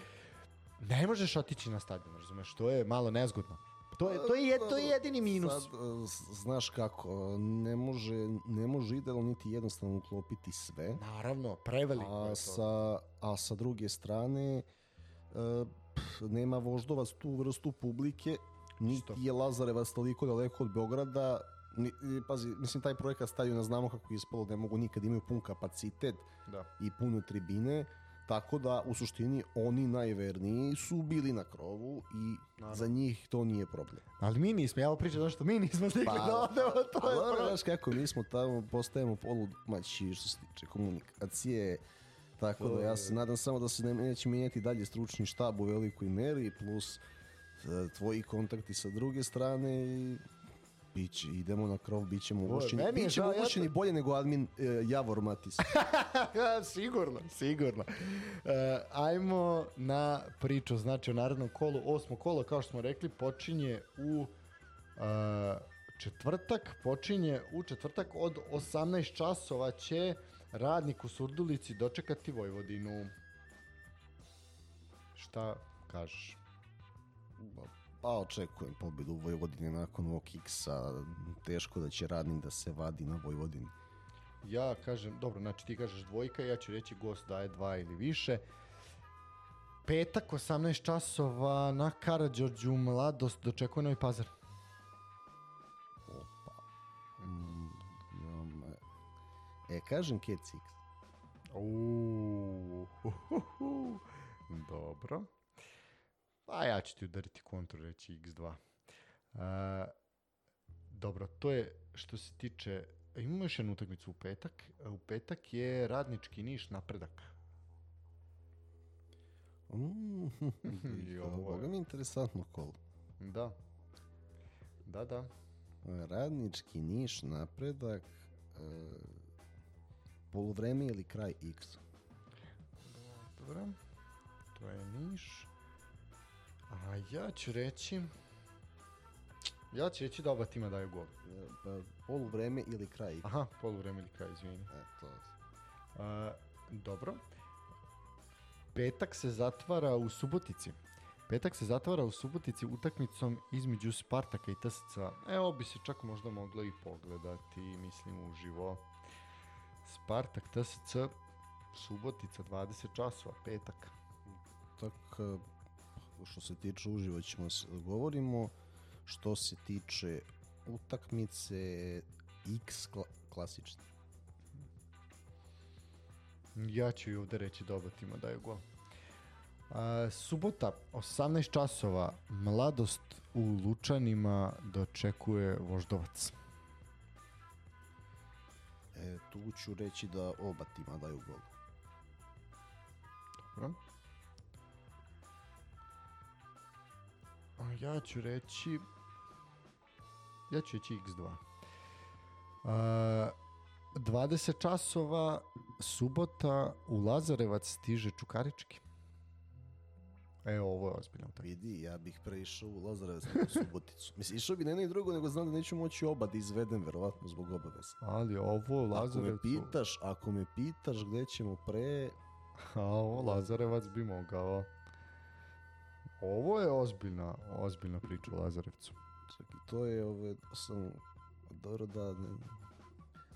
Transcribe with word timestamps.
ne 0.80 1.06
možeš 1.06 1.36
otići 1.36 1.70
na 1.70 1.80
stadion, 1.80 2.16
razumeš? 2.16 2.55
To 2.55 2.70
je 2.70 2.84
malo 2.84 3.10
nezgodno. 3.10 3.56
To 3.98 4.10
je, 4.10 4.16
to 4.26 4.34
je, 4.34 4.59
to 4.59 4.78
je 4.78 4.86
jedini 4.86 5.20
minus. 5.20 5.52
Sad, 5.52 5.62
e, 5.62 6.36
znaš 6.43 6.70
kako, 6.70 7.36
ne 7.38 7.76
može, 7.76 8.14
ne 8.48 8.66
može 8.66 8.97
idealno 8.97 9.22
niti 9.22 9.51
jednostavno 9.51 9.97
uklopiti 9.97 10.52
sve. 10.52 10.97
Naravno, 11.01 11.56
preveliko 11.64 12.10
je 12.10 12.24
A 12.24 12.28
to. 12.28 12.34
sa, 12.36 12.98
a 13.20 13.36
sa 13.36 13.55
druge 13.55 13.88
strane, 13.88 14.59
e, 14.59 14.62
pf, 15.94 16.20
nema 16.20 16.59
voždovac 16.59 17.09
tu 17.18 17.36
vrstu 17.36 17.72
publike, 17.72 18.36
niti 18.80 18.97
Isto. 18.98 19.14
je 19.18 19.32
Lazarevac 19.32 19.93
toliko 19.93 20.26
daleko 20.26 20.64
od 20.64 20.72
Beograda, 20.74 21.40
i, 21.78 22.20
pazi, 22.28 22.48
mislim 22.48 22.82
taj 22.82 22.94
projekat 22.94 23.28
stadiona 23.28 23.62
znamo 23.62 23.89
kako 23.89 24.15
je 24.15 24.16
ispalo, 24.16 24.44
ne 24.44 24.57
mogu 24.57 24.78
nikad 24.78 25.05
imaju 25.05 25.20
pun 25.28 25.40
kapacitet 25.40 26.15
Da. 26.53 26.65
i 26.81 26.90
pune 26.98 27.23
tribine, 27.28 27.85
tako 28.28 28.59
da 28.59 28.82
u 28.86 28.94
suštini 28.94 29.43
oni 29.55 29.86
najverniji 29.89 30.77
su 30.77 31.03
bili 31.03 31.32
na 31.32 31.44
krovu 31.44 32.03
i 32.15 32.36
za 32.74 32.86
njih 32.86 33.28
to 33.28 33.44
nije 33.44 33.66
problem. 33.66 34.01
Ali 34.20 34.39
mi 34.40 34.53
nismo, 34.53 34.82
ja 34.82 34.89
ovo 34.89 34.97
pričam 34.97 35.20
zato 35.20 35.31
što 35.31 35.44
mi 35.44 35.59
nismo 35.59 35.90
stigli 35.90 36.07
Pa, 36.07 36.27
da 36.27 36.36
odemo, 36.36 36.70
to 36.70 36.78
je 37.11 37.15
dobro, 37.15 37.27
problem. 37.27 37.47
znaš 37.48 37.62
kako, 37.62 37.90
mi 37.90 38.07
smo 38.07 38.23
tamo, 38.23 38.62
postajemo 38.70 39.16
poludomaći 39.16 40.15
što 40.15 40.28
se 40.28 40.39
tiče 40.39 40.66
komunikacije, 40.66 41.78
tako 42.40 42.69
da 42.69 42.81
ja 42.82 42.97
se 42.97 43.15
nadam 43.15 43.36
samo 43.36 43.59
da 43.59 43.69
se 43.69 43.85
ne, 43.85 43.94
neće 43.94 44.28
mijenjati 44.28 44.61
dalje 44.61 44.85
stručni 44.85 45.27
štab 45.27 45.61
u 45.61 45.65
velikoj 45.65 46.09
meri, 46.09 46.51
plus 46.59 46.97
e, 46.97 47.01
tvoji 47.98 48.23
kontakti 48.23 48.74
sa 48.74 48.90
druge 48.90 49.23
strane 49.23 49.86
i 49.86 50.16
Biće, 50.97 51.28
idemo 51.28 51.66
na 51.66 51.78
krov, 51.78 52.05
bit 52.05 52.23
ćemo 52.23 52.43
uvršćeni. 52.43 52.82
meni 52.82 53.01
je 53.01 53.05
Bit 53.05 53.12
ćemo 53.12 53.32
žao, 53.32 53.62
ja 53.64 53.70
bolje 53.70 53.93
nego 53.93 54.12
admin 54.12 54.47
e, 54.59 54.64
Javor 54.89 55.20
Matis. 55.20 55.56
sigurno, 56.74 57.20
sigurno. 57.28 57.85
E, 58.44 58.81
ajmo 58.93 59.66
na 59.77 60.20
priču, 60.40 60.77
znači 60.77 61.10
o 61.10 61.14
narednom 61.14 61.48
kolu. 61.48 61.81
Osmo 61.85 62.16
kolo, 62.16 62.43
kao 62.43 62.62
što 62.62 62.70
smo 62.70 62.81
rekli, 62.81 63.09
počinje 63.09 63.81
u 63.98 64.27
e, 64.97 65.59
četvrtak. 65.98 66.77
Počinje 66.85 67.40
u 67.52 67.62
četvrtak 67.62 68.06
od 68.14 68.39
18 68.52 69.12
časova 69.12 69.70
će 69.70 70.14
radnik 70.52 71.05
u 71.05 71.09
Surdulici 71.09 71.74
dočekati 71.74 72.32
Vojvodinu. 72.32 73.06
Šta 75.14 75.56
kažeš? 75.90 76.36
Pa 78.07 78.12
očekujem 78.12 78.74
pobedu 78.74 79.12
u 79.12 79.16
Vojvodini 79.16 79.70
nakon 79.73 80.07
ovog 80.07 80.23
X-a. 80.35 80.93
Teško 81.45 81.81
da 81.81 81.91
će 81.91 82.07
radnik 82.07 82.45
da 82.45 82.51
se 82.51 82.73
vadi 82.73 83.05
na 83.05 83.20
Vojvodini. 83.24 83.69
Ja 84.45 84.74
kažem, 84.85 85.19
dobro, 85.20 85.41
znači 85.41 85.66
ti 85.66 85.77
kažeš 85.77 86.05
dvojka, 86.05 86.43
ja 86.43 86.57
ću 86.57 86.73
reći 86.73 86.95
gost 86.95 87.28
daje 87.28 87.49
dva 87.49 87.77
ili 87.77 87.97
više. 87.97 88.39
Petak, 89.87 90.31
18 90.31 90.83
časova 90.83 91.73
na 91.73 91.91
Karadžorđu 91.91 92.73
mladost 92.73 93.45
dočekuje 93.45 93.85
Novi 93.85 93.97
Pazar. 93.97 94.28
Opa. 96.09 96.62
Mm, 97.24 97.70
ja, 99.70 99.77
e, 99.77 99.81
kažem 99.89 100.19
Cats 100.19 100.55
X. 100.55 100.62
Uuu, 101.55 102.87
huhuhu. 103.03 104.01
Dobro. 104.69 105.23
Pa 106.47 106.64
ja 106.64 106.81
ću 106.81 106.97
ti 106.97 107.05
udariti 107.05 107.40
kontru, 107.43 107.82
reći 107.82 108.12
x2. 108.14 108.55
E, 109.35 109.39
dobro, 110.90 111.27
to 111.28 111.51
je 111.51 111.73
što 111.94 112.16
se 112.18 112.32
tiče... 112.32 112.85
Imamo 113.16 113.44
još 113.44 113.59
jednu 113.59 113.73
utakmicu 113.73 114.10
u 114.10 114.14
petak. 114.14 114.52
U 114.82 114.98
petak 114.98 115.52
je 115.52 115.89
radnički 115.89 116.43
niš 116.43 116.70
napredak. 116.70 117.23
Mm, 119.68 120.27
I 121.06 121.18
ovo 121.18 121.36
je- 121.39 121.44
Boga 121.44 121.66
mi 121.68 121.77
interesantno 121.77 122.44
kolo. 122.44 122.73
Da. 123.20 123.51
Da, 124.86 125.05
da. 125.05 125.24
Radnički 126.06 126.81
niš, 126.81 127.23
napredak, 127.23 128.02
e, 128.02 128.90
poluvreme 130.32 130.85
ili 130.86 131.05
kraj 131.05 131.35
X. 131.43 131.78
Dobro. 133.39 133.66
To 134.59 134.68
je 134.68 134.85
Niš. 134.86 135.47
A 136.70 136.97
ja 137.10 137.30
ću 137.30 137.52
reći... 137.52 138.02
Ja 139.72 139.90
ću 139.90 140.05
reći 140.05 140.22
da 140.22 140.30
oba 140.30 140.44
tima 140.44 140.68
daju 140.68 140.90
gol. 140.90 141.02
E, 141.02 141.48
pa, 141.64 141.80
poluvreme 142.06 142.62
ili 142.66 142.86
kraj. 142.86 143.20
Aha, 143.24 143.47
poluvreme 143.60 143.98
ili 143.98 144.09
kraj, 144.16 144.32
izvini. 144.32 144.55
E, 144.55 144.84
to. 145.01 145.06
A, 146.02 146.32
dobro. 146.70 147.14
Petak 148.74 149.14
se 149.14 149.30
zatvara 149.30 149.97
u 149.97 150.09
Subotici. 150.09 150.72
Petak 151.28 151.56
se 151.56 151.64
zatvara 151.64 152.05
u 152.05 152.10
Subotici 152.10 152.66
utakmicom 152.66 153.38
između 153.52 153.93
Spartaka 153.93 154.51
i 154.51 154.55
TSC. 154.55 154.97
Evo 155.28 155.52
bi 155.52 155.64
se 155.64 155.78
čak 155.86 156.02
možda 156.02 156.30
moglo 156.30 156.64
i 156.64 156.72
pogledati, 156.84 157.60
mislim, 157.60 158.30
uživo. 158.30 158.76
Spartak, 159.86 160.44
TSC, 160.48 160.97
Subotica, 161.74 162.43
20 162.43 162.86
časova, 162.97 163.34
petak. 163.44 163.90
Tako, 164.80 165.38
što 166.24 166.40
se 166.40 166.55
tiče 166.55 166.90
uživo 166.90 167.22
ćemo 167.22 167.51
se 167.51 167.66
govorimo. 167.70 168.48
Što 169.05 169.36
se 169.36 169.56
tiče 169.66 170.20
utakmice 170.66 172.02
X 172.56 172.86
kla 172.86 173.05
klasične. 173.28 173.82
Ja 176.56 176.93
ću 176.93 177.10
i 177.10 177.16
ovde 177.16 177.38
reći 177.38 177.64
da 177.64 177.74
oba 177.74 177.90
tima 177.90 178.16
daju 178.16 178.40
gol. 178.40 178.56
A, 179.70 180.10
subota, 180.10 180.72
18 180.93 181.51
časova, 181.51 182.12
mladost 182.28 183.01
u 183.34 183.40
Lučanima 183.40 184.52
dočekuje 184.62 185.59
Voždovac. 185.60 186.32
E, 188.97 189.18
tu 189.32 189.52
ću 189.52 189.74
reći 189.74 190.09
da 190.09 190.32
oba 190.38 190.64
tima 190.76 190.98
daju 190.98 191.20
gol. 191.26 191.40
Dobro. 193.55 193.86
Ja 197.81 198.01
ću 198.01 198.20
reći... 198.20 198.78
Ja 200.53 200.61
ću 200.61 200.77
reći 200.77 200.95
x2. 200.95 201.31
A, 202.65 203.31
20 203.97 204.59
časova, 204.59 205.41
subota, 205.81 206.74
u 206.89 207.05
Lazarevac 207.05 207.69
stiže 207.69 208.11
Čukarički. 208.19 208.81
E, 210.45 210.61
ovo 210.61 210.89
je 210.89 210.95
ozbiljno 210.95 211.28
utakmica. 211.28 211.43
Vidi, 211.43 211.83
ja 211.83 211.99
bih 211.99 212.20
preišao 212.24 212.69
u 212.69 212.85
Lazarevac 212.85 213.24
u 213.24 213.47
Suboticu. 213.49 214.15
Mislim, 214.16 214.37
išao 214.37 214.57
bi 214.57 214.65
na 214.65 214.70
jedno 214.70 214.83
i 214.83 214.89
drugo, 214.89 215.12
nego 215.12 215.28
znam 215.28 215.47
da 215.47 215.53
neću 215.53 215.77
moći 215.77 216.07
oba 216.07 216.27
da 216.27 216.39
izvedem, 216.39 216.85
verovatno, 216.85 217.28
zbog 217.28 217.47
obaveza. 217.51 217.97
Ali 218.01 218.37
ovo 218.37 218.95
Ako 218.95 219.19
me 219.19 219.39
pitaš, 219.43 219.99
ako 220.03 220.31
me 220.31 220.45
pitaš 220.55 221.05
gde 221.05 221.24
ćemo 221.24 221.57
pre, 221.66 222.11
A 222.74 222.81
ovo 222.81 223.23
Lazarevac 223.23 223.85
bi 223.95 224.05
mogao. 224.05 224.65
Ovo 226.20 226.60
je 226.60 226.70
ozbiljna, 226.70 227.34
ozbiljna 227.59 228.01
priča 228.01 228.30
u 228.32 228.40
Lazarevcu. 228.40 228.94
i 229.40 229.68
to 229.70 229.84
je, 229.84 230.05
ove, 230.05 230.34
sam, 230.55 230.93
dobro 231.51 231.86
da, 231.86 232.12
ne, 232.12 232.28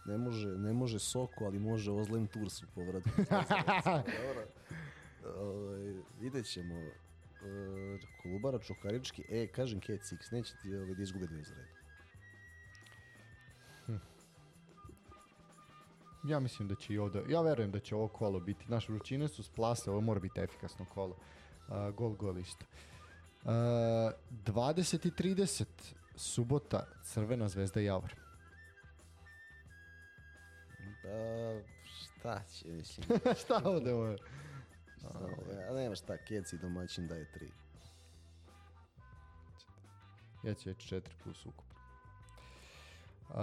ne 0.07 0.19
može, 0.19 0.49
ne 0.49 0.73
može 0.73 0.99
Soko, 0.99 1.45
ali 1.45 1.59
može 1.59 1.91
Ozlem 1.91 2.27
Turs 2.27 2.63
u 2.63 2.67
povratu. 2.75 3.09
Dobro. 4.23 4.47
Ovaj, 5.37 5.95
vidjet 6.21 6.47
ćemo. 6.47 6.75
E, 6.75 7.99
Kolubara 8.23 8.59
Čukarički, 8.59 9.25
e, 9.29 9.47
kažem 9.47 9.81
Cat 9.81 10.13
X, 10.13 10.31
neće 10.31 10.55
ti 10.63 10.75
ovaj, 10.75 10.95
da 10.95 11.03
izgube 11.03 11.27
dve 11.27 11.45
za 11.45 11.55
red. 11.55 11.67
Ja 16.25 16.41
mislim 16.41 16.69
da 16.69 16.75
će 16.75 16.95
i 16.95 16.99
ovde, 16.99 17.23
ja 17.29 17.41
verujem 17.41 17.71
da 17.71 17.81
će 17.81 17.95
ovo 17.95 18.09
kolo 18.09 18.41
biti, 18.41 18.65
naše 18.69 18.93
vrućine 18.93 19.29
su 19.29 19.43
splase, 19.43 19.91
ovo 19.91 20.01
mora 20.01 20.21
biti 20.21 20.41
efikasno 20.41 20.85
kolo. 20.85 21.11
Uh, 21.11 21.40
gol, 21.97 22.15
gol 22.15 22.39
isto. 22.39 22.65
Uh, 23.45 23.51
20 24.45 25.07
i 25.07 25.11
30, 25.11 25.65
subota, 26.17 26.87
Crvena 27.03 27.49
zvezda 27.49 27.81
Javor. 27.81 28.15
Pa, 31.03 31.09
šta 31.85 32.43
će, 32.53 32.69
mislim. 32.69 33.21
Šta 33.45 33.63
ovde 33.65 33.93
ovo 33.93 34.07
je? 34.07 34.19
A 35.71 35.75
nema 35.75 35.95
šta, 35.95 36.17
Keci 36.17 36.59
domaćin 36.59 37.07
daje 37.07 37.33
tri. 37.33 37.51
Ja 40.43 40.55
ću 40.55 40.69
reći 40.69 40.95
4 40.95 41.03
plus 41.23 41.47
ukupno. 41.47 41.81
Uh, 43.29 43.37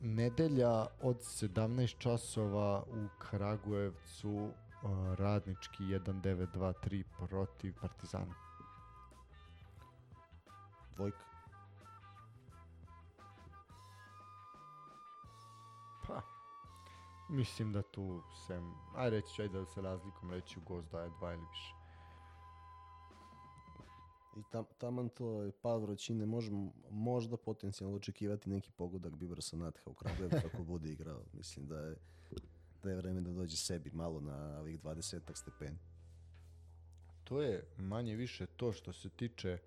nedelja 0.00 0.86
od 1.00 1.16
17 1.16 1.98
časova 1.98 2.82
u 2.82 3.08
Kragujevcu 3.18 4.50
radnički 5.16 5.84
1923 5.84 7.04
protiv 7.28 7.74
Partizana. 7.80 8.34
Dvojka. 10.96 11.24
Pa, 16.06 16.22
mislim 17.28 17.72
da 17.72 17.82
tu 17.82 18.22
sem, 18.46 18.74
aj 18.96 19.10
reći 19.10 19.34
ću 19.34 19.42
aj 19.42 19.48
da 19.48 19.66
se 19.66 19.82
razlikom 19.82 20.30
reći 20.30 20.58
u 20.58 20.62
gost 20.62 20.90
daje 20.92 21.10
dva 21.10 21.32
ili 21.32 21.46
više. 21.50 21.74
I 24.36 24.42
tam, 24.50 24.64
taman 24.78 25.08
to 25.08 25.42
je 25.42 25.52
pad 25.52 25.82
vrućine, 25.82 26.26
možemo 26.26 26.72
možda 26.90 27.36
potencijalno 27.36 27.96
očekivati 27.96 28.50
neki 28.50 28.70
pogodak 28.72 29.12
Bibrsa 29.12 29.56
Natha 29.56 29.90
u 29.90 29.94
Kragujevcu 29.94 30.46
ako 30.46 30.64
bude 30.64 30.88
igrao. 30.92 31.22
Mislim 31.32 31.66
da 31.66 31.78
je, 31.78 31.96
da 32.82 32.90
je 32.90 32.96
vreme 32.96 33.20
da 33.20 33.32
dođe 33.32 33.56
sebi 33.56 33.90
malo 33.90 34.20
na 34.20 34.58
ovih 34.60 34.80
20 34.80 35.20
stepeni. 35.34 35.78
To 37.24 37.42
je 37.42 37.64
manje 37.76 38.16
više 38.16 38.46
to 38.46 38.72
što 38.72 38.92
se 38.92 39.08
tiče 39.08 39.58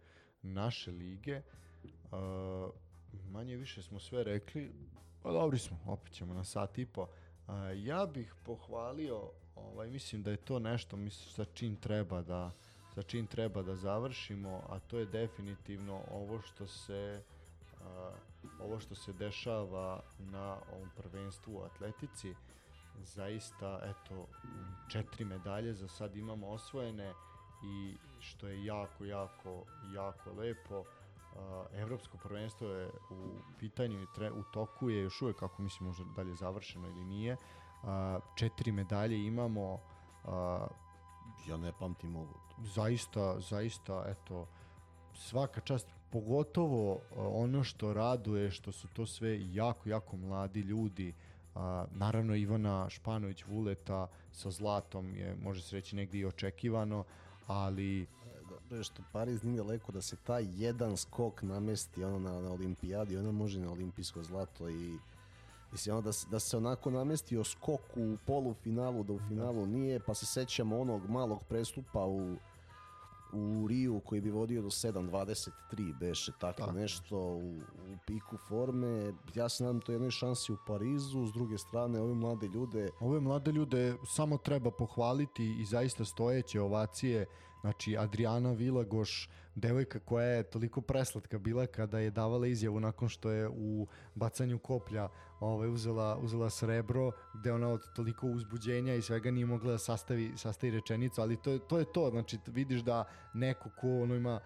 naše 0.42 0.92
lige. 0.92 1.42
Uh, 1.84 2.74
manje 3.32 3.56
više 3.56 3.84
smo 3.84 4.00
sve 4.00 4.24
rekli, 4.24 4.72
pa 5.24 5.32
dobri 5.32 5.60
smo, 5.60 5.80
opet 5.86 6.14
ćemo 6.14 6.34
na 6.34 6.44
sat 6.44 6.78
i 6.78 6.86
po. 6.86 7.02
Uh, 7.02 7.54
ja 7.76 8.06
bih 8.06 8.36
pohvalio, 8.46 9.32
ovaj, 9.56 9.90
mislim 9.90 10.24
da 10.24 10.32
je 10.32 10.38
to 10.38 10.60
nešto 10.60 10.98
mislim, 10.98 11.30
sa 11.30 11.46
čim 11.46 11.76
treba 11.76 12.22
da 12.22 12.52
sa 12.96 13.04
čim 13.04 13.28
treba 13.28 13.62
da 13.62 13.76
završimo, 13.76 14.64
a 14.70 14.80
to 14.80 14.98
je 14.98 15.06
definitivno 15.06 16.02
ovo 16.12 16.42
što 16.42 16.68
se 16.68 17.24
a, 17.82 18.12
ovo 18.60 18.80
što 18.80 18.96
se 18.96 19.14
dešava 19.14 20.04
na 20.20 20.58
ovom 20.74 20.90
prvenstvu 20.98 21.56
u 21.56 21.62
atletici. 21.62 22.34
Zaista, 23.04 23.80
eto, 23.84 24.28
četiri 24.88 25.26
medalje 25.26 25.74
za 25.74 25.88
sad 25.88 26.16
imamo 26.16 26.48
osvojene 26.48 27.14
i 27.64 27.98
što 28.20 28.48
je 28.48 28.66
jako, 28.66 29.06
jako, 29.06 29.64
jako 29.94 30.32
lepo. 30.32 30.84
A, 31.36 31.66
Evropsko 31.74 32.18
prvenstvo 32.18 32.68
je 32.68 32.88
u 32.88 33.30
pitanju 33.60 34.04
i 34.04 34.08
tre, 34.16 34.32
u 34.32 34.44
toku 34.44 34.90
je 34.90 35.02
još 35.04 35.22
uvek, 35.22 35.36
kako 35.38 35.62
mislim, 35.62 35.88
možda 35.88 36.04
dalje 36.16 36.36
završeno 36.36 36.88
ili 36.88 37.06
nije. 37.06 37.38
A, 37.84 38.20
četiri 38.36 38.72
medalje 38.72 39.26
imamo, 39.26 39.80
a, 40.26 40.68
Ja 41.48 41.58
ne 41.58 41.72
pamtim 41.80 42.16
ovo. 42.16 42.34
zaista, 42.64 43.40
zaista, 43.40 44.04
eto, 44.08 44.48
svaka 45.14 45.62
čast, 45.62 45.88
pogotovo 46.12 46.94
uh, 46.94 47.00
ono 47.16 47.64
što 47.64 47.94
raduje, 47.94 48.52
što 48.52 48.72
su 48.72 48.88
to 48.88 49.06
sve 49.06 49.54
jako, 49.54 49.90
jako 49.90 50.18
mladi 50.18 50.60
ljudi, 50.60 51.14
a, 51.56 51.86
naravno 51.92 52.36
Ivana 52.36 52.90
Španović 52.90 53.44
Vuleta 53.46 54.08
sa 54.32 54.52
zlatom 54.52 55.16
je, 55.16 55.36
može 55.36 55.62
se 55.62 55.76
reći, 55.76 55.96
negdje 55.96 56.20
i 56.20 56.26
očekivano, 56.26 57.04
ali 57.48 58.08
Dobro 58.50 58.78
je 58.78 58.84
što 58.84 59.04
Pariz 59.12 59.44
nije 59.44 59.58
daleko 59.58 59.92
da 59.92 60.02
se 60.02 60.16
taj 60.16 60.46
jedan 60.50 60.98
skok 60.98 61.42
namesti 61.42 62.04
ono 62.04 62.20
na, 62.20 62.42
na 62.42 62.52
olimpijadi, 62.52 63.18
ona 63.18 63.32
može 63.32 63.60
na 63.60 63.72
olimpijsko 63.72 64.24
zlato 64.24 64.70
i 64.70 64.98
Mislim, 65.72 65.96
ono 65.96 66.02
da, 66.02 66.12
se- 66.14 66.28
da 66.32 66.40
se 66.40 66.58
onako 66.58 66.92
namestio 66.92 67.44
skok 67.44 67.82
u 67.96 68.18
polufinalu, 68.28 69.04
da 69.04 69.14
u 69.14 69.20
finalu 69.20 69.66
nije, 69.66 70.00
pa 70.00 70.14
se 70.14 70.26
sećamo 70.26 70.80
onog 70.80 71.10
malog 71.10 71.44
prestupa 71.44 72.06
u, 72.06 72.36
u 73.36 73.68
Riju 73.68 74.02
koji 74.06 74.22
bi 74.22 74.32
vodio 74.32 74.62
do 74.62 74.68
7.23 74.68 76.00
beše 76.00 76.32
tako, 76.40 76.60
Tako 76.60 76.72
nešto 76.72 77.18
u, 77.18 77.58
u 77.60 77.98
piku 78.08 78.38
forme. 78.38 79.14
Ja 79.36 79.50
se 79.50 79.64
nadam 79.64 79.82
to 79.82 79.92
jednoj 79.92 80.12
šansi 80.12 80.54
u 80.54 80.58
Parizu, 80.68 81.26
s 81.26 81.34
druge 81.34 81.58
strane 81.58 82.02
ove 82.02 82.14
mlade 82.14 82.48
ljude 82.48 82.90
ove 83.00 83.20
mlade 83.20 83.52
ljude 83.52 83.96
samo 84.08 84.38
treba 84.38 84.72
pohvaliti 84.72 85.56
i 85.60 85.66
zaista 85.66 86.06
stojeće 86.06 86.62
ovacije, 86.62 87.26
znači 87.66 87.98
Adriana 87.98 88.52
Vilagoš, 88.52 89.30
devojka 89.56 90.00
koja 90.00 90.26
je 90.26 90.44
toliko 90.44 90.82
preslatka 90.82 91.38
bila 91.40 91.66
kada 91.68 92.00
je 92.00 92.12
davala 92.12 92.48
izjavu 92.48 92.80
nakon 92.80 93.10
što 93.10 93.32
je 93.32 93.50
u 93.50 93.88
bacanju 94.16 94.60
koplja 94.60 95.10
ovaj, 95.40 95.70
uzela, 95.70 96.18
uzela 96.18 96.50
srebro, 96.50 97.12
gde 97.34 97.54
ona 97.54 97.70
od 97.70 97.82
toliko 97.96 98.28
uzbuđenja 98.28 98.96
i 98.96 99.02
svega 99.02 99.32
nije 99.32 99.46
mogla 99.46 99.72
da 99.72 99.78
sastavi, 99.78 100.34
sastavi 100.38 100.72
rečenicu, 100.72 101.22
ali 101.22 101.42
to 101.42 101.58
to, 101.60 101.80
je 101.80 101.86
to 101.94 102.10
znači 102.10 102.38
vidiš 102.48 102.82
da 102.82 103.04
neko 103.34 103.70
ko 103.82 104.02
ono 104.02 104.16
ima 104.16 104.40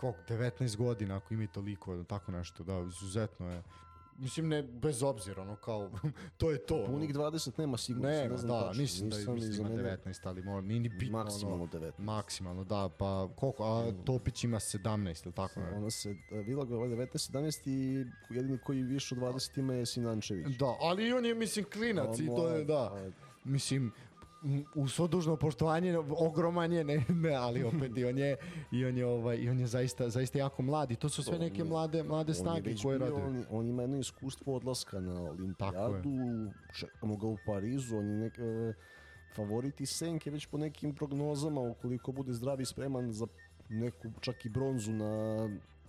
koliko, 0.00 0.18
19 0.28 0.76
godina, 0.76 1.16
ako 1.16 1.34
ima 1.34 1.42
i 1.44 1.52
toliko, 1.52 2.04
tako 2.04 2.32
nešto, 2.32 2.64
da, 2.64 2.78
izuzetno 2.88 3.50
je. 3.50 3.62
Mislim, 4.18 4.48
ne, 4.48 4.62
bez 4.62 5.02
obzira, 5.02 5.42
ono, 5.42 5.56
kao, 5.56 5.90
to 6.38 6.50
je 6.50 6.58
to. 6.58 6.76
ono. 6.76 6.86
punih 6.86 7.14
20 7.14 7.58
nema 7.58 7.76
sigurno. 7.76 8.08
Ne, 8.08 8.28
ne 8.28 8.36
znam 8.36 8.60
da, 8.60 8.66
tačno, 8.66 8.82
mislim 8.82 9.10
da 9.10 9.16
nisam 9.16 9.34
mislim 9.34 9.66
ima 9.66 9.76
mene- 9.76 9.98
19, 10.04 10.28
ali 10.28 10.42
mora, 10.42 10.60
nije 10.60 10.80
ni 10.80 10.88
bitno. 10.88 11.18
Maksimalno 11.18 11.62
ono, 11.62 11.72
19. 11.72 11.92
Maksimalno, 11.98 12.64
da, 12.64 12.90
pa 12.98 13.28
koliko, 13.36 13.64
a 13.64 13.92
Topić 14.04 14.44
ima 14.44 14.56
17, 14.58 15.26
ili 15.26 15.34
tako? 15.34 15.60
Ne? 15.60 15.70
Ona 15.70 15.90
se, 15.90 16.14
Vilago 16.30 16.84
je 16.84 16.96
19-17 16.96 17.62
i 17.66 18.06
jedini 18.30 18.58
koji 18.58 18.82
više 18.82 19.14
od 19.14 19.20
20 19.20 19.58
ima 19.58 19.74
je 19.74 19.86
Sinančević. 19.86 20.56
Da, 20.56 20.76
ali 20.80 21.08
i 21.08 21.12
on 21.12 21.24
je, 21.26 21.34
mislim, 21.34 21.64
klinac 21.72 22.18
i 22.18 22.26
to 22.26 22.48
je, 22.48 22.64
da. 22.64 22.80
A, 22.82 23.10
Mislim, 23.46 23.92
u 24.74 24.88
svo 24.88 25.06
dužno 25.06 25.36
poštovanje 25.36 25.98
ogroman 25.98 26.72
je 26.72 26.84
ne, 26.84 27.04
ne 27.08 27.34
ali 27.34 27.64
opet 27.64 27.96
i 27.96 28.04
on 28.04 28.18
je 28.18 28.36
i 28.72 28.84
on 28.84 28.98
je 28.98 29.06
ovaj 29.06 29.36
i 29.36 29.48
on 29.48 29.60
je 29.60 29.66
zaista 29.66 30.08
zaista 30.08 30.38
jako 30.38 30.62
mlad 30.62 30.90
i 30.90 30.96
to 30.96 31.08
su 31.08 31.22
sve 31.22 31.38
neke 31.38 31.64
mlade 31.64 32.02
mlade 32.02 32.34
snage 32.34 32.74
koje 32.82 32.98
rade 32.98 33.12
On, 33.12 33.44
on 33.50 33.68
ima 33.68 33.82
jedno 33.82 33.98
iskustvo 33.98 34.56
odlaska 34.56 35.00
na 35.00 35.22
olimpijadu, 35.22 36.50
čekamo 36.74 37.16
ga 37.16 37.26
u 37.26 37.36
Parizu, 37.46 37.96
on 37.96 38.08
je 38.08 38.16
nek, 38.16 38.38
e, 38.38 38.74
favorit 39.36 39.80
i 39.80 39.86
Senke 39.86 40.30
već 40.30 40.46
po 40.46 40.58
nekim 40.58 40.94
prognozama, 40.94 41.60
ukoliko 41.60 42.12
bude 42.12 42.32
zdrav 42.32 42.60
i 42.60 42.64
spreman 42.64 43.12
za 43.12 43.26
neku 43.68 44.10
čak 44.20 44.44
i 44.44 44.48
bronzu 44.48 44.92
na 44.92 45.48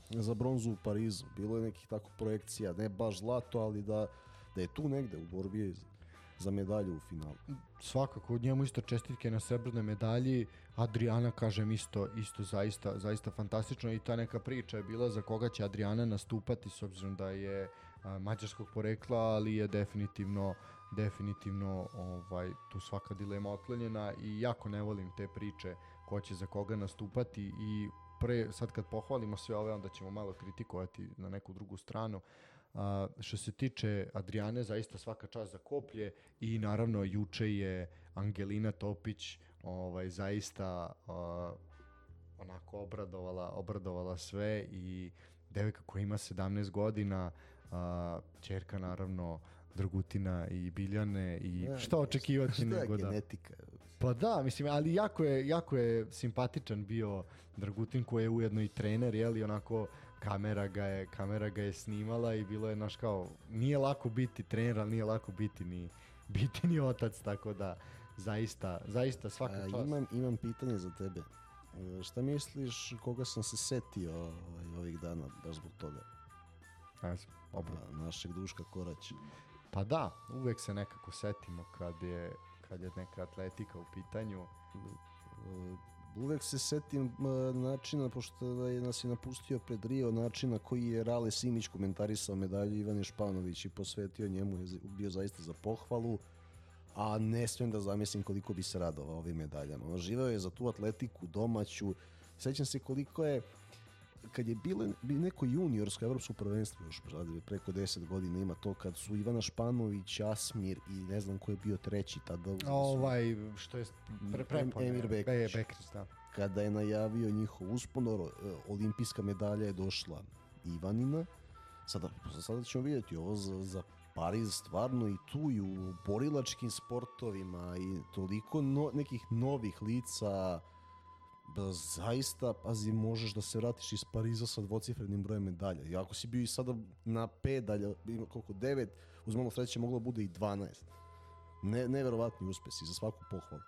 za 0.10 0.34
bronzu 0.34 0.72
u 0.72 0.78
Parizu. 0.84 1.26
Bilo 1.38 1.58
je 1.58 1.64
nekih 1.64 1.88
tako 1.88 2.10
projekcija, 2.18 2.74
ne 2.74 2.90
baš 2.90 3.20
zlato, 3.20 3.60
ali 3.60 3.82
da, 3.82 4.08
da 4.56 4.62
je 4.62 4.68
tu 4.74 4.90
negde 4.90 5.18
u 5.18 5.26
borbi 5.26 5.76
za 6.40 6.52
medalju 6.52 6.96
u 6.96 7.00
finalu. 7.00 7.36
svakako 7.80 8.38
njemu 8.38 8.64
isto 8.64 8.82
čestitke 8.82 9.32
na 9.32 9.40
srebrnoj 9.40 9.84
medalji. 9.84 10.46
Adriana 10.76 11.32
kažem 11.32 11.72
isto 11.72 12.08
isto 12.18 12.44
zaista 12.44 13.00
zaista 13.00 13.32
fantastično. 13.32 13.92
I 13.92 14.00
ta 14.00 14.16
neka 14.16 14.40
priča 14.40 14.78
je 14.78 14.84
bila 14.84 15.10
za 15.10 15.22
koga 15.22 15.50
će 15.50 15.64
Adriana 15.64 16.06
nastupati 16.06 16.70
s 16.70 16.84
obzirom 16.84 17.16
da 17.16 17.30
je 17.30 17.70
a, 18.04 18.20
mađarskog 18.20 18.68
porekla 18.74 19.18
ali 19.18 19.56
je 19.56 19.68
definitivno 19.68 20.54
definitivno 20.92 21.88
ovaj 21.94 22.52
tu 22.72 22.80
svaka 22.80 23.14
dilema 23.14 23.50
otklonjena. 23.50 24.14
I 24.22 24.42
jako 24.42 24.70
ne 24.70 24.82
volim 24.82 25.12
te 25.18 25.28
priče 25.36 25.76
ko 26.06 26.20
će 26.20 26.36
za 26.36 26.46
koga 26.46 26.76
nastupati. 26.76 27.42
I 27.44 27.90
pre 28.20 28.52
sad 28.52 28.72
kad 28.72 28.86
pohvalimo 28.86 29.38
sve 29.38 29.56
ove 29.56 29.74
onda 29.74 29.90
ćemo 29.90 30.12
malo 30.12 30.34
kritikovati 30.34 31.10
na 31.18 31.30
neku 31.30 31.54
drugu 31.54 31.78
stranu 31.78 32.22
A, 32.76 33.08
što 33.20 33.38
se 33.38 33.52
tiče 33.52 34.08
Adriane, 34.14 34.64
zaista 34.64 34.98
svaka 34.98 35.28
čast 35.28 35.52
za 35.52 35.58
koplje 35.58 36.14
i 36.40 36.60
naravno 36.60 37.04
juče 37.04 37.56
je 37.56 37.90
Angelina 38.14 38.72
Topić 38.72 39.40
ovaj, 39.64 40.10
zaista 40.10 40.92
a, 41.08 41.54
onako 42.40 42.80
obradovala, 42.80 43.50
obradovala 43.50 44.18
sve 44.18 44.66
i 44.72 45.12
devojka 45.50 45.82
koja 45.86 46.02
ima 46.02 46.18
17 46.18 46.70
godina, 46.70 47.32
a, 47.72 48.20
čerka 48.42 48.80
naravno 48.80 49.40
Dragutina 49.76 50.48
i 50.48 50.72
Biljane 50.72 51.38
i 51.38 51.62
Ja, 51.62 51.78
šta 51.78 51.98
očekivati 51.98 52.54
Šta 52.54 52.66
nego 52.66 52.98
da... 52.98 53.10
genetika? 53.10 53.54
Pa 54.00 54.14
da, 54.14 54.42
mislim, 54.44 54.68
ali 54.68 54.94
jako 54.94 55.24
je, 55.24 55.48
jako 55.48 55.78
je 55.78 56.12
simpatičan 56.12 56.86
bio 56.86 57.24
Dragutin 57.58 58.04
koji 58.04 58.24
je 58.24 58.30
ujedno 58.30 58.62
i 58.62 58.68
trener, 58.68 59.16
je 59.16 59.30
li 59.30 59.44
onako 59.44 59.88
kamera 60.26 60.68
ga 60.68 60.84
je, 60.84 61.06
kamera 61.06 61.50
ga 61.50 61.62
je 61.62 61.74
snimala 61.74 62.34
i 62.34 62.44
bilo 62.44 62.70
je, 62.70 62.76
naš 62.76 62.96
kao, 62.96 63.28
nije 63.50 63.78
lako 63.78 64.10
biti 64.10 64.44
trener, 64.44 64.80
ali 64.80 64.90
nije 64.90 65.06
lako 65.06 65.32
biti 65.32 65.66
ni, 65.66 65.90
biti 66.28 66.68
ni 66.68 66.80
otac, 66.80 67.20
tako 67.22 67.54
da 67.54 67.78
zaista, 68.18 68.82
zaista 68.88 69.30
svaka 69.30 69.54
A, 69.56 69.70
čast. 69.70 69.88
imam, 69.88 70.08
imam 70.12 70.38
pitanje 70.38 70.78
za 70.78 70.90
tebe. 70.90 71.20
E, 71.20 72.04
Šta 72.04 72.22
misliš 72.22 72.94
koga 73.04 73.26
sam 73.26 73.44
se 73.44 73.58
setio 73.58 74.16
ovaj, 74.16 74.66
ovih 74.78 75.00
dana, 75.00 75.28
baš 75.46 75.56
zbog 75.56 75.72
toga? 75.78 76.04
Ajde, 77.02 77.24
A, 77.54 77.62
našeg 77.92 78.32
Duška 78.34 78.64
Koraća. 78.64 79.16
Pa 79.72 79.84
da, 79.84 80.16
uvek 80.34 80.60
se 80.60 80.74
nekako 80.74 81.12
setimo 81.12 81.66
kad 81.78 82.04
je, 82.04 82.36
kad 82.70 82.82
je 82.82 82.90
neka 82.98 83.24
atletika 83.24 83.80
u 83.80 83.86
pitanju. 83.94 84.42
E, 84.42 85.76
Uvek 86.16 86.44
se 86.44 86.60
setim 86.60 87.06
e, 87.06 87.54
načina, 87.54 88.10
pošto 88.10 88.54
da 88.54 88.68
je 88.68 88.82
nas 88.82 89.04
je 89.04 89.10
napustio 89.10 89.60
pred 89.60 89.86
Rio, 89.86 90.12
načina 90.12 90.60
koji 90.60 90.88
je 90.88 91.04
Rale 91.04 91.32
Simić 91.32 91.68
komentarisao 91.68 92.36
medalju 92.36 92.76
Ivane 92.76 93.04
Španović 93.04 93.66
i 93.66 93.70
posvetio 93.70 94.28
njemu 94.28 94.58
je 94.58 94.80
bio 94.84 95.10
zaista 95.10 95.44
za 95.44 95.54
pohvalu, 95.54 96.18
a 96.96 97.18
ne 97.18 97.48
smijem 97.48 97.72
da 97.72 97.80
zamislim 97.80 98.24
koliko 98.24 98.54
bi 98.54 98.64
se 98.64 98.80
radovao 98.80 99.18
ovim 99.18 99.38
medaljama. 99.38 99.98
Živeo 99.98 100.28
je 100.28 100.40
za 100.40 100.50
tu 100.50 100.68
atletiku 100.68 101.28
domaću, 101.28 101.96
sećam 102.38 102.66
se 102.66 102.80
koliko 102.80 103.26
je 103.26 103.42
kad 104.32 104.48
je 104.48 104.56
bilo 104.56 104.86
bi 105.02 105.14
neko 105.14 105.46
juniorsko 105.46 106.06
evropsko 106.06 106.34
prvenstvo 106.34 106.86
još 106.86 107.02
preko 107.46 107.72
10 107.72 108.08
godina 108.08 108.40
ima 108.40 108.56
to 108.56 108.74
kad 108.74 108.98
su 108.98 109.16
Ivana 109.16 109.42
Španović, 109.42 110.20
Asmir 110.20 110.80
i 110.90 110.94
ne 110.94 111.20
znam 111.20 111.38
ko 111.38 111.52
je 111.52 111.58
bio 111.58 111.78
treći 111.78 112.20
tada 112.28 112.60
su- 112.60 112.68
Ovaj, 112.70 113.36
što 113.56 113.78
je 113.78 113.86
pre, 114.32 114.44
prepon, 114.46 114.84
Emir 114.84 115.08
Bekrić. 115.08 115.54
Be, 115.54 115.60
Bekrić, 115.60 115.88
da. 115.94 116.06
kada 116.36 116.62
je 116.62 116.72
najavio 116.72 117.30
njihov 117.30 117.74
uspon, 117.74 118.08
e, 118.08 118.12
olimpijska 118.68 119.22
medalja 119.22 119.66
je 119.66 119.74
došla 119.74 120.24
Ivanina. 120.66 121.26
Sada, 121.88 122.10
sada 122.42 122.64
ćemo 122.64 122.84
vidjeti 122.84 123.16
ovo 123.18 123.36
za, 123.36 123.64
za 123.64 123.84
Pariz 124.16 124.54
stvarno 124.54 125.08
i 125.10 125.16
tu 125.32 125.52
i 125.52 125.62
u 125.62 125.94
borilačkim 126.06 126.70
sportovima 126.70 127.76
i 127.78 128.14
toliko 128.14 128.62
no, 128.62 128.92
nekih 128.94 129.22
novih 129.32 129.82
lica 129.82 130.60
da 131.56 131.72
zaista, 131.72 132.54
pazi, 132.64 132.92
možeš 132.92 133.34
da 133.34 133.42
se 133.42 133.58
vratiš 133.58 133.94
iz 133.94 134.04
Pariza 134.14 134.48
sa 134.48 134.62
dvocifrenim 134.62 135.24
brojem 135.24 135.44
medalja. 135.44 135.84
I 135.84 135.96
ako 135.96 136.14
si 136.14 136.28
bio 136.28 136.42
i 136.42 136.48
sada 136.48 136.76
na 137.06 137.28
pedalja, 137.28 137.90
ima 138.08 138.26
koliko, 138.26 138.54
devet, 138.54 138.90
uz 139.26 139.36
malo 139.36 139.52
sreće 139.52 139.80
moglo 139.80 140.00
bude 140.00 140.24
i 140.24 140.30
12. 140.30 140.84
Ne, 141.64 141.88
neverovatni 141.88 142.48
uspesi, 142.48 142.86
za 142.86 142.94
svaku 142.94 143.24
pohvalu. 143.32 143.64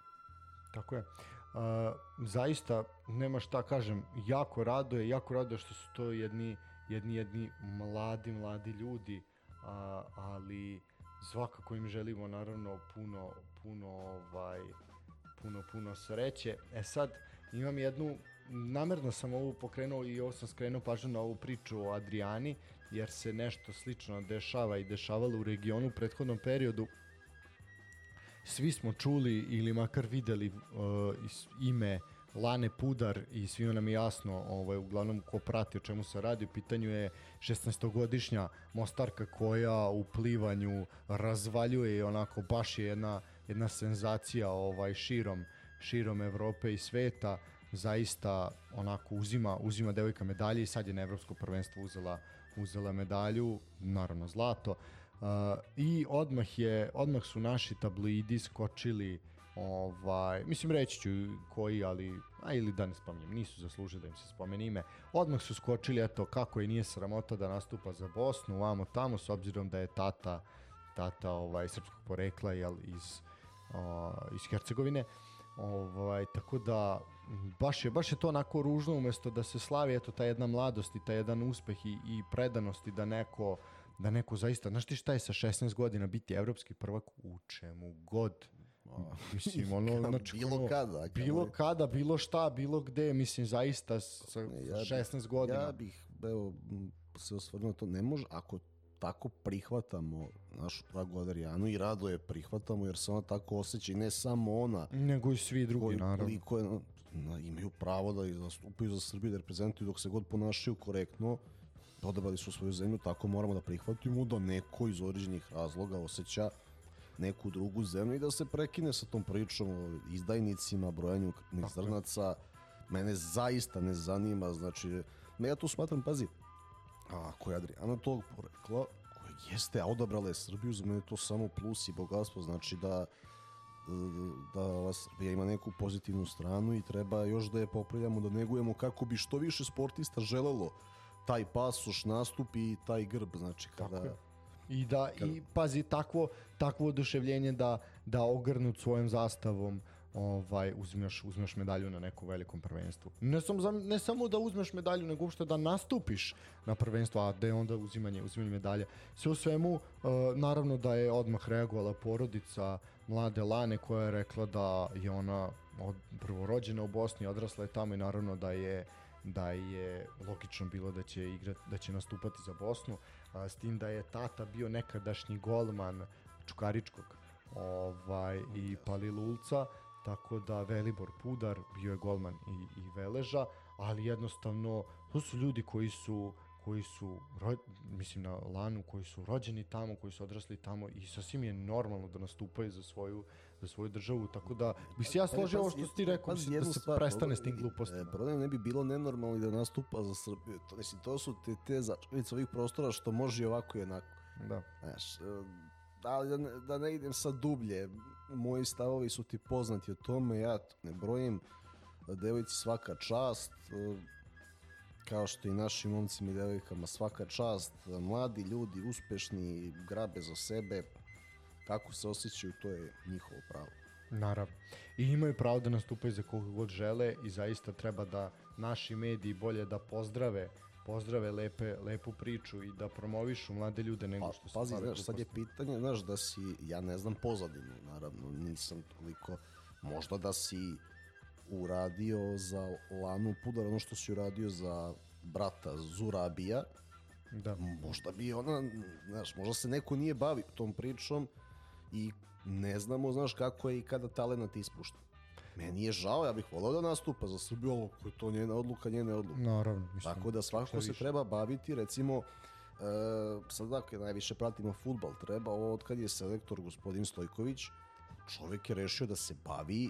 Tako 0.73 0.95
je. 0.95 1.01
Uh, 1.01 2.27
zaista, 2.27 2.83
nema 3.07 3.39
šta 3.39 3.63
kažem, 3.63 4.03
jako 4.27 4.63
raduje, 4.63 5.09
jako 5.09 5.33
raduje 5.33 5.57
što 5.57 5.73
su 5.73 5.89
to 5.95 6.11
jedni, 6.11 6.55
jedni, 6.89 7.15
jedni 7.15 7.51
mladi, 7.61 8.31
mladi 8.31 8.71
ljudi, 8.71 9.21
a, 9.63 10.03
ali 10.15 10.81
svakako 11.31 11.75
im 11.75 11.87
želimo 11.87 12.27
naravno 12.27 12.79
puno, 12.93 13.31
puno, 13.63 13.87
ovaj, 13.87 14.59
puno, 15.41 15.63
puno 15.71 15.95
sreće. 15.95 16.57
E 16.73 16.83
sad, 16.83 17.11
imam 17.53 17.77
jednu, 17.77 18.17
namerno 18.49 19.11
sam 19.11 19.33
ovu 19.33 19.53
pokrenuo 19.53 20.03
i 20.03 20.19
ovo 20.19 20.31
sam 20.31 20.47
skrenuo 20.47 20.81
pažnju 20.81 21.09
na 21.09 21.19
ovu 21.19 21.35
priču 21.35 21.79
o 21.79 21.91
Adriani, 21.91 22.55
jer 22.91 23.09
se 23.09 23.33
nešto 23.33 23.73
slično 23.73 24.21
dešava 24.21 24.77
i 24.77 24.83
dešavalo 24.83 25.39
u 25.39 25.43
regionu 25.43 25.87
u 25.87 25.91
prethodnom 25.91 26.37
periodu. 26.43 26.87
Svi 28.43 28.71
smo 28.71 28.93
čuli 28.93 29.37
ili 29.49 29.73
makar 29.73 30.07
videli 30.07 30.47
uh, 30.47 31.15
ime 31.61 31.99
Lane 32.35 32.69
Pudar 32.69 33.19
i 33.31 33.47
svima 33.47 33.73
nam 33.73 33.87
je 33.87 33.93
jasno 33.93 34.45
ovaj, 34.49 34.77
uglavnom 34.77 35.19
ko 35.19 35.39
prati 35.39 35.77
o 35.77 35.81
čemu 35.81 36.03
se 36.03 36.21
radi. 36.21 36.45
U 36.45 36.53
pitanju 36.53 36.89
je 36.89 37.09
16-godišnja 37.39 38.47
Mostarka 38.73 39.25
koja 39.25 39.87
u 39.87 40.03
plivanju 40.03 40.85
razvaljuje 41.07 41.97
i 41.97 42.01
onako 42.01 42.41
baš 42.41 42.79
je 42.79 42.85
jedna, 42.85 43.21
jedna 43.47 43.67
senzacija 43.67 44.49
ovaj 44.49 44.93
širom 44.93 45.45
širom 45.79 46.21
Evrope 46.21 46.73
i 46.73 46.77
sveta 46.77 47.37
zaista 47.71 48.49
onako 48.73 49.15
uzima 49.15 49.57
uzima 49.59 49.91
devojka 49.91 50.23
medalje 50.23 50.63
i 50.63 50.65
sad 50.65 50.87
je 50.87 50.93
na 50.93 51.01
evropsko 51.01 51.33
prvenstvo 51.33 51.83
uzela 51.83 52.19
uzela 52.57 52.91
medalju 52.91 53.59
naravno 53.79 54.27
zlato. 54.27 54.71
Uh, 54.71 55.27
I 55.75 56.05
odmah 56.09 56.59
je 56.59 56.89
odmah 56.93 57.23
su 57.23 57.39
naši 57.39 57.75
tabloidi 57.81 58.39
skočili 58.39 59.19
ovaj 59.55 60.43
mislim 60.43 60.71
reći 60.71 60.99
ću 60.99 61.09
koji 61.49 61.83
ali 61.83 62.13
a 62.43 62.53
ili 62.53 62.71
da 62.71 62.85
ne 62.85 62.93
spominjem 62.93 63.33
nisu 63.33 63.61
zaslužili 63.61 64.01
da 64.01 64.07
im 64.07 64.17
se 64.17 64.27
spomene 64.27 64.65
ime. 64.65 64.83
Odmah 65.13 65.41
su 65.41 65.55
skočili 65.55 66.03
eto 66.03 66.25
kako 66.25 66.61
i 66.61 66.67
nije 66.67 66.83
sramota 66.83 67.35
da 67.35 67.47
nastupa 67.47 67.93
za 67.93 68.07
Bosnu 68.15 68.59
vamo 68.59 68.85
tamo 68.85 69.17
s 69.17 69.29
obzirom 69.29 69.69
da 69.69 69.79
je 69.79 69.87
tata 69.95 70.43
tata 70.95 71.31
ovaj 71.31 71.67
srpskog 71.67 71.99
porekla 72.07 72.53
jel 72.53 72.75
iz 72.83 73.21
o, 73.73 74.13
iz 74.35 74.41
Hercegovine 74.49 75.03
ovaj 75.57 76.25
tako 76.33 76.59
da 76.59 77.01
baš 77.59 77.85
je 77.85 77.91
baš 77.91 78.11
je 78.11 78.19
to 78.19 78.29
onako 78.29 78.61
ružno 78.61 78.93
umesto 78.93 79.29
da 79.29 79.43
se 79.43 79.59
slavi 79.59 79.95
eto 79.95 80.11
ta 80.11 80.25
jedna 80.25 80.47
mladost 80.47 80.95
i 80.95 80.99
taj 81.05 81.15
jedan 81.15 81.43
uspeh 81.43 81.85
i, 81.85 81.89
i 81.89 82.21
predanost 82.31 82.87
i 82.87 82.91
da 82.91 83.05
neko 83.05 83.57
da 83.99 84.09
neko 84.09 84.35
zaista, 84.35 84.69
znaš 84.69 84.85
ti 84.85 84.95
šta 84.95 85.13
je 85.13 85.19
sa 85.19 85.33
16 85.33 85.73
godina 85.73 86.07
biti 86.07 86.33
evropski 86.33 86.73
prvak 86.73 87.03
u 87.23 87.37
čemu 87.47 87.93
god. 87.93 88.47
Mislim, 89.33 89.73
ono, 89.91 90.09
znači, 90.09 90.37
bilo 90.37 90.55
ono, 90.55 90.67
kada. 90.67 91.07
bilo 91.13 91.45
kamoli- 91.45 91.51
kada, 91.51 91.87
bilo 91.87 92.17
šta, 92.17 92.49
bilo 92.49 92.79
gde, 92.79 93.13
mislim, 93.13 93.45
zaista 93.45 93.99
sa 93.99 94.39
ja 94.39 94.47
bih- 94.47 94.91
16 94.91 95.27
godina. 95.27 95.59
Ja 95.59 95.71
bih 95.71 96.03
evo, 96.23 96.53
se 97.17 97.35
osvrnuo 97.35 97.73
to. 97.73 97.85
Ne 97.85 98.01
može, 98.01 98.25
ako 98.29 98.59
tako 98.99 99.29
prihvatamo 99.29 100.27
našu 100.57 100.83
dragu 100.91 101.19
Adrianu 101.19 101.67
i 101.67 101.77
rado 101.77 102.09
je 102.09 102.17
prihvatamo 102.17 102.85
jer 102.85 102.97
se 102.97 103.11
ona 103.11 103.21
tako 103.21 103.57
osjeća 103.57 103.91
i 103.91 103.95
ne 103.95 104.11
samo 104.11 104.61
ona 104.61 104.87
Nego 104.91 105.31
i 105.31 105.37
svi 105.37 105.65
drugi, 105.65 105.85
koji 105.85 105.97
naravno. 105.97 106.39
je, 106.51 106.79
na, 107.13 107.39
imaju 107.39 107.69
pravo 107.69 108.13
da 108.13 108.33
zastupaju 108.33 108.91
za 108.91 108.99
Srbiju 108.99 109.31
da 109.31 109.37
reprezentuju 109.37 109.85
dok 109.85 109.99
se 109.99 110.09
god 110.09 110.27
ponašaju 110.27 110.75
korektno 110.75 111.37
odabrali 112.01 112.37
su 112.37 112.51
svoju 112.51 112.73
zemlju, 112.73 112.97
tako 112.97 113.27
moramo 113.27 113.53
da 113.53 113.61
prihvatimo 113.61 114.25
da 114.25 114.39
neko 114.39 114.87
iz 114.87 115.01
određenih 115.01 115.53
razloga 115.53 115.97
osjeća 115.97 116.49
neku 117.17 117.49
drugu 117.49 117.83
zemlju 117.83 118.15
i 118.15 118.19
da 118.19 118.31
se 118.31 118.45
prekine 118.45 118.93
sa 118.93 119.05
tom 119.05 119.23
pričom 119.23 119.69
o 119.69 119.99
izdajnicima, 120.13 120.91
brojanju 120.91 121.31
krvnih 121.31 121.65
zrnaca. 121.75 122.35
Mene 122.89 123.15
zaista 123.15 123.81
ne 123.81 123.93
zanima, 123.93 124.53
znači, 124.53 125.03
ne 125.37 125.47
ja 125.49 125.55
tu 125.55 125.67
smatram, 125.67 126.01
pazi, 126.03 126.27
a 127.09 127.29
ako 127.29 127.51
je 127.51 127.57
Adriana 127.57 127.97
tog 127.97 128.23
porekla, 128.35 128.85
koja 129.19 129.51
jeste, 129.51 129.81
a 129.81 129.85
odabrala 129.85 130.27
je 130.27 130.33
Srbiju, 130.33 130.73
za 130.73 130.85
mene 130.85 131.01
to 131.01 131.17
samo 131.17 131.47
plus 131.47 131.87
i 131.87 131.93
bogatstvo, 131.93 132.41
znači 132.41 132.77
da 132.81 133.05
da 134.53 134.93
Srbija 134.93 135.31
ima 135.31 135.45
neku 135.45 135.71
pozitivnu 135.79 136.25
stranu 136.25 136.73
i 136.73 136.81
treba 136.81 137.23
još 137.23 137.51
da 137.51 137.59
je 137.59 137.67
popravljamo, 137.67 138.19
da 138.19 138.29
negujemo 138.29 138.73
kako 138.73 139.05
bi 139.05 139.17
što 139.17 139.37
više 139.37 139.63
sportista 139.63 140.21
želelo 140.21 140.71
taj 141.27 141.45
pasoš, 141.45 142.05
nastup 142.05 142.55
i 142.55 142.75
taj 142.87 143.05
grb, 143.05 143.35
znači 143.35 143.69
kada... 143.77 143.97
Tako 143.97 144.05
je. 144.05 144.15
I 144.69 144.85
da 144.85 145.11
i 145.25 145.41
pazi 145.53 145.83
takvo 145.83 146.27
takvo 146.57 146.87
oduševljenje 146.87 147.51
da 147.51 147.77
da 148.05 148.23
ogrnut 148.23 148.77
svojom 148.77 149.09
zastavom 149.09 149.81
ovaj 150.17 150.73
uzmeš 150.77 151.23
uzmeš 151.23 151.55
medalju 151.55 151.89
na 151.89 151.99
nekom 151.99 152.27
velikom 152.27 152.61
prvenstvu. 152.61 153.11
Ne 153.21 153.41
samo 153.41 153.61
za, 153.61 153.71
ne 153.71 153.99
samo 153.99 154.27
da 154.27 154.37
uzmeš 154.37 154.73
medalju, 154.73 155.07
nego 155.07 155.23
uopšte 155.23 155.45
da 155.45 155.57
nastupiš 155.57 156.35
na 156.65 156.75
prvenstvu, 156.75 157.19
a 157.19 157.31
da 157.31 157.47
je 157.47 157.53
onda 157.53 157.75
uzimanje 157.75 158.23
uzimanje 158.23 158.51
medalje. 158.51 158.85
Sve 159.15 159.31
u 159.31 159.35
svemu 159.35 159.73
uh, 159.73 159.81
naravno 160.35 160.77
da 160.77 160.95
je 160.95 161.11
odmah 161.11 161.49
reagovala 161.49 161.93
porodica 161.93 162.77
mlade 163.07 163.43
Lane 163.43 163.77
koja 163.77 164.03
je 164.03 164.11
rekla 164.11 164.45
da 164.45 164.87
je 164.95 165.11
ona 165.11 165.49
od, 165.81 165.95
prvo 166.19 166.45
rođena 166.45 166.83
u 166.83 166.87
Bosni, 166.87 167.27
odrasla 167.27 167.63
je 167.63 167.73
tamo 167.73 167.93
i 167.93 167.97
naravno 167.97 168.35
da 168.35 168.51
je 168.51 168.85
da 169.23 169.51
je 169.51 170.07
logično 170.27 170.65
bilo 170.65 170.91
da 170.91 171.03
će 171.03 171.29
igrati 171.29 171.59
da 171.71 171.77
će 171.77 171.93
nastupati 171.93 172.37
za 172.45 172.53
Bosnu, 172.53 172.97
a, 173.33 173.49
s 173.49 173.55
tim 173.55 173.77
da 173.77 173.89
je 173.89 174.03
tata 174.03 174.45
bio 174.45 174.69
nekadašnji 174.69 175.37
golman 175.37 176.05
Čukaričkog 176.45 177.05
ovaj 177.55 178.41
i 178.55 178.75
Palilulca, 178.85 179.65
tako 180.07 180.39
da 180.39 180.63
Velibor 180.63 181.11
Pudar 181.23 181.59
bio 181.75 181.91
je 181.91 181.97
golman 181.97 182.33
i, 182.33 182.79
i 182.79 182.83
Veleža, 182.95 183.45
ali 183.77 184.05
jednostavno 184.05 184.83
to 185.11 185.21
su 185.21 185.37
ljudi 185.37 185.63
koji 185.63 185.89
su 185.89 186.33
koji 186.67 186.83
su, 186.83 187.19
ro, 187.39 187.55
mislim 187.91 188.23
na 188.23 188.35
Lanu, 188.35 188.83
koji 188.83 189.03
su 189.03 189.25
rođeni 189.25 189.63
tamo, 189.63 189.95
koji 189.95 190.11
su 190.11 190.23
odrasli 190.23 190.57
tamo 190.57 190.89
i 190.89 191.07
sasvim 191.07 191.43
je 191.43 191.53
normalno 191.53 192.07
da 192.07 192.19
nastupaju 192.19 192.71
za 192.71 192.83
svoju, 192.83 193.23
za 193.61 193.67
svoju 193.67 193.89
državu, 193.89 194.27
tako 194.27 194.53
da 194.53 194.73
bih 194.97 195.07
se 195.07 195.17
ja 195.17 195.27
složio 195.27 195.59
ovo 195.59 195.69
što 195.69 195.87
si 195.87 195.95
ti 195.95 196.05
rekao, 196.05 196.33
da 196.33 196.65
se 196.65 196.79
stvar, 196.79 196.97
prestane 196.97 197.35
s 197.35 197.41
tim 197.41 197.55
glupostima. 197.57 198.01
E, 198.01 198.11
problem 198.11 198.39
ne 198.39 198.47
bi 198.47 198.57
bilo 198.57 198.83
nenormalno 198.83 199.37
da 199.37 199.51
nastupa 199.51 200.03
za 200.03 200.13
Srbiju. 200.15 200.59
To, 200.69 200.75
mislim, 200.75 201.01
to 201.01 201.17
su 201.17 201.35
te, 201.45 201.55
te 201.67 201.81
začelice 201.81 202.35
ovih 202.35 202.47
prostora 202.51 202.91
što 202.91 203.11
može 203.11 203.43
i 203.43 203.45
ovako 203.45 203.77
i 203.77 203.81
onako. 203.81 204.07
Da. 204.49 204.61
Znaš, 204.83 205.19
da, 206.03 206.23
da, 206.23 206.59
da 206.59 206.77
ne 206.77 206.95
idem 206.95 207.13
sad 207.13 207.35
dublje, 207.35 207.89
moji 208.29 208.65
stavovi 208.65 209.09
su 209.09 209.23
ti 209.23 209.37
poznati 209.37 209.91
o 209.91 209.95
tome, 209.95 210.39
ja 210.39 210.57
ne 210.83 210.91
brojim, 210.91 211.39
devojci 212.07 212.55
svaka 212.55 212.95
čast, 212.95 213.51
kao 215.09 215.27
što 215.27 215.47
i 215.47 215.53
našim 215.53 215.91
momcima 215.91 216.31
i 216.31 216.33
devojkama 216.33 216.87
svaka 216.87 217.25
čast, 217.25 217.73
mladi 217.85 218.41
ljudi, 218.41 218.81
uspešni, 218.89 219.73
grabe 219.89 220.21
za 220.21 220.35
sebe, 220.35 220.83
kako 221.67 221.93
se 221.93 222.07
osjećaju, 222.07 222.53
to 222.61 222.69
je 222.69 222.93
njihovo 223.07 223.41
pravo. 223.49 223.67
Naravno. 224.11 224.55
I 224.97 225.03
imaju 225.03 225.37
pravo 225.37 225.59
da 225.59 225.69
nastupaju 225.69 226.11
za 226.11 226.23
koga 226.23 226.49
god 226.49 226.69
žele 226.69 227.15
i 227.25 227.29
zaista 227.29 227.71
treba 227.71 228.05
da 228.05 228.31
naši 228.57 228.95
mediji 228.95 229.33
bolje 229.33 229.65
da 229.65 229.79
pozdrave 229.79 230.49
pozdrave 230.87 231.31
lepe, 231.31 231.75
lepu 231.85 232.11
priču 232.11 232.63
i 232.63 232.71
da 232.79 232.89
promovišu 232.89 233.53
mlade 233.53 233.83
ljude 233.83 234.07
nego 234.07 234.25
pa, 234.25 234.33
što 234.33 234.47
se 234.47 234.53
Pazi, 234.53 234.75
znaš, 234.79 235.03
sad 235.03 235.19
je 235.19 235.25
pitanje, 235.33 235.79
znaš, 235.79 236.03
da 236.03 236.17
si, 236.17 236.41
ja 236.61 236.81
ne 236.81 236.97
znam 236.97 237.15
pozadinu, 237.21 237.75
naravno, 237.85 238.31
nisam 238.31 238.81
toliko, 238.81 239.37
možda 239.81 240.17
da 240.17 240.33
si 240.33 240.59
uradio 241.49 242.37
za 242.37 242.77
Lanu 243.03 243.35
Pudar 243.43 243.67
ono 243.67 243.79
što 243.79 243.95
si 243.95 244.11
uradio 244.11 244.49
za 244.49 244.93
brata 245.23 245.77
Zurabija, 245.77 246.63
da. 247.31 247.55
možda 247.55 248.11
bi 248.11 248.33
ona, 248.33 248.63
znaš, 249.09 249.35
možda 249.35 249.53
se 249.53 249.67
neko 249.67 249.95
nije 249.95 250.13
bavi 250.13 250.43
tom 250.55 250.73
pričom 250.73 251.27
i 251.91 252.11
ne 252.45 252.79
znamo, 252.79 253.11
znaš, 253.11 253.33
kako 253.33 253.69
je 253.69 253.77
i 253.77 253.81
kada 253.81 254.07
talenat 254.07 254.55
ispušta. 254.55 254.97
Meni 255.57 255.83
je 255.83 255.91
žao, 255.91 256.25
ja 256.25 256.33
bih 256.33 256.45
volao 256.51 256.71
da 256.73 256.81
nastupa 256.81 257.27
za 257.27 257.37
Srbiju, 257.37 257.71
ali 257.71 257.89
je 258.05 258.11
to 258.17 258.31
njena 258.31 258.55
odluka, 258.55 258.89
njene 258.89 259.13
odluka. 259.13 259.41
Naravno, 259.41 259.87
mislim. 259.95 260.13
Tako 260.13 260.31
da 260.31 260.41
svakako 260.41 260.81
se 260.81 260.93
treba 260.93 261.23
baviti, 261.23 261.75
recimo, 261.75 262.17
e, 262.17 262.21
sad 263.49 263.67
dakle, 263.67 263.99
najviše 263.99 264.35
pratimo 264.35 264.73
futbal, 264.73 265.11
treba, 265.21 265.51
od 265.51 265.83
kad 265.83 265.99
je 265.99 266.09
selektor 266.09 266.61
gospodin 266.61 267.05
Stojković, 267.05 267.63
čovek 268.27 268.69
je 268.69 268.75
rešio 268.75 269.07
da 269.07 269.15
se 269.15 269.35
bavi 269.45 269.89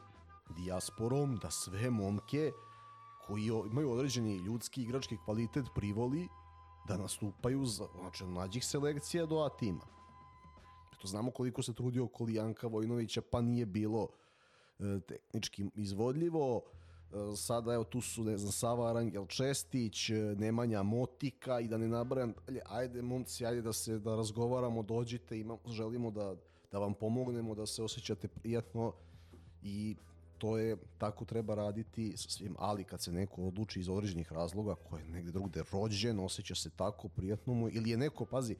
dijasporom, 0.55 1.37
da 1.41 1.51
sve 1.51 1.89
momke 1.89 2.51
koji 3.27 3.49
imaju 3.71 3.91
određeni 3.91 4.37
ljudski 4.37 4.81
igrački 4.81 5.17
kvalitet 5.25 5.65
privoli 5.75 6.27
da 6.87 6.97
nastupaju 6.97 7.65
za, 7.65 7.87
znači, 7.99 8.25
mlađih 8.25 8.65
selekcija 8.65 9.25
do 9.25 9.39
A 9.39 9.49
tima. 9.49 9.85
To 11.01 11.07
znamo 11.07 11.31
koliko 11.31 11.63
se 11.63 11.73
trudio 11.73 12.03
oko 12.03 12.25
Janka 12.29 12.67
Vojnovića, 12.67 13.21
pa 13.31 13.41
nije 13.41 13.65
bilo 13.65 14.07
e, 14.07 14.26
tehnički 15.07 15.69
izvodljivo. 15.75 16.61
E, 16.61 17.35
sada 17.35 17.73
evo 17.73 17.83
tu 17.83 18.01
su 18.01 18.23
ne 18.23 18.37
znam 18.37 18.51
Sava 18.51 18.89
Arangel 18.89 19.25
Čestić, 19.25 20.09
e, 20.09 20.13
Nemanja 20.15 20.83
Motika 20.83 21.59
i 21.59 21.67
da 21.67 21.77
ne 21.77 21.87
nabrajam 21.87 22.33
dalje. 22.45 22.61
Ajde 22.65 23.01
momci, 23.01 23.45
ajde 23.45 23.61
da 23.61 23.73
se 23.73 23.99
da 23.99 24.15
razgovaramo, 24.15 24.83
dođite, 24.83 25.39
imamo, 25.39 25.59
želimo 25.67 26.11
da 26.11 26.35
da 26.71 26.79
vam 26.79 26.93
pomognemo 26.93 27.55
da 27.55 27.65
se 27.65 27.83
osjećate 27.83 28.27
prijatno 28.27 28.93
i 29.63 29.95
to 30.37 30.57
je, 30.57 30.77
tako 30.97 31.25
treba 31.25 31.55
raditi 31.55 32.17
sa 32.17 32.29
svim, 32.29 32.55
ali 32.59 32.83
kad 32.83 33.01
se 33.01 33.11
neko 33.11 33.43
odluči 33.43 33.79
iz 33.79 33.89
određenih 33.89 34.31
razloga, 34.31 34.75
ko 34.75 34.97
je 34.97 35.05
negde 35.05 35.31
drugde 35.31 35.63
rođen, 35.71 36.19
osjeća 36.19 36.55
se 36.55 36.69
tako 36.69 37.07
prijatno 37.07 37.53
mu, 37.53 37.69
ili 37.69 37.89
je 37.89 37.97
neko, 37.97 38.25
pazi, 38.25 38.55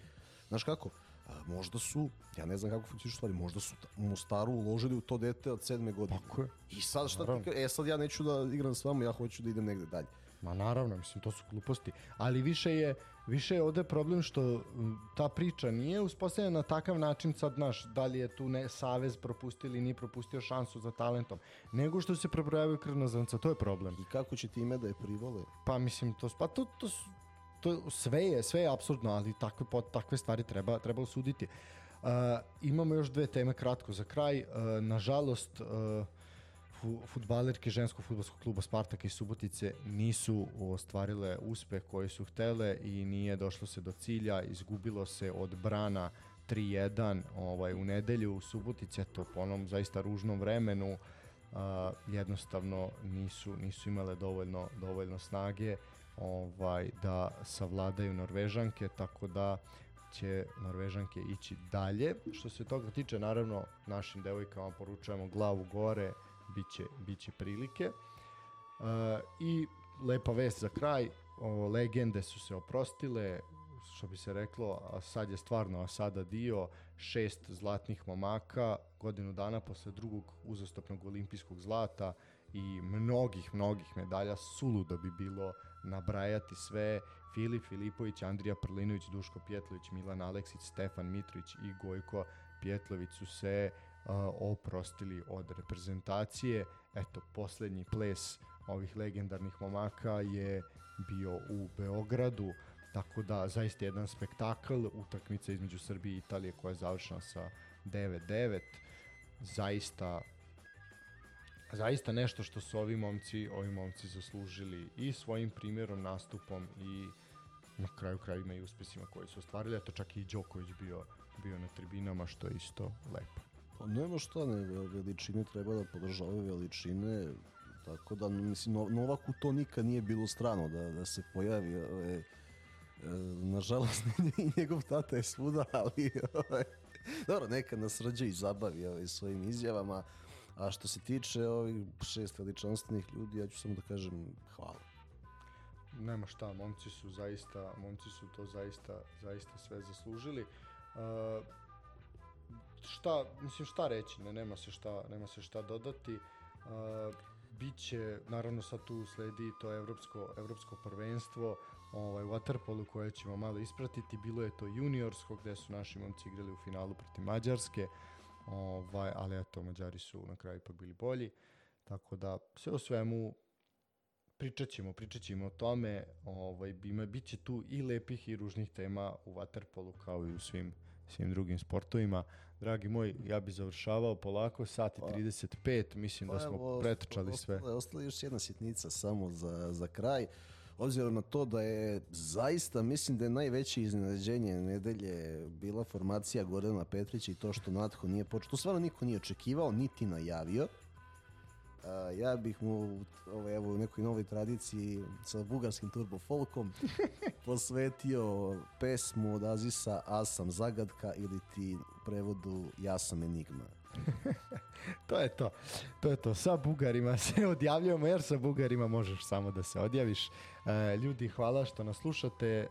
znaš 0.47 0.63
kako, 0.63 0.89
a, 0.89 1.06
možda 1.47 1.79
su, 1.79 2.09
ja 2.37 2.45
ne 2.45 2.57
znam 2.57 2.71
kako 2.71 2.87
funkcioniš 2.87 3.15
stvari, 3.15 3.33
možda 3.33 3.59
su 3.59 3.75
mu 3.97 4.15
staru 4.15 4.51
uložili 4.51 4.95
u 4.95 5.01
to 5.01 5.17
dete 5.17 5.51
od 5.51 5.63
sedme 5.63 5.91
godine. 5.91 6.19
Tako 6.27 6.41
je. 6.41 6.47
I 6.69 6.81
sad 6.81 7.09
šta 7.09 7.41
ti, 7.41 7.51
e 7.55 7.69
sad 7.69 7.87
ja 7.87 7.97
neću 7.97 8.23
da 8.23 8.53
igram 8.53 8.75
s 8.75 8.85
vama, 8.85 9.03
ja 9.03 9.11
hoću 9.11 9.43
da 9.43 9.49
idem 9.49 9.65
negde 9.65 9.85
dalje. 9.85 10.07
Ma 10.41 10.53
naravno, 10.53 10.97
mislim, 10.97 11.21
to 11.21 11.31
su 11.31 11.43
gluposti. 11.51 11.91
Ali 12.17 12.41
više 12.41 12.71
je, 12.71 12.95
više 13.27 13.55
je 13.55 13.61
ovde 13.61 13.83
problem 13.83 14.21
što 14.21 14.63
ta 15.15 15.29
priča 15.29 15.71
nije 15.71 16.01
uspostavljena 16.01 16.59
na 16.59 16.63
takav 16.63 16.99
način 16.99 17.33
sad, 17.33 17.59
naš, 17.59 17.85
da 17.95 18.05
li 18.05 18.19
je 18.19 18.35
tu 18.35 18.49
ne, 18.49 18.69
Savez 18.69 19.17
propustio 19.17 19.67
ili 19.67 19.81
nije 19.81 19.93
propustio 19.93 20.41
šansu 20.41 20.79
za 20.79 20.91
talentom, 20.91 21.39
nego 21.73 22.01
što 22.01 22.15
se 22.15 22.27
prebrojavaju 22.27 22.77
krvna 22.77 23.07
zrnca, 23.07 23.37
to 23.37 23.49
je 23.49 23.55
problem. 23.55 23.95
I 23.99 24.11
kako 24.11 24.35
će 24.35 24.47
time 24.47 24.77
da 24.77 24.87
je 24.87 24.93
privole? 24.93 25.43
Pa 25.65 25.77
mislim, 25.77 26.13
to, 26.13 26.29
pa 26.39 26.47
to, 26.47 26.65
to, 26.79 26.87
to 27.61 27.89
sve 27.89 28.23
je, 28.25 28.43
sve 28.43 28.61
je 28.61 28.73
apsurdno, 28.73 29.11
ali 29.11 29.33
takve, 29.39 29.65
takve 29.93 30.17
stvari 30.17 30.43
treba, 30.43 30.79
treba 30.79 31.01
osuditi. 31.01 31.47
Uh, 31.47 32.09
imamo 32.61 32.95
još 32.95 33.09
dve 33.09 33.27
teme 33.27 33.53
kratko 33.53 33.93
za 33.93 34.03
kraj. 34.03 34.39
Uh, 34.39 34.83
nažalost, 34.83 35.61
uh, 35.61 35.67
futbalerke 37.05 37.69
ženskog 37.69 38.05
futbolskog 38.05 38.39
kluba 38.39 38.61
Spartaka 38.61 39.07
i 39.07 39.09
Subotice 39.09 39.73
nisu 39.85 40.47
ostvarile 40.59 41.37
uspeh 41.37 41.83
koji 41.91 42.09
su 42.09 42.25
htele 42.25 42.77
i 42.83 43.05
nije 43.05 43.35
došlo 43.35 43.67
se 43.67 43.81
do 43.81 43.91
cilja, 43.91 44.41
izgubilo 44.41 45.05
se 45.05 45.31
od 45.31 45.55
Brana 45.55 46.09
3-1 46.49 47.21
ovaj, 47.35 47.73
u 47.73 47.85
nedelju 47.85 48.35
u 48.35 48.41
Subotice, 48.41 49.03
to 49.03 49.25
po 49.33 49.41
onom 49.41 49.67
zaista 49.67 50.01
ružnom 50.01 50.39
vremenu 50.39 50.97
a, 51.53 51.91
jednostavno 52.07 52.89
nisu, 53.03 53.57
nisu 53.57 53.89
imale 53.89 54.15
dovoljno, 54.15 54.69
dovoljno 54.81 55.19
snage 55.19 55.77
ovaj, 56.17 56.89
da 57.03 57.31
savladaju 57.43 58.13
Norvežanke, 58.13 58.87
tako 58.87 59.27
da 59.27 59.57
će 60.11 60.45
Norvežanke 60.61 61.19
ići 61.19 61.55
dalje. 61.71 62.15
Što 62.31 62.49
se 62.49 62.63
toga 62.63 62.91
tiče, 62.91 63.19
naravno, 63.19 63.63
našim 63.87 64.21
devojkama 64.21 64.71
poručujemo 64.71 65.27
glavu 65.27 65.65
gore, 65.71 66.13
biće, 66.55 66.83
biće 67.05 67.31
prilike. 67.31 67.89
Uh, 67.89 68.85
I 69.39 69.67
lepa 70.07 70.31
vest 70.31 70.59
za 70.59 70.69
kraj, 70.69 71.09
o, 71.41 71.67
legende 71.67 72.21
su 72.21 72.39
se 72.39 72.55
oprostile, 72.55 73.39
što 73.97 74.07
bi 74.07 74.17
se 74.17 74.33
reklo, 74.33 74.81
a 74.93 75.01
sad 75.01 75.29
je 75.29 75.37
stvarno 75.37 75.81
a 75.81 75.87
sada 75.87 76.23
dio, 76.23 76.67
šest 76.97 77.51
zlatnih 77.51 78.07
momaka, 78.07 78.75
godinu 78.99 79.33
dana 79.33 79.59
posle 79.59 79.91
drugog 79.91 80.33
uzastopnog 80.43 81.05
olimpijskog 81.05 81.61
zlata 81.61 82.13
i 82.53 82.81
mnogih, 82.81 83.53
mnogih 83.53 83.97
medalja, 83.97 84.35
suludo 84.35 84.97
bi 84.97 85.11
bilo 85.11 85.53
nabrajati 85.87 86.55
sve, 86.55 86.99
Filip 87.33 87.65
Filipović, 87.69 88.23
Andrija 88.23 88.55
Prlinović, 88.61 89.03
Duško 89.11 89.39
Pjetlović, 89.47 89.91
Milan 89.91 90.21
Aleksić, 90.21 90.61
Stefan 90.61 91.11
Mitrović 91.11 91.55
i 91.55 91.73
Gojko 91.81 92.25
Pjetlović 92.61 93.09
su 93.09 93.25
se 93.25 93.71
oprostili 94.39 95.23
od 95.27 95.51
reprezentacije. 95.57 96.65
Eto, 96.95 97.21
poslednji 97.33 97.85
ples 97.91 98.39
ovih 98.67 98.97
legendarnih 98.97 99.53
momaka 99.61 100.11
je 100.11 100.61
bio 101.07 101.35
u 101.35 101.69
Beogradu, 101.77 102.53
tako 102.93 103.23
da 103.23 103.47
zaista 103.47 103.85
jedan 103.85 104.07
spektakl, 104.07 104.85
utakmica 104.93 105.51
između 105.51 105.79
Srbije 105.79 106.15
i 106.15 106.17
Italije 106.17 106.51
koja 106.51 106.71
je 106.71 106.75
završena 106.75 107.21
sa 107.21 107.49
9-9, 107.85 108.59
zaista 109.39 110.21
zaista 111.73 112.11
nešto 112.11 112.43
što 112.43 112.61
su 112.61 112.79
ovi 112.79 112.97
momci, 112.97 113.47
ovi 113.47 113.71
momci 113.71 114.07
zaslužili 114.07 114.89
i 114.97 115.13
svojim 115.13 115.49
primjerom, 115.49 116.01
nastupom 116.01 116.67
i 116.79 117.07
na 117.77 117.87
kraju 117.99 118.17
krajima 118.17 118.53
i 118.53 118.61
uspesima 118.61 119.05
koje 119.05 119.27
su 119.27 119.39
ostvarili, 119.39 119.77
eto 119.77 119.91
čak 119.91 120.17
i 120.17 120.23
Đoković 120.23 120.69
bio, 120.79 121.05
bio 121.43 121.59
na 121.59 121.67
tribinama, 121.67 122.27
što 122.27 122.47
je 122.47 122.53
isto 122.55 122.91
lepo. 123.13 123.41
Pa 123.79 123.85
nema 123.85 124.19
šta, 124.19 124.45
ne, 124.45 124.87
veličine 124.87 125.43
treba 125.43 125.73
da 125.73 125.85
podržavaju 125.85 126.41
veličine, 126.41 127.33
tako 127.85 128.15
da, 128.15 128.29
mislim, 128.29 128.75
No- 128.75 128.89
Novaku 128.89 129.33
to 129.39 129.51
nikad 129.51 129.85
nije 129.85 130.01
bilo 130.01 130.27
strano 130.27 130.67
da, 130.67 130.91
da 130.91 131.05
se 131.05 131.23
pojavi. 131.33 131.75
Ovaj, 131.75 132.15
e, 132.15 132.23
nažalost, 133.41 134.03
njegov 134.57 134.81
tata 134.81 135.15
je 135.15 135.23
svuda, 135.23 135.65
ali 135.71 136.11
ovaj, 136.33 136.63
dobro, 137.27 137.47
neka 137.47 137.75
nas 137.75 138.01
rađe 138.01 138.27
i 138.27 138.31
zabavi 138.31 138.85
ovaj, 138.85 139.07
svojim 139.07 139.49
izjavama. 139.49 140.03
A 140.57 140.71
što 140.71 140.87
se 140.87 140.99
tiče 140.99 141.47
ovih 141.47 141.85
šest 142.01 142.39
veličanstvenih 142.39 143.05
ljudi, 143.13 143.37
ja 143.37 143.47
ću 143.47 143.59
samo 143.59 143.75
da 143.75 143.81
kažem 143.81 144.25
hvala. 144.55 144.79
nema 145.99 146.27
šta, 146.27 146.53
momci 146.53 146.89
su 146.89 147.09
zaista, 147.09 147.73
momci 147.77 148.09
su 148.09 148.25
to 148.35 148.45
zaista, 148.45 148.93
zaista 149.21 149.57
sve 149.57 149.81
zaslužili. 149.81 150.41
Uh, 150.41 151.45
šta, 152.81 153.25
mislim 153.41 153.65
šta 153.65 153.87
reći, 153.87 154.21
ne, 154.21 154.33
nema 154.33 154.57
se 154.57 154.71
šta, 154.71 155.03
nema 155.09 155.27
se 155.27 155.41
šta 155.41 155.61
dodati. 155.61 156.13
Uh, 156.13 157.15
biće, 157.59 158.19
naravno 158.29 158.61
sad 158.61 158.83
tu 158.83 159.05
sledi 159.05 159.51
to 159.61 159.73
evropsko, 159.73 160.33
evropsko 160.37 160.75
prvenstvo 160.83 161.57
ovaj, 161.91 162.23
u 162.23 162.27
Waterpolu 162.27 162.85
koje 162.85 163.11
ćemo 163.11 163.37
malo 163.37 163.59
ispratiti. 163.59 164.17
Bilo 164.17 164.43
je 164.43 164.57
to 164.57 164.65
juniorsko 164.65 165.35
gde 165.35 165.55
su 165.55 165.73
naši 165.73 165.99
momci 165.99 166.29
igrali 166.29 166.51
u 166.51 166.57
finalu 166.63 166.93
protiv 166.93 167.23
Mađarske, 167.23 167.87
ovaj, 168.47 169.11
ali 169.15 169.39
eto, 169.39 169.63
Mađari 169.63 169.99
su 169.99 170.25
na 170.27 170.35
kraju 170.35 170.57
ipak 170.57 170.75
bili 170.75 170.93
bolji. 170.93 171.31
Tako 171.83 172.15
da, 172.15 172.37
sve 172.55 172.73
u 172.73 172.79
svemu, 172.79 173.33
pričat 174.37 174.69
ćemo, 174.69 174.93
pričat 174.93 175.21
ćemo 175.21 175.45
o 175.45 175.49
tome, 175.49 176.03
ovaj, 176.25 176.73
ima, 176.83 177.05
bit 177.05 177.25
će 177.25 177.37
tu 177.37 177.63
i 177.69 177.81
lepih 177.81 178.29
i 178.29 178.35
ružnih 178.35 178.69
tema 178.69 179.15
u 179.25 179.33
Waterpolu 179.33 179.93
kao 180.05 180.25
i 180.25 180.33
u 180.33 180.39
svim, 180.39 180.73
svim 181.07 181.29
drugim 181.31 181.59
sportovima. 181.59 182.23
Dragi 182.59 182.89
moj, 182.89 183.15
ja 183.25 183.39
bi 183.39 183.51
završavao 183.51 184.15
polako, 184.15 184.65
sat 184.65 184.97
i 184.97 185.01
35, 185.01 185.95
mislim 185.95 186.29
da 186.29 186.39
smo 186.39 186.51
Pa 186.51 186.55
evo, 186.55 186.79
pretrčali 186.79 187.37
sve. 187.37 187.55
Ostala, 187.55 187.75
ostala 187.75 188.01
je 188.01 188.05
još 188.05 188.23
jedna 188.23 188.39
sitnica 188.39 188.89
samo 188.89 189.31
za, 189.31 189.73
za 189.73 189.87
kraj. 189.87 190.27
Obzirom 190.77 191.13
na 191.13 191.21
to 191.21 191.45
da 191.45 191.61
je 191.61 192.01
zaista, 192.11 192.81
mislim 192.81 193.17
da 193.17 193.25
je 193.25 193.29
najveće 193.29 193.81
iznenađenje 193.81 194.61
nedelje 194.61 195.47
bila 195.49 195.83
formacija 195.83 196.43
Gordana 196.43 196.85
Petrića 196.85 197.31
i 197.31 197.35
to 197.35 197.53
što 197.53 197.71
Natho 197.71 198.07
nije 198.07 198.23
počeo. 198.23 198.49
To 198.49 198.57
stvarno 198.57 198.79
niko 198.79 199.05
nije 199.05 199.17
očekivao, 199.17 199.71
niti 199.71 200.05
najavio. 200.05 200.67
A, 201.83 201.89
ja 202.11 202.35
bih 202.35 202.63
mu 202.63 203.05
ovaj, 203.33 203.55
evo, 203.55 203.73
u 203.73 203.77
nekoj 203.77 204.03
novoj 204.03 204.23
tradiciji 204.23 205.03
sa 205.25 205.43
bugarskim 205.43 205.89
turbo 205.89 206.19
folkom 206.19 206.71
posvetio 207.45 208.55
pesmu 208.79 209.35
od 209.35 209.43
Azisa 209.43 210.01
A 210.05 210.25
sam 210.25 210.51
zagadka 210.51 211.13
ili 211.13 211.39
ti 211.55 211.77
prevodu 212.07 212.71
Ja 212.77 212.97
sam 212.97 213.23
enigma. 213.23 213.65
To 215.07 215.19
je 215.19 215.29
to. 215.29 215.49
To 215.99 216.09
je 216.09 216.15
to. 216.15 216.33
Sa 216.33 216.57
Bugarima 216.57 217.17
se 217.27 217.47
odjavljujemo 217.47 218.07
jer 218.07 218.21
sa 218.21 218.37
Bugarima 218.37 218.87
možeš 218.87 219.25
samo 219.25 219.51
da 219.51 219.63
se 219.63 219.79
odjaviš. 219.79 220.29
E, 220.29 220.97
ljudi, 220.97 221.27
hvala 221.27 221.65
što 221.65 221.83
nas 221.83 221.97
slušate. 221.97 222.47
E, 222.47 222.67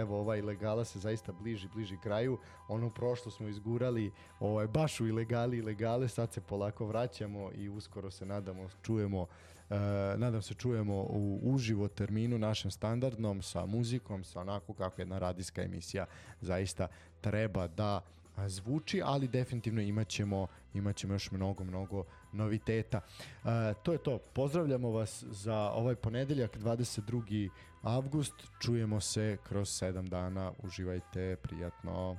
evo, 0.00 0.20
ova 0.20 0.36
ilegala 0.36 0.84
se 0.84 0.98
zaista 0.98 1.32
bliži, 1.32 1.68
bliži 1.74 1.96
kraju. 2.02 2.38
Ono 2.68 2.90
prošlo 2.90 3.30
smo 3.30 3.48
izgurali 3.48 4.12
ovaj, 4.40 4.66
baš 4.66 5.00
u 5.00 5.06
ilegali, 5.06 5.58
ilegale. 5.58 6.08
Sad 6.08 6.32
se 6.32 6.40
polako 6.40 6.86
vraćamo 6.86 7.50
i 7.54 7.68
uskoro 7.68 8.10
se 8.10 8.26
nadamo, 8.26 8.68
čujemo 8.82 9.26
E, 9.70 9.74
nadam 10.16 10.42
se 10.42 10.54
čujemo 10.54 10.94
u 10.94 11.40
uživo 11.42 11.88
terminu 11.88 12.38
našem 12.38 12.70
standardnom 12.70 13.42
sa 13.42 13.66
muzikom, 13.66 14.24
sa 14.24 14.40
onako 14.40 14.74
kako 14.74 15.00
jedna 15.00 15.18
radijska 15.18 15.62
emisija 15.62 16.06
zaista 16.40 16.88
treba 17.20 17.66
da 17.66 18.00
zvuči, 18.46 19.02
ali 19.04 19.28
definitivno 19.28 19.82
imaćemo, 19.82 20.46
imaćemo 20.74 21.14
još 21.14 21.30
mnogo, 21.30 21.64
mnogo 21.64 22.04
noviteta. 22.32 23.00
E, 23.44 23.74
to 23.82 23.92
je 23.92 23.98
to. 23.98 24.18
Pozdravljamo 24.18 24.90
vas 24.90 25.24
za 25.24 25.70
ovaj 25.70 25.94
ponedeljak, 25.94 26.56
22. 26.58 27.50
avgust. 27.82 28.34
Čujemo 28.60 29.00
se 29.00 29.36
kroz 29.42 29.68
7 29.68 30.08
dana. 30.08 30.52
Uživajte, 30.62 31.36
prijatno. 31.42 32.16